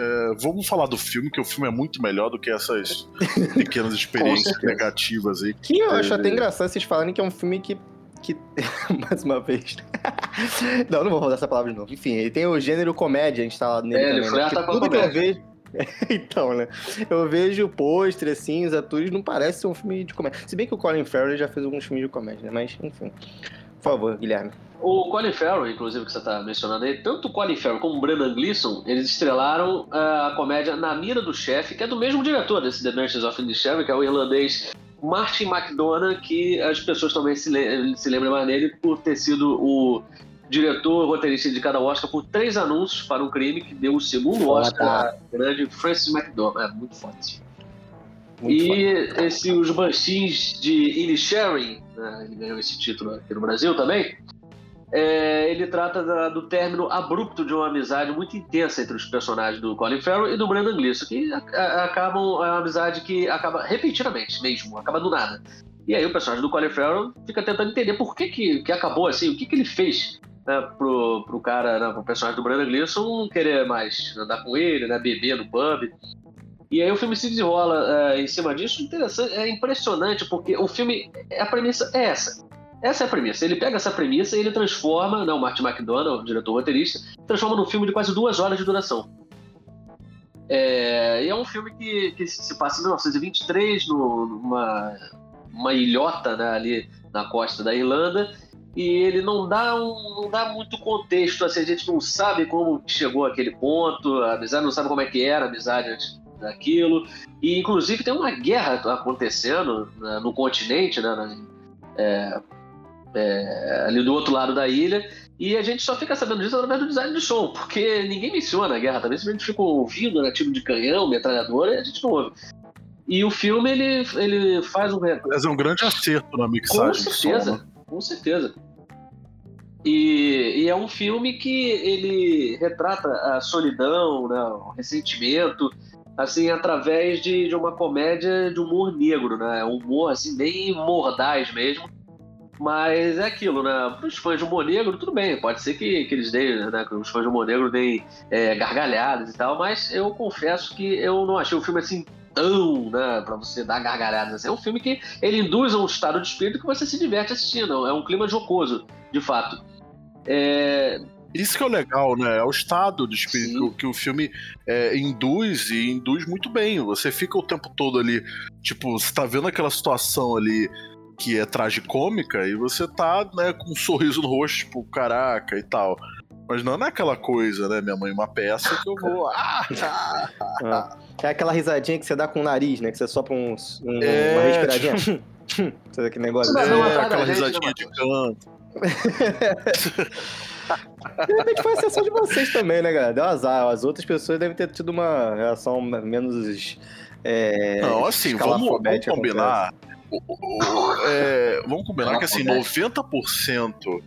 É, 0.00 0.32
vamos 0.40 0.66
falar 0.68 0.86
do 0.86 0.96
filme, 0.96 1.28
que 1.28 1.40
o 1.40 1.44
filme 1.44 1.66
é 1.66 1.72
muito 1.72 2.00
melhor 2.00 2.30
do 2.30 2.38
que 2.38 2.50
essas 2.50 3.08
pequenas 3.54 3.92
experiências 3.94 4.56
negativas 4.62 5.42
aí. 5.42 5.52
Que 5.54 5.78
eu 5.80 5.90
acho 5.90 6.14
até 6.14 6.28
engraçado 6.28 6.68
vocês 6.68 6.84
falarem 6.84 7.12
que 7.12 7.20
é 7.20 7.24
um 7.24 7.30
filme 7.32 7.58
que. 7.58 7.76
Que... 8.18 8.36
Mais 9.08 9.22
uma 9.24 9.40
vez. 9.40 9.76
não, 10.90 11.04
não 11.04 11.10
vou 11.10 11.20
falar 11.20 11.34
essa 11.34 11.48
palavra 11.48 11.72
de 11.72 11.78
novo. 11.78 11.92
Enfim, 11.92 12.12
ele 12.12 12.30
tem 12.30 12.46
o 12.46 12.58
gênero 12.60 12.94
comédia, 12.94 13.42
gente 13.42 13.58
tá 13.58 13.82
nele 13.82 14.02
É, 14.02 14.10
ele 14.10 14.22
também, 14.22 14.40
né? 14.40 14.50
tudo 14.50 14.90
que 14.90 14.96
eu 14.96 15.00
comédia. 15.00 15.20
vejo. 15.20 15.42
então, 16.08 16.54
né? 16.54 16.68
Eu 17.10 17.28
vejo 17.28 17.66
o 17.66 17.68
pôster, 17.68 18.30
assim, 18.30 18.66
os 18.66 18.74
atores, 18.74 19.10
não 19.10 19.22
parece 19.22 19.60
ser 19.60 19.66
um 19.66 19.74
filme 19.74 20.04
de 20.04 20.14
comédia. 20.14 20.40
Se 20.46 20.56
bem 20.56 20.66
que 20.66 20.74
o 20.74 20.78
Colin 20.78 21.04
Farrell 21.04 21.36
já 21.36 21.48
fez 21.48 21.64
alguns 21.64 21.84
filmes 21.84 22.04
de 22.04 22.10
comédia, 22.10 22.42
né? 22.44 22.50
Mas, 22.52 22.78
enfim. 22.82 23.12
Por 23.76 23.92
favor, 23.92 24.16
Guilherme. 24.16 24.50
O 24.80 25.10
Colin 25.10 25.32
Farrell, 25.32 25.68
inclusive, 25.68 26.04
que 26.04 26.12
você 26.12 26.18
está 26.18 26.42
mencionando 26.42 26.84
aí, 26.84 27.02
tanto 27.02 27.28
o 27.28 27.32
Colin 27.32 27.56
Farrell 27.56 27.80
como 27.80 27.98
o 27.98 28.00
Brendan 28.00 28.34
Gleeson, 28.34 28.84
eles 28.86 29.10
estrelaram 29.10 29.86
ah, 29.90 30.28
a 30.28 30.36
comédia 30.36 30.76
Na 30.76 30.94
Mira 30.94 31.20
do 31.20 31.34
Chefe, 31.34 31.74
que 31.74 31.82
é 31.82 31.86
do 31.86 31.96
mesmo 31.96 32.22
diretor 32.22 32.60
desse 32.60 32.82
The 32.82 32.92
Mansions 32.92 33.24
of 33.24 33.40
Inisherin, 33.42 33.84
que 33.84 33.90
é 33.90 33.94
o 33.94 34.04
irlandês 34.04 34.72
Martin 35.02 35.44
McDonagh, 35.44 36.20
que 36.20 36.60
as 36.60 36.80
pessoas 36.80 37.12
também 37.12 37.36
se, 37.36 37.48
le- 37.50 37.96
se 37.96 38.08
lembram 38.10 38.30
mais 38.32 38.46
dele 38.46 38.70
por 38.82 38.98
ter 38.98 39.16
sido 39.16 39.60
o 39.62 40.02
diretor 40.50 41.06
roteirista 41.06 41.48
indicado 41.48 41.78
ao 41.78 41.84
Oscar 41.84 42.10
por 42.10 42.24
três 42.24 42.56
anúncios 42.56 43.02
para 43.06 43.22
um 43.22 43.30
crime, 43.30 43.60
que 43.60 43.74
deu 43.74 43.94
o 43.94 44.00
segundo 44.00 44.44
Foda. 44.44 44.60
Oscar 44.68 45.16
grande 45.32 45.66
Francis 45.66 46.12
McDormand. 46.14 46.64
É 46.64 46.68
muito 46.72 46.94
foda 46.96 47.14
esse. 47.20 47.40
Muito 48.40 48.62
e 48.64 49.06
foda. 49.08 49.26
esse, 49.26 49.52
os 49.52 49.70
Banshees 49.70 50.58
de 50.60 51.00
Inisherin, 51.02 51.80
né, 51.96 52.24
ele 52.24 52.34
ganhou 52.36 52.58
esse 52.58 52.78
título 52.78 53.14
aqui 53.14 53.34
no 53.34 53.40
Brasil 53.40 53.76
também, 53.76 54.16
é, 54.90 55.50
ele 55.50 55.66
trata 55.66 56.02
da, 56.02 56.28
do 56.28 56.48
término 56.48 56.90
abrupto 56.90 57.44
de 57.44 57.52
uma 57.52 57.68
amizade 57.68 58.10
muito 58.12 58.36
intensa 58.36 58.82
entre 58.82 58.96
os 58.96 59.04
personagens 59.04 59.60
do 59.60 59.76
Colin 59.76 60.00
Farrell 60.00 60.32
e 60.32 60.36
do 60.36 60.48
Brandon 60.48 60.76
Gleeson, 60.76 61.06
que 61.06 61.32
a, 61.32 61.38
a, 61.38 61.84
acabam 61.84 62.42
é 62.44 62.50
uma 62.50 62.58
amizade 62.58 63.02
que 63.02 63.28
acaba 63.28 63.62
repentinamente 63.62 64.40
mesmo, 64.42 64.78
acaba 64.78 64.98
do 64.98 65.10
nada. 65.10 65.42
E 65.86 65.94
aí 65.94 66.04
o 66.04 66.12
personagem 66.12 66.42
do 66.42 66.50
Colin 66.50 66.70
Farrell 66.70 67.12
fica 67.26 67.42
tentando 67.42 67.70
entender 67.70 67.94
por 67.94 68.14
que, 68.14 68.28
que, 68.28 68.62
que 68.62 68.72
acabou 68.72 69.06
assim, 69.06 69.30
o 69.30 69.36
que, 69.36 69.44
que 69.46 69.54
ele 69.54 69.64
fez 69.64 70.18
né, 70.46 70.60
pro, 70.78 71.24
pro 71.26 71.40
cara, 71.40 71.78
né, 71.78 71.92
pro 71.92 72.02
personagem 72.02 72.36
do 72.36 72.42
Brandon 72.42 72.64
Gleeson 72.64 73.02
não 73.02 73.28
querer 73.28 73.66
mais 73.66 74.16
andar 74.16 74.42
com 74.42 74.56
ele, 74.56 74.86
né, 74.86 74.98
beber 74.98 75.36
no 75.36 75.50
pub. 75.50 75.90
E 76.70 76.82
aí 76.82 76.90
o 76.90 76.96
filme 76.96 77.16
se 77.16 77.28
desenrola 77.28 78.12
é, 78.12 78.20
em 78.20 78.26
cima 78.26 78.54
disso. 78.54 78.82
Interessante, 78.82 79.34
é 79.34 79.48
impressionante, 79.48 80.26
porque 80.28 80.56
o 80.56 80.66
filme, 80.66 81.10
a 81.38 81.46
premissa 81.46 81.90
é 81.94 82.04
essa. 82.04 82.46
Essa 82.82 83.04
é 83.04 83.06
a 83.06 83.10
premissa. 83.10 83.44
Ele 83.44 83.56
pega 83.56 83.76
essa 83.76 83.90
premissa 83.90 84.36
e 84.36 84.40
ele 84.40 84.52
transforma, 84.52 85.24
não, 85.24 85.36
o 85.36 85.40
Martin 85.40 85.62
McDonald, 85.64 86.22
o 86.22 86.24
diretor 86.24 86.52
roteirista, 86.52 87.00
transforma 87.26 87.56
num 87.56 87.66
filme 87.66 87.86
de 87.86 87.92
quase 87.92 88.14
duas 88.14 88.38
horas 88.38 88.58
de 88.58 88.64
duração. 88.64 89.10
É, 90.48 91.24
e 91.24 91.28
é 91.28 91.34
um 91.34 91.44
filme 91.44 91.72
que, 91.74 92.12
que 92.12 92.26
se 92.26 92.56
passa 92.56 92.80
em 92.80 92.84
1923, 92.84 93.88
no, 93.88 94.26
numa 94.26 94.96
uma 95.52 95.72
ilhota 95.74 96.36
né, 96.36 96.50
ali 96.50 96.88
na 97.12 97.28
costa 97.28 97.64
da 97.64 97.74
Irlanda, 97.74 98.32
e 98.76 98.82
ele 98.82 99.22
não 99.22 99.48
dá, 99.48 99.74
um, 99.74 100.22
não 100.22 100.30
dá 100.30 100.52
muito 100.52 100.78
contexto, 100.78 101.44
assim, 101.44 101.60
a 101.60 101.64
gente 101.64 101.88
não 101.88 102.00
sabe 102.00 102.46
como 102.46 102.80
chegou 102.86 103.26
àquele 103.26 103.50
ponto, 103.56 104.22
a 104.22 104.34
amizade 104.34 104.64
não 104.64 104.70
sabe 104.70 104.88
como 104.88 105.00
é 105.00 105.06
que 105.06 105.24
era 105.24 105.46
a 105.46 105.48
amizade 105.48 105.88
antes 105.88 106.20
daquilo, 106.38 107.06
e 107.42 107.58
inclusive 107.58 108.04
tem 108.04 108.14
uma 108.14 108.30
guerra 108.30 108.74
acontecendo 108.92 109.90
né, 109.96 110.20
no 110.22 110.32
continente, 110.32 111.00
né, 111.00 111.36
é, 111.96 112.40
é, 113.14 113.84
ali 113.86 114.02
do 114.02 114.12
outro 114.12 114.32
lado 114.32 114.54
da 114.54 114.68
ilha, 114.68 115.08
e 115.38 115.56
a 115.56 115.62
gente 115.62 115.82
só 115.82 115.96
fica 115.96 116.16
sabendo 116.16 116.42
disso 116.42 116.56
através 116.56 116.80
do 116.80 116.88
design 116.88 117.12
do 117.12 117.20
som, 117.20 117.48
porque 117.48 118.02
ninguém 118.04 118.32
menciona 118.32 118.76
a 118.76 118.78
guerra 118.78 119.00
também, 119.00 119.18
se 119.18 119.28
a 119.28 119.32
gente 119.32 119.44
ficou 119.44 119.78
ouvindo 119.78 120.20
né, 120.20 120.32
tiro 120.32 120.52
de 120.52 120.62
canhão, 120.62 121.08
metralhadora, 121.08 121.80
a 121.80 121.84
gente 121.84 122.02
não 122.02 122.10
ouve. 122.10 122.32
E 123.06 123.24
o 123.24 123.30
filme, 123.30 123.70
ele, 123.70 124.06
ele 124.16 124.62
faz 124.62 124.92
um... 124.92 125.00
Mas 125.26 125.44
é 125.44 125.48
um 125.48 125.56
grande 125.56 125.84
acerto 125.84 126.36
na 126.36 126.46
mixagem. 126.46 127.04
Com 127.04 127.10
certeza, 127.10 127.44
som, 127.44 127.56
né? 127.56 127.64
com 127.86 128.00
certeza. 128.00 128.54
E, 129.84 130.64
e, 130.64 130.68
é 130.68 130.74
um 130.74 130.88
filme 130.88 131.34
que 131.34 131.70
ele 131.70 132.56
retrata 132.56 133.08
a 133.08 133.40
solidão, 133.40 134.28
né, 134.28 134.40
o 134.42 134.70
ressentimento, 134.76 135.70
assim, 136.16 136.50
através 136.50 137.22
de, 137.22 137.48
de 137.48 137.54
uma 137.54 137.72
comédia 137.72 138.52
de 138.52 138.58
humor 138.58 138.94
negro, 138.94 139.38
né? 139.38 139.64
Um 139.64 139.76
humor, 139.76 140.10
assim, 140.10 140.36
bem 140.36 140.74
mordaz 140.74 141.54
mesmo. 141.54 141.88
Mas 142.58 143.18
é 143.18 143.26
aquilo, 143.26 143.62
né? 143.62 143.96
Para 143.98 144.06
os 144.06 144.16
fãs 144.16 144.38
de 144.38 144.44
humor 144.44 144.64
negro, 144.64 144.98
tudo 144.98 145.12
bem. 145.12 145.40
Pode 145.40 145.62
ser 145.62 145.74
que, 145.74 146.04
que 146.04 146.14
eles 146.14 146.32
deem, 146.32 146.70
né? 146.70 146.84
Que 146.84 146.94
os 146.94 147.08
fãs 147.08 147.22
de 147.22 147.28
humor 147.28 147.46
negro 147.46 147.70
deem 147.70 148.04
é, 148.30 148.54
gargalhadas 148.54 149.34
e 149.34 149.36
tal. 149.36 149.58
Mas 149.58 149.92
eu 149.92 150.10
confesso 150.10 150.74
que 150.74 150.94
eu 150.98 151.24
não 151.24 151.38
achei 151.38 151.56
o 151.56 151.62
filme 151.62 151.80
assim 151.80 152.04
tão, 152.34 152.90
né? 152.90 153.22
Pra 153.24 153.36
você 153.36 153.64
dar 153.64 153.80
gargalhadas. 153.80 154.34
Assim. 154.34 154.48
É 154.48 154.50
um 154.50 154.56
filme 154.56 154.80
que 154.80 155.00
ele 155.22 155.40
induz 155.40 155.72
a 155.74 155.78
um 155.78 155.86
estado 155.86 156.20
de 156.20 156.26
espírito 156.26 156.60
que 156.60 156.66
você 156.66 156.84
se 156.84 156.98
diverte 156.98 157.32
assistindo. 157.32 157.86
É 157.86 157.92
um 157.92 158.04
clima 158.04 158.26
jocoso, 158.26 158.86
de 159.12 159.20
fato. 159.20 159.64
É, 160.26 161.00
isso 161.34 161.56
que 161.58 161.62
é 161.62 161.66
o 161.66 161.70
legal, 161.70 162.16
né? 162.16 162.38
É 162.38 162.42
o 162.42 162.50
estado 162.50 163.06
de 163.06 163.14
espírito 163.14 163.70
que, 163.70 163.76
que, 163.78 163.86
o 163.86 163.92
filme 163.92 164.30
é, 164.66 164.96
induz 164.96 165.70
e 165.70 165.90
induz 165.90 166.26
muito 166.26 166.48
bem. 166.48 166.80
Você 166.80 167.12
fica 167.12 167.36
o 167.36 167.42
tempo 167.42 167.70
todo 167.76 167.98
ali, 167.98 168.24
tipo, 168.62 168.98
você 168.98 169.12
tá 169.12 169.26
vendo 169.26 169.46
aquela 169.46 169.70
situação 169.70 170.36
ali 170.36 170.70
que 171.18 171.38
é 171.38 171.44
tragicômica 171.44 172.46
e 172.46 172.54
você 172.54 172.86
tá, 172.86 173.28
né, 173.34 173.52
com 173.52 173.72
um 173.72 173.76
sorriso 173.76 174.22
no 174.22 174.28
rosto, 174.28 174.58
tipo, 174.58 174.84
caraca 174.84 175.58
e 175.58 175.62
tal. 175.62 175.96
Mas 176.48 176.62
não 176.62 176.74
é 176.74 176.88
aquela 176.88 177.16
coisa, 177.16 177.68
né? 177.68 177.82
Minha 177.82 177.96
mãe 177.96 178.10
uma 178.10 178.26
peça 178.26 178.80
que 178.82 178.88
eu 178.88 178.94
vou. 178.94 179.28
Ah, 179.28 179.66
ah, 179.82 180.30
ah. 180.64 180.96
É 181.22 181.28
aquela 181.28 181.52
risadinha 181.52 181.98
que 181.98 182.06
você 182.06 182.16
dá 182.16 182.26
com 182.26 182.40
o 182.40 182.42
nariz, 182.42 182.80
né? 182.80 182.90
Que 182.90 182.96
você 182.96 183.06
sopra 183.06 183.34
um, 183.34 183.54
um 183.82 184.02
é... 184.02 184.32
uma 184.32 184.42
respiradinha. 184.42 184.96
Sabe 185.92 186.08
aquele 186.08 186.24
negócio? 186.24 186.56
É, 186.56 186.62
é 186.62 187.00
aquela 187.00 187.24
risadinha 187.24 187.74
de 187.74 187.86
canto. 187.86 188.58
De 191.26 191.32
repente 191.32 191.62
foi 191.62 191.72
a 191.72 191.76
sensação 191.76 192.02
de 192.02 192.10
vocês 192.10 192.52
também, 192.52 192.82
né, 192.82 192.92
galera? 192.92 193.14
Deu 193.14 193.24
azar. 193.24 193.66
As 193.68 193.84
outras 193.84 194.04
pessoas 194.04 194.38
devem 194.38 194.54
ter 194.54 194.70
tido 194.70 194.90
uma 194.90 195.34
reação 195.34 195.80
menos. 195.80 196.78
É, 197.24 197.80
não, 197.80 198.04
assim, 198.04 198.36
vamos, 198.36 198.68
vamos 198.68 199.06
combinar. 199.06 199.72
É, 201.06 201.62
vamos 201.66 201.86
combinar 201.86 202.18
que 202.18 202.24
assim, 202.24 202.44
90% 202.44 204.02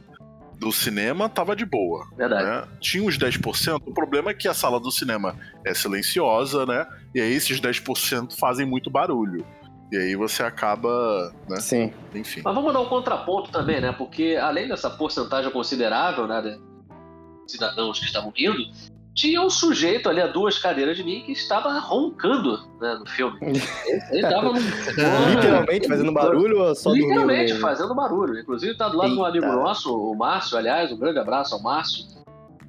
do 0.61 0.71
cinema 0.71 1.27
tava 1.27 1.55
de 1.55 1.65
boa. 1.65 2.07
Verdade. 2.15 2.43
Né? 2.43 2.67
Tinha 2.79 3.03
uns 3.03 3.17
10%. 3.17 3.81
O 3.85 3.93
problema 3.93 4.29
é 4.29 4.33
que 4.33 4.47
a 4.47 4.53
sala 4.53 4.79
do 4.79 4.91
cinema 4.91 5.35
é 5.65 5.73
silenciosa, 5.73 6.65
né? 6.67 6.85
E 7.15 7.19
aí 7.19 7.33
esses 7.33 7.59
10% 7.59 8.37
fazem 8.37 8.65
muito 8.65 8.89
barulho. 8.89 9.43
E 9.91 9.97
aí 9.97 10.15
você 10.15 10.43
acaba, 10.43 11.33
né? 11.49 11.59
Sim. 11.59 11.91
Enfim. 12.13 12.41
Mas 12.45 12.55
vamos 12.55 12.71
dar 12.71 12.79
um 12.79 12.85
contraponto 12.85 13.51
também, 13.51 13.81
né? 13.81 13.91
Porque 13.91 14.37
além 14.39 14.67
dessa 14.67 14.89
porcentagem 14.89 15.51
considerável, 15.51 16.27
né, 16.27 16.41
de 16.41 17.51
cidadãos 17.51 17.99
que 17.99 18.05
estavam 18.05 18.31
rindo, 18.33 18.63
tinha 19.13 19.41
um 19.41 19.49
sujeito 19.49 20.09
ali 20.09 20.21
a 20.21 20.27
duas 20.27 20.57
cadeiras 20.57 20.95
de 20.95 21.03
mim 21.03 21.21
que 21.25 21.31
estava 21.31 21.77
roncando 21.79 22.59
né, 22.79 22.95
no 22.95 23.05
filme. 23.05 23.37
Ele 24.11 24.25
estava 24.25 24.51
literalmente 24.51 25.87
fazendo 25.87 26.11
barulho 26.11 26.59
ou 26.59 26.75
só 26.75 26.91
Literalmente 26.91 27.53
fazendo 27.55 27.93
barulho. 27.93 28.39
Inclusive 28.39 28.71
está 28.71 28.87
do 28.87 28.97
lado 28.97 29.09
Eita. 29.09 29.15
de 29.15 29.21
um 29.21 29.25
amigo 29.25 29.45
nosso, 29.47 29.93
o 29.93 30.15
Márcio, 30.15 30.57
aliás, 30.57 30.91
um 30.91 30.97
grande 30.97 31.19
abraço 31.19 31.55
ao 31.55 31.61
Márcio. 31.61 32.09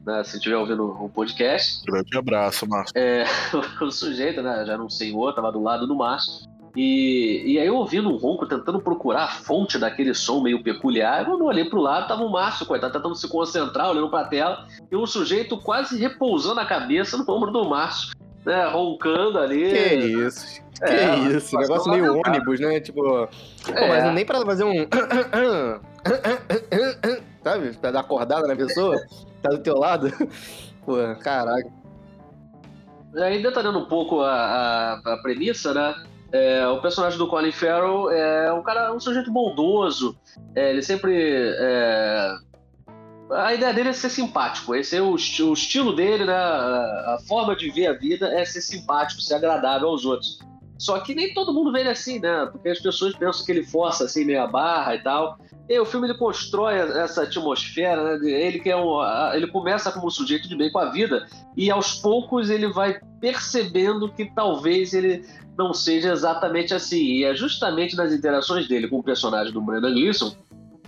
Né, 0.04 0.24
se 0.24 0.36
estiver 0.36 0.56
ouvindo 0.56 0.84
o 0.84 1.08
podcast. 1.08 1.84
Grande 1.86 2.18
abraço, 2.18 2.68
Márcio. 2.68 2.92
É, 2.96 3.24
o 3.80 3.90
sujeito, 3.92 4.42
né, 4.42 4.64
já 4.66 4.76
não 4.76 4.90
sei 4.90 5.12
o 5.12 5.16
outro, 5.16 5.40
estava 5.40 5.52
do 5.52 5.62
lado 5.62 5.86
do 5.86 5.94
Márcio. 5.94 6.51
E, 6.74 7.42
e 7.52 7.58
aí 7.58 7.66
eu 7.66 7.76
ouvindo 7.76 8.08
um 8.08 8.16
ronco, 8.16 8.46
tentando 8.46 8.80
procurar 8.80 9.24
a 9.24 9.28
fonte 9.28 9.78
daquele 9.78 10.14
som 10.14 10.40
meio 10.40 10.62
peculiar, 10.62 11.28
eu 11.28 11.36
não 11.36 11.46
olhei 11.46 11.66
pro 11.66 11.80
lado, 11.80 12.08
tava 12.08 12.24
o 12.24 12.30
Márcio, 12.30 12.64
coitado, 12.64 12.94
tentando 12.94 13.14
se 13.14 13.28
concentrar, 13.28 13.90
olhando 13.90 14.08
pra 14.08 14.24
tela, 14.24 14.66
e 14.90 14.96
um 14.96 15.06
sujeito 15.06 15.58
quase 15.58 15.98
repousando 15.98 16.60
a 16.60 16.64
cabeça 16.64 17.18
no 17.18 17.30
ombro 17.30 17.50
do 17.50 17.68
Márcio, 17.68 18.16
né, 18.44 18.66
roncando 18.68 19.38
ali. 19.38 19.70
Que 19.70 19.94
isso, 19.96 20.62
que 20.72 20.84
é, 20.84 21.14
isso, 21.36 21.54
negócio 21.58 21.92
meio 21.92 22.18
ônibus, 22.26 22.58
né, 22.58 22.80
tipo... 22.80 23.02
Pô, 23.02 23.28
é. 23.74 23.88
mas 23.88 24.14
nem 24.14 24.24
pra 24.24 24.40
fazer 24.40 24.64
um... 24.64 24.86
Sabe, 27.44 27.72
pra 27.74 27.90
dar 27.90 28.00
acordada 28.00 28.46
na 28.46 28.56
pessoa, 28.56 28.96
tá 29.42 29.50
do 29.50 29.58
teu 29.58 29.74
lado. 29.76 30.10
Pô, 30.86 30.96
caraca. 31.22 31.68
Aí 33.14 33.42
detalhando 33.42 33.80
um 33.80 33.84
pouco 33.84 34.22
a, 34.22 34.32
a, 34.32 34.94
a 34.94 35.16
premissa, 35.22 35.74
né, 35.74 35.94
é, 36.32 36.66
o 36.66 36.80
personagem 36.80 37.18
do 37.18 37.28
Colin 37.28 37.52
Farrell 37.52 38.10
é 38.10 38.52
um 38.52 38.62
cara, 38.62 38.92
um 38.92 38.98
sujeito 38.98 39.30
bondoso. 39.30 40.18
É, 40.56 40.70
ele 40.70 40.82
sempre. 40.82 41.14
É... 41.14 42.34
A 43.30 43.54
ideia 43.54 43.72
dele 43.72 43.90
é 43.90 43.92
ser 43.92 44.08
simpático. 44.08 44.74
Esse 44.74 44.96
é 44.96 45.02
o, 45.02 45.12
o 45.12 45.52
estilo 45.52 45.94
dele, 45.94 46.24
né? 46.24 46.34
A, 46.34 47.16
a, 47.16 47.18
forma 47.28 47.54
de 47.54 47.70
ver 47.70 47.86
a 47.86 47.92
vida 47.92 48.28
é 48.28 48.44
ser 48.44 48.62
simpático, 48.62 49.20
ser 49.20 49.34
agradável 49.34 49.88
aos 49.88 50.04
outros. 50.04 50.38
Só 50.78 50.98
que 51.00 51.14
nem 51.14 51.32
todo 51.32 51.52
mundo 51.52 51.70
vê 51.70 51.80
ele 51.80 51.90
assim, 51.90 52.18
né? 52.18 52.48
Porque 52.50 52.68
as 52.70 52.80
pessoas 52.80 53.14
pensam 53.14 53.44
que 53.44 53.52
ele 53.52 53.62
força 53.62 54.04
assim 54.04 54.24
meia 54.24 54.46
barra 54.46 54.94
e 54.94 55.02
tal. 55.02 55.38
O 55.80 55.84
filme 55.84 56.06
ele 56.06 56.18
constrói 56.18 56.74
essa 56.74 57.22
atmosfera, 57.22 58.18
né? 58.18 58.30
Ele 58.30 58.58
que 58.58 58.70
é 58.70 58.76
um, 58.76 58.98
ele 59.34 59.46
começa 59.46 59.92
como 59.92 60.06
um 60.06 60.10
sujeito 60.10 60.48
de 60.48 60.56
bem 60.56 60.70
com 60.70 60.78
a 60.78 60.90
vida 60.90 61.26
e 61.56 61.70
aos 61.70 61.94
poucos 61.94 62.50
ele 62.50 62.68
vai 62.68 63.00
percebendo 63.20 64.12
que 64.12 64.26
talvez 64.34 64.92
ele 64.92 65.24
não 65.56 65.72
seja 65.72 66.12
exatamente 66.12 66.74
assim. 66.74 67.02
E 67.02 67.24
é 67.24 67.34
justamente 67.34 67.96
nas 67.96 68.12
interações 68.12 68.66
dele 68.68 68.88
com 68.88 68.98
o 68.98 69.02
personagem 69.02 69.52
do 69.52 69.60
Brendan 69.60 69.92
Gleeson 69.92 70.34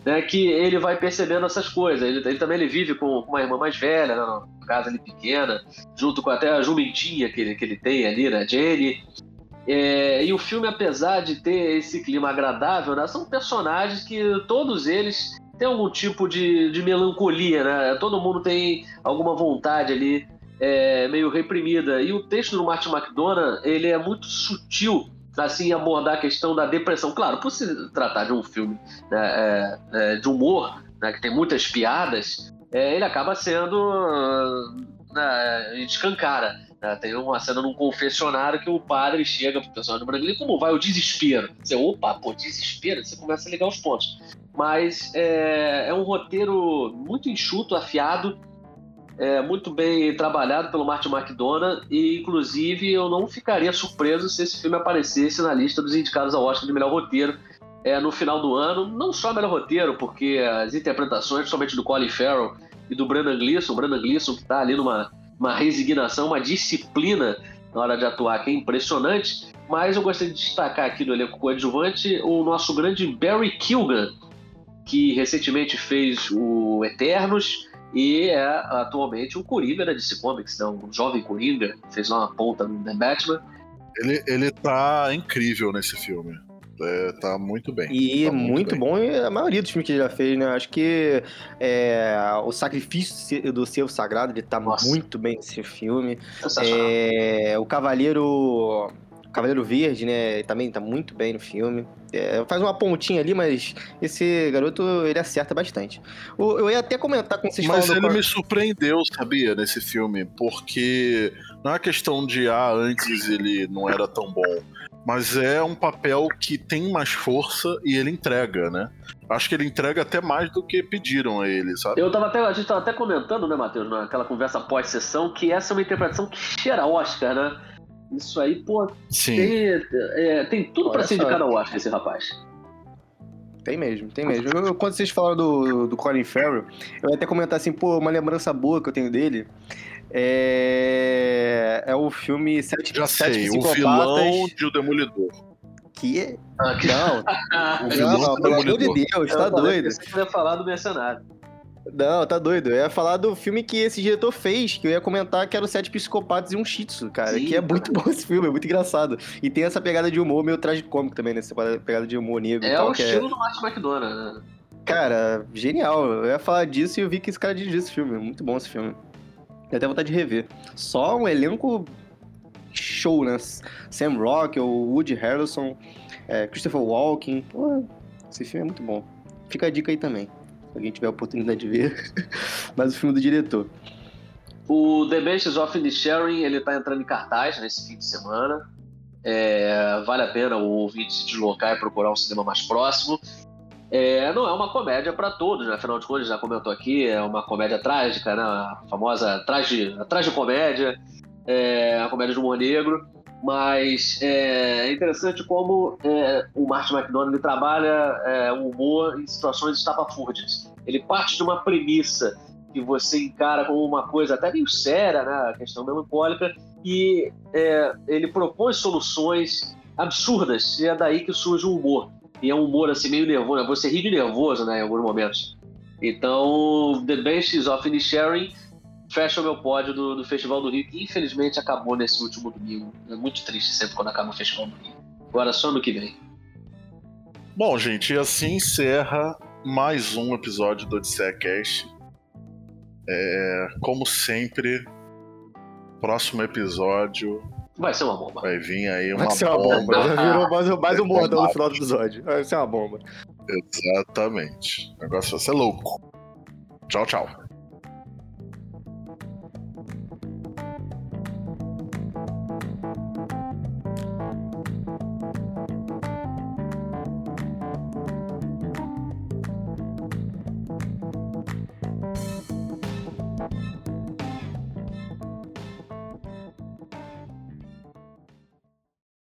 né, 0.04 0.20
que 0.22 0.46
ele 0.46 0.78
vai 0.78 0.96
percebendo 0.96 1.46
essas 1.46 1.68
coisas. 1.68 2.06
Ele, 2.06 2.18
ele 2.18 2.38
também 2.38 2.58
ele 2.58 2.68
vive 2.68 2.94
com, 2.94 3.22
com, 3.22 3.30
uma 3.30 3.40
irmã 3.40 3.56
mais 3.56 3.76
velha, 3.76 4.14
né, 4.14 4.20
numa 4.20 4.66
casa 4.66 4.88
ali 4.88 4.98
pequena, 4.98 5.62
junto 5.96 6.22
com 6.22 6.30
até 6.30 6.50
a 6.50 6.62
jumentinha 6.62 7.30
que 7.32 7.40
ele, 7.40 7.54
que 7.54 7.64
ele 7.64 7.76
tem 7.76 8.06
ali, 8.06 8.28
né, 8.28 8.46
Jenny. 8.46 9.02
É, 9.66 10.24
e 10.24 10.32
o 10.32 10.38
filme, 10.38 10.66
apesar 10.66 11.20
de 11.20 11.36
ter 11.36 11.78
esse 11.78 12.02
clima 12.02 12.28
agradável, 12.28 12.94
né, 12.94 13.06
são 13.06 13.24
personagens 13.24 14.04
que 14.04 14.20
todos 14.46 14.86
eles 14.86 15.30
têm 15.58 15.66
algum 15.68 15.90
tipo 15.90 16.28
de, 16.28 16.70
de 16.70 16.82
melancolia, 16.82 17.64
né? 17.64 17.94
Todo 17.96 18.20
mundo 18.20 18.42
tem 18.42 18.84
alguma 19.02 19.34
vontade 19.34 19.92
ali 19.92 20.26
é, 20.60 21.08
meio 21.08 21.30
reprimida. 21.30 22.02
E 22.02 22.12
o 22.12 22.24
texto 22.24 22.56
do 22.56 22.64
Martin 22.64 22.90
McDonough, 22.90 23.60
ele 23.62 23.88
é 23.88 23.98
muito 23.98 24.26
sutil 24.26 25.08
assim 25.36 25.72
abordar 25.72 26.14
a 26.14 26.20
questão 26.20 26.54
da 26.54 26.66
depressão. 26.66 27.12
Claro, 27.12 27.38
por 27.38 27.50
se 27.50 27.90
tratar 27.92 28.24
de 28.24 28.32
um 28.32 28.42
filme 28.42 28.78
né, 29.10 29.32
é, 29.32 29.78
é, 29.92 30.16
de 30.16 30.28
humor, 30.28 30.82
né, 31.00 31.12
que 31.12 31.20
tem 31.20 31.34
muitas 31.34 31.66
piadas, 31.66 32.52
é, 32.72 32.94
ele 32.94 33.04
acaba 33.04 33.34
sendo 33.34 34.76
né, 35.12 35.78
escancara. 35.80 36.56
Tem 36.96 37.14
uma 37.14 37.40
cena 37.40 37.62
num 37.62 37.72
confessionário 37.72 38.60
que 38.60 38.68
o 38.68 38.80
padre 38.80 39.24
chega 39.24 39.60
pro 39.60 39.72
personagem 39.72 40.06
do 40.06 40.16
e 40.16 40.36
como 40.36 40.58
vai 40.58 40.72
o 40.72 40.78
desespero? 40.78 41.50
Você, 41.62 41.74
opa, 41.74 42.14
pô, 42.14 42.34
desespero? 42.34 43.04
Você 43.04 43.16
começa 43.16 43.48
a 43.48 43.50
ligar 43.50 43.66
os 43.66 43.78
pontos. 43.78 44.18
mas 44.56 45.12
é, 45.14 45.88
é 45.88 45.94
um 45.94 46.02
roteiro 46.02 46.92
muito 46.94 47.28
enxuto, 47.28 47.74
afiado, 47.74 48.38
é, 49.18 49.40
muito 49.40 49.70
bem 49.70 50.16
trabalhado 50.16 50.70
pelo 50.70 50.84
Martin 50.84 51.08
McDonough 51.08 51.82
e, 51.90 52.18
inclusive, 52.20 52.92
eu 52.92 53.08
não 53.08 53.26
ficaria 53.28 53.72
surpreso 53.72 54.28
se 54.28 54.42
esse 54.42 54.60
filme 54.60 54.76
aparecesse 54.76 55.40
na 55.42 55.54
lista 55.54 55.80
dos 55.80 55.94
indicados 55.94 56.34
ao 56.34 56.44
Oscar 56.44 56.66
de 56.66 56.72
melhor 56.72 56.90
roteiro 56.90 57.38
é, 57.84 58.00
no 58.00 58.10
final 58.10 58.40
do 58.40 58.54
ano. 58.54 58.88
Não 58.88 59.12
só 59.12 59.32
melhor 59.32 59.50
roteiro, 59.50 59.96
porque 59.96 60.38
as 60.62 60.74
interpretações, 60.74 61.48
somente 61.48 61.76
do 61.76 61.84
Colin 61.84 62.08
Farrell 62.08 62.56
e 62.90 62.94
do 62.94 63.06
Brandon 63.06 63.38
Gleeson, 63.38 63.74
Brandon 63.74 64.00
Gleeson 64.00 64.34
que 64.34 64.42
está 64.42 64.60
ali 64.60 64.76
numa 64.76 65.10
uma 65.38 65.56
resignação, 65.56 66.28
uma 66.28 66.40
disciplina 66.40 67.36
na 67.74 67.80
hora 67.80 67.96
de 67.96 68.04
atuar 68.04 68.44
que 68.44 68.50
é 68.50 68.54
impressionante. 68.54 69.52
Mas 69.68 69.96
eu 69.96 70.02
gostaria 70.02 70.32
de 70.32 70.40
destacar 70.40 70.86
aqui 70.86 71.04
no 71.04 71.14
elenco 71.14 71.38
coadjuvante 71.38 72.20
o 72.22 72.44
nosso 72.44 72.74
grande 72.74 73.06
Barry 73.06 73.56
Kilgan, 73.58 74.12
que 74.84 75.14
recentemente 75.14 75.76
fez 75.76 76.30
o 76.30 76.84
Eternos, 76.84 77.68
e 77.94 78.28
é 78.28 78.44
atualmente 78.44 79.38
o 79.38 79.44
Coringa 79.44 79.86
da 79.86 79.92
DC 79.92 80.20
Comics, 80.20 80.58
né? 80.58 80.66
um 80.66 80.92
jovem 80.92 81.22
Coringa, 81.22 81.74
fez 81.90 82.10
uma 82.10 82.30
ponta 82.34 82.66
no 82.66 82.82
The 82.84 82.94
Batman. 82.94 83.40
Ele, 83.96 84.22
ele 84.26 84.50
tá 84.50 85.14
incrível 85.14 85.72
nesse 85.72 85.96
filme. 85.96 86.36
É, 86.80 87.12
tá 87.12 87.38
muito 87.38 87.72
bem. 87.72 87.88
E 87.92 88.24
tá 88.24 88.32
muito, 88.32 88.76
muito 88.76 88.76
bom 88.76 88.96
a 88.96 89.30
maioria 89.30 89.62
dos 89.62 89.70
filmes 89.70 89.86
que 89.86 89.92
ele 89.92 90.02
já 90.02 90.08
fez, 90.08 90.38
né? 90.38 90.46
Acho 90.46 90.68
que 90.68 91.22
é, 91.60 92.16
o 92.44 92.52
sacrifício 92.52 93.52
do 93.52 93.64
Servo 93.66 93.90
Sagrado, 93.90 94.32
ele 94.32 94.42
tá 94.42 94.58
Nossa. 94.58 94.86
muito 94.88 95.18
bem 95.18 95.36
nesse 95.36 95.62
filme. 95.62 96.18
É, 96.60 97.56
o 97.58 97.64
Cavaleiro 97.64 98.92
Cavaleiro 99.34 99.64
Verde, 99.64 100.06
né? 100.06 100.42
Também 100.44 100.70
tá 100.70 100.78
muito 100.78 101.12
bem 101.12 101.32
no 101.32 101.40
filme. 101.40 101.86
É, 102.12 102.44
faz 102.48 102.62
uma 102.62 102.72
pontinha 102.72 103.20
ali, 103.20 103.34
mas 103.34 103.74
esse 104.00 104.48
garoto 104.52 104.82
ele 105.04 105.18
acerta 105.18 105.52
bastante. 105.52 106.00
eu 106.38 106.70
ia 106.70 106.78
até 106.78 106.96
comentar 106.96 107.40
com 107.40 107.50
vocês 107.50 107.66
Mas 107.66 107.90
ele 107.90 108.00
do... 108.00 108.10
me 108.10 108.22
surpreendeu, 108.22 109.02
sabia, 109.12 109.56
nesse 109.56 109.80
filme, 109.80 110.24
porque 110.24 111.32
não 111.64 111.74
é 111.74 111.78
questão 111.80 112.24
de 112.24 112.48
ah, 112.48 112.70
antes 112.72 113.28
ele 113.28 113.66
não 113.66 113.90
era 113.90 114.06
tão 114.06 114.32
bom. 114.32 114.62
Mas 115.06 115.36
é 115.36 115.62
um 115.62 115.74
papel 115.74 116.28
que 116.40 116.56
tem 116.56 116.90
mais 116.90 117.10
força 117.10 117.68
e 117.84 117.96
ele 117.96 118.10
entrega, 118.10 118.70
né? 118.70 118.90
Acho 119.28 119.48
que 119.48 119.54
ele 119.54 119.66
entrega 119.66 120.02
até 120.02 120.20
mais 120.20 120.50
do 120.50 120.62
que 120.62 120.82
pediram 120.82 121.40
a 121.40 121.48
ele, 121.48 121.76
sabe? 121.76 122.00
Eu 122.00 122.10
tava 122.10 122.26
até, 122.26 122.40
a 122.40 122.52
gente 122.52 122.66
tava 122.66 122.80
até 122.80 122.92
comentando, 122.92 123.46
né, 123.46 123.56
Matheus, 123.56 123.88
naquela 123.88 124.24
conversa 124.24 124.60
pós-sessão, 124.60 125.32
que 125.32 125.52
essa 125.52 125.72
é 125.72 125.76
uma 125.76 125.82
interpretação 125.82 126.26
que 126.26 126.38
cheira 126.38 126.86
Oscar, 126.86 127.34
né? 127.34 127.60
Isso 128.12 128.40
aí, 128.40 128.62
pô, 128.64 128.90
Sim. 129.10 129.36
Tem, 129.36 129.66
é, 130.14 130.44
tem 130.44 130.72
tudo 130.72 130.90
para 130.90 131.02
ser 131.02 131.16
indicado 131.16 131.44
ao 131.44 131.52
Oscar 131.52 131.76
esse 131.76 131.88
rapaz. 131.88 132.30
Tem 133.64 133.76
mesmo, 133.78 134.08
tem 134.08 134.26
mesmo. 134.26 134.48
Eu, 134.50 134.74
quando 134.74 134.92
vocês 134.92 135.08
falaram 135.10 135.36
do, 135.36 135.86
do 135.86 135.96
Colin 135.96 136.22
Farrell, 136.22 136.64
eu 137.02 137.10
ia 137.10 137.16
até 137.16 137.24
comentar 137.24 137.56
assim, 137.56 137.72
pô, 137.72 137.98
uma 137.98 138.10
lembrança 138.10 138.52
boa 138.52 138.82
que 138.82 138.88
eu 138.90 138.92
tenho 138.92 139.10
dele 139.10 139.46
é, 140.16 141.82
é 141.86 141.96
o 141.96 142.08
filme 142.08 142.62
Sete, 142.62 142.94
Já 142.94 143.06
Sete 143.06 143.48
sei, 143.48 143.58
o 143.58 143.62
vilão 143.62 144.46
de 144.46 144.66
O 144.66 144.70
Demolidor. 144.70 145.28
Que 145.92 146.20
é... 146.20 146.36
Ah, 146.60 146.76
que... 146.76 146.86
Não, 146.86 147.24
o 147.86 147.90
vilão 147.90 148.18
não, 148.18 148.34
pelo 148.36 148.54
amor 148.54 148.78
de 148.78 149.06
Deus, 149.06 149.32
tá 149.32 149.48
doido. 149.48 149.90
Você 149.90 150.16
ia 150.16 150.26
falar 150.26 150.56
do 150.56 150.64
Mercenário. 150.64 151.24
Não, 151.92 152.26
tá 152.26 152.38
doido. 152.38 152.70
Eu 152.70 152.76
ia 152.76 152.90
falar 152.90 153.18
do 153.18 153.36
filme 153.36 153.62
que 153.62 153.76
esse 153.76 154.00
diretor 154.00 154.32
fez, 154.32 154.78
que 154.78 154.86
eu 154.86 154.90
ia 154.90 155.00
comentar 155.00 155.46
que 155.46 155.56
era 155.56 155.64
o 155.64 155.68
Sete 155.68 155.90
Psicopatas 155.90 156.52
e 156.52 156.56
um 156.56 156.64
Shih 156.64 156.86
Tzu, 156.86 157.10
cara. 157.10 157.32
Sim, 157.34 157.44
que 157.44 157.54
é 157.54 157.60
muito 157.60 157.92
bom 157.92 158.02
esse 158.08 158.26
filme, 158.26 158.48
é 158.48 158.50
muito 158.50 158.64
engraçado. 158.64 159.18
E 159.42 159.50
tem 159.50 159.64
essa 159.64 159.80
pegada 159.80 160.10
de 160.10 160.18
humor 160.18 160.42
meio 160.42 160.58
cômico 160.88 161.14
também, 161.14 161.34
né? 161.34 161.40
Essa 161.40 161.54
pegada 161.84 162.06
de 162.06 162.16
humor 162.16 162.40
negro 162.40 162.66
é 162.66 162.72
e 162.72 162.74
tal. 162.74 162.86
É 162.86 162.90
o 162.90 162.92
estilo 162.92 163.26
é... 163.26 163.28
do 163.28 163.36
Martin 163.36 163.66
McDonald, 163.66 164.14
né? 164.14 164.42
Cara, 164.86 165.46
genial. 165.52 166.06
Eu 166.06 166.26
ia 166.26 166.38
falar 166.38 166.64
disso 166.64 167.00
e 167.00 167.02
eu 167.02 167.08
vi 167.08 167.20
que 167.20 167.28
esse 167.28 167.38
cara 167.38 167.54
dirigiu 167.54 167.78
esse 167.78 167.90
filme. 167.90 168.18
Muito 168.18 168.42
bom 168.42 168.56
esse 168.56 168.68
filme. 168.68 168.94
Tenho 169.68 169.76
até 169.76 169.86
vontade 169.86 170.08
de 170.10 170.14
rever. 170.14 170.46
Só 170.74 171.16
um 171.16 171.28
elenco 171.28 171.84
show, 172.72 173.24
né? 173.24 173.36
Sam 173.90 174.16
Rockwell, 174.16 174.66
Woody 174.66 175.14
Harrelson, 175.14 175.76
é, 176.28 176.46
Christopher 176.46 176.80
Walken. 176.80 177.42
Pô, 177.42 177.84
esse 178.30 178.44
filme 178.44 178.62
é 178.62 178.64
muito 178.64 178.82
bom. 178.82 179.04
Fica 179.48 179.66
a 179.66 179.70
dica 179.70 179.92
aí 179.92 179.96
também 179.96 180.28
alguém 180.74 180.90
tiver 180.90 181.06
a 181.06 181.10
oportunidade 181.10 181.60
de 181.60 181.68
ver. 181.68 182.12
Mas 182.76 182.94
o 182.94 182.98
filme 182.98 183.14
do 183.14 183.20
diretor. 183.20 183.66
O 184.68 185.06
The 185.08 185.20
Banshees 185.20 185.56
of 185.56 185.90
Sharing, 185.90 186.42
ele 186.42 186.60
tá 186.60 186.74
entrando 186.74 187.00
em 187.00 187.04
cartaz 187.04 187.60
nesse 187.60 187.86
fim 187.86 187.98
de 187.98 188.04
semana. 188.04 188.68
É, 189.22 190.02
vale 190.06 190.22
a 190.22 190.28
pena 190.28 190.56
o 190.56 190.68
ouvinte 190.68 191.12
se 191.12 191.26
deslocar 191.26 191.76
e 191.76 191.80
procurar 191.80 192.12
um 192.12 192.16
cinema 192.16 192.44
mais 192.44 192.62
próximo. 192.62 193.18
É, 193.90 194.32
não 194.32 194.46
é 194.46 194.52
uma 194.52 194.72
comédia 194.72 195.12
para 195.12 195.30
todos, 195.30 195.66
né? 195.66 195.74
afinal 195.74 195.98
de 195.98 196.06
contas, 196.06 196.26
já 196.26 196.36
comentou 196.36 196.72
aqui, 196.72 197.06
é 197.06 197.20
uma 197.22 197.42
comédia 197.42 197.78
trágica, 197.78 198.34
né? 198.34 198.42
a 198.42 198.82
famosa 198.90 199.44
trage, 199.46 199.96
a 199.98 200.30
comédia, 200.32 200.98
é, 201.46 202.00
a 202.02 202.08
comédia 202.08 202.34
de 202.34 202.40
humor 202.40 202.56
negro 202.56 203.13
mas 203.44 204.18
é, 204.22 204.88
é 204.88 204.92
interessante 204.92 205.44
como 205.44 205.98
é, 206.02 206.46
o 206.54 206.66
Martin 206.66 206.94
McDonald 206.94 207.38
trabalha 207.40 208.18
é, 208.24 208.50
o 208.50 208.70
humor 208.70 209.20
em 209.20 209.26
situações 209.26 209.76
estapafúrdias. 209.76 210.72
Ele 210.86 211.00
parte 211.00 211.36
de 211.36 211.42
uma 211.42 211.58
premissa 211.58 212.40
que 212.72 212.80
você 212.80 213.18
encara 213.18 213.66
como 213.66 213.84
uma 213.84 214.08
coisa 214.08 214.32
até 214.32 214.50
meio 214.50 214.66
séria, 214.66 215.22
né, 215.22 215.50
a 215.50 215.52
questão 215.58 215.84
melancólica, 215.84 216.54
e 216.82 217.30
é, 217.52 217.94
ele 218.08 218.28
propõe 218.28 218.72
soluções 218.72 219.76
absurdas, 219.94 220.80
e 220.80 220.88
é 220.88 220.96
daí 220.96 221.20
que 221.20 221.32
surge 221.34 221.66
o 221.66 221.76
humor. 221.76 222.10
E 222.40 222.50
é 222.50 222.54
um 222.54 222.64
humor 222.64 222.88
assim 222.88 223.10
meio 223.10 223.26
nervoso, 223.26 223.60
né? 223.60 223.68
você 223.68 223.90
ri 223.90 224.00
de 224.00 224.10
nervoso 224.10 224.64
né, 224.64 224.78
em 224.78 224.82
alguns 224.82 225.02
momentos. 225.02 225.58
Então, 226.00 227.04
The 227.06 227.16
Benches 227.16 227.66
of 227.66 227.86
Inisharing 227.86 228.54
fecha 229.14 229.40
o 229.40 229.44
meu 229.44 229.56
pódio 229.56 229.94
do, 229.94 230.16
do 230.16 230.24
Festival 230.24 230.60
do 230.60 230.70
Rio, 230.70 230.86
que 230.88 231.02
infelizmente 231.02 231.58
acabou 231.58 231.96
nesse 231.96 232.20
último 232.20 232.50
domingo. 232.50 232.92
É 233.08 233.14
muito 233.14 233.44
triste 233.44 233.72
sempre 233.72 233.94
quando 233.94 234.08
acaba 234.08 234.30
o 234.30 234.32
Festival 234.32 234.66
do 234.66 234.76
Rio. 234.76 234.96
Agora 235.28 235.52
só 235.52 235.70
no 235.70 235.80
que 235.80 235.92
vem. 235.92 236.16
Bom, 237.56 237.78
gente, 237.78 238.12
e 238.12 238.18
assim 238.18 238.56
encerra 238.56 239.38
mais 239.64 240.16
um 240.16 240.34
episódio 240.34 240.88
do 240.88 240.96
Odisseia 240.96 241.32
Cast. 241.32 241.88
É, 243.08 243.68
como 243.80 244.04
sempre, 244.04 244.84
próximo 246.00 246.42
episódio. 246.42 247.40
Vai 247.78 247.94
ser 247.94 248.04
uma 248.04 248.16
bomba. 248.16 248.40
Vai 248.40 248.58
vir 248.58 248.88
aí 248.88 249.12
uma, 249.12 249.26
vai 249.26 249.30
ser 249.30 249.46
uma 249.46 249.58
bomba. 249.58 249.80
bomba. 249.80 250.08
Já 250.08 250.32
virou 250.32 250.50
mais, 250.50 250.68
mais 250.80 251.00
um 251.00 251.06
bordão 251.06 251.42
no 251.44 251.48
final 251.50 251.68
do 251.68 251.76
episódio. 251.76 252.24
Vai 252.24 252.42
ser 252.42 252.56
uma 252.56 252.66
bomba. 252.66 252.98
Exatamente. 253.48 254.92
O 254.98 255.02
negócio 255.02 255.30
vai 255.32 255.40
ser 255.40 255.52
louco. 255.52 256.12
Tchau, 256.88 257.06
tchau. 257.06 257.43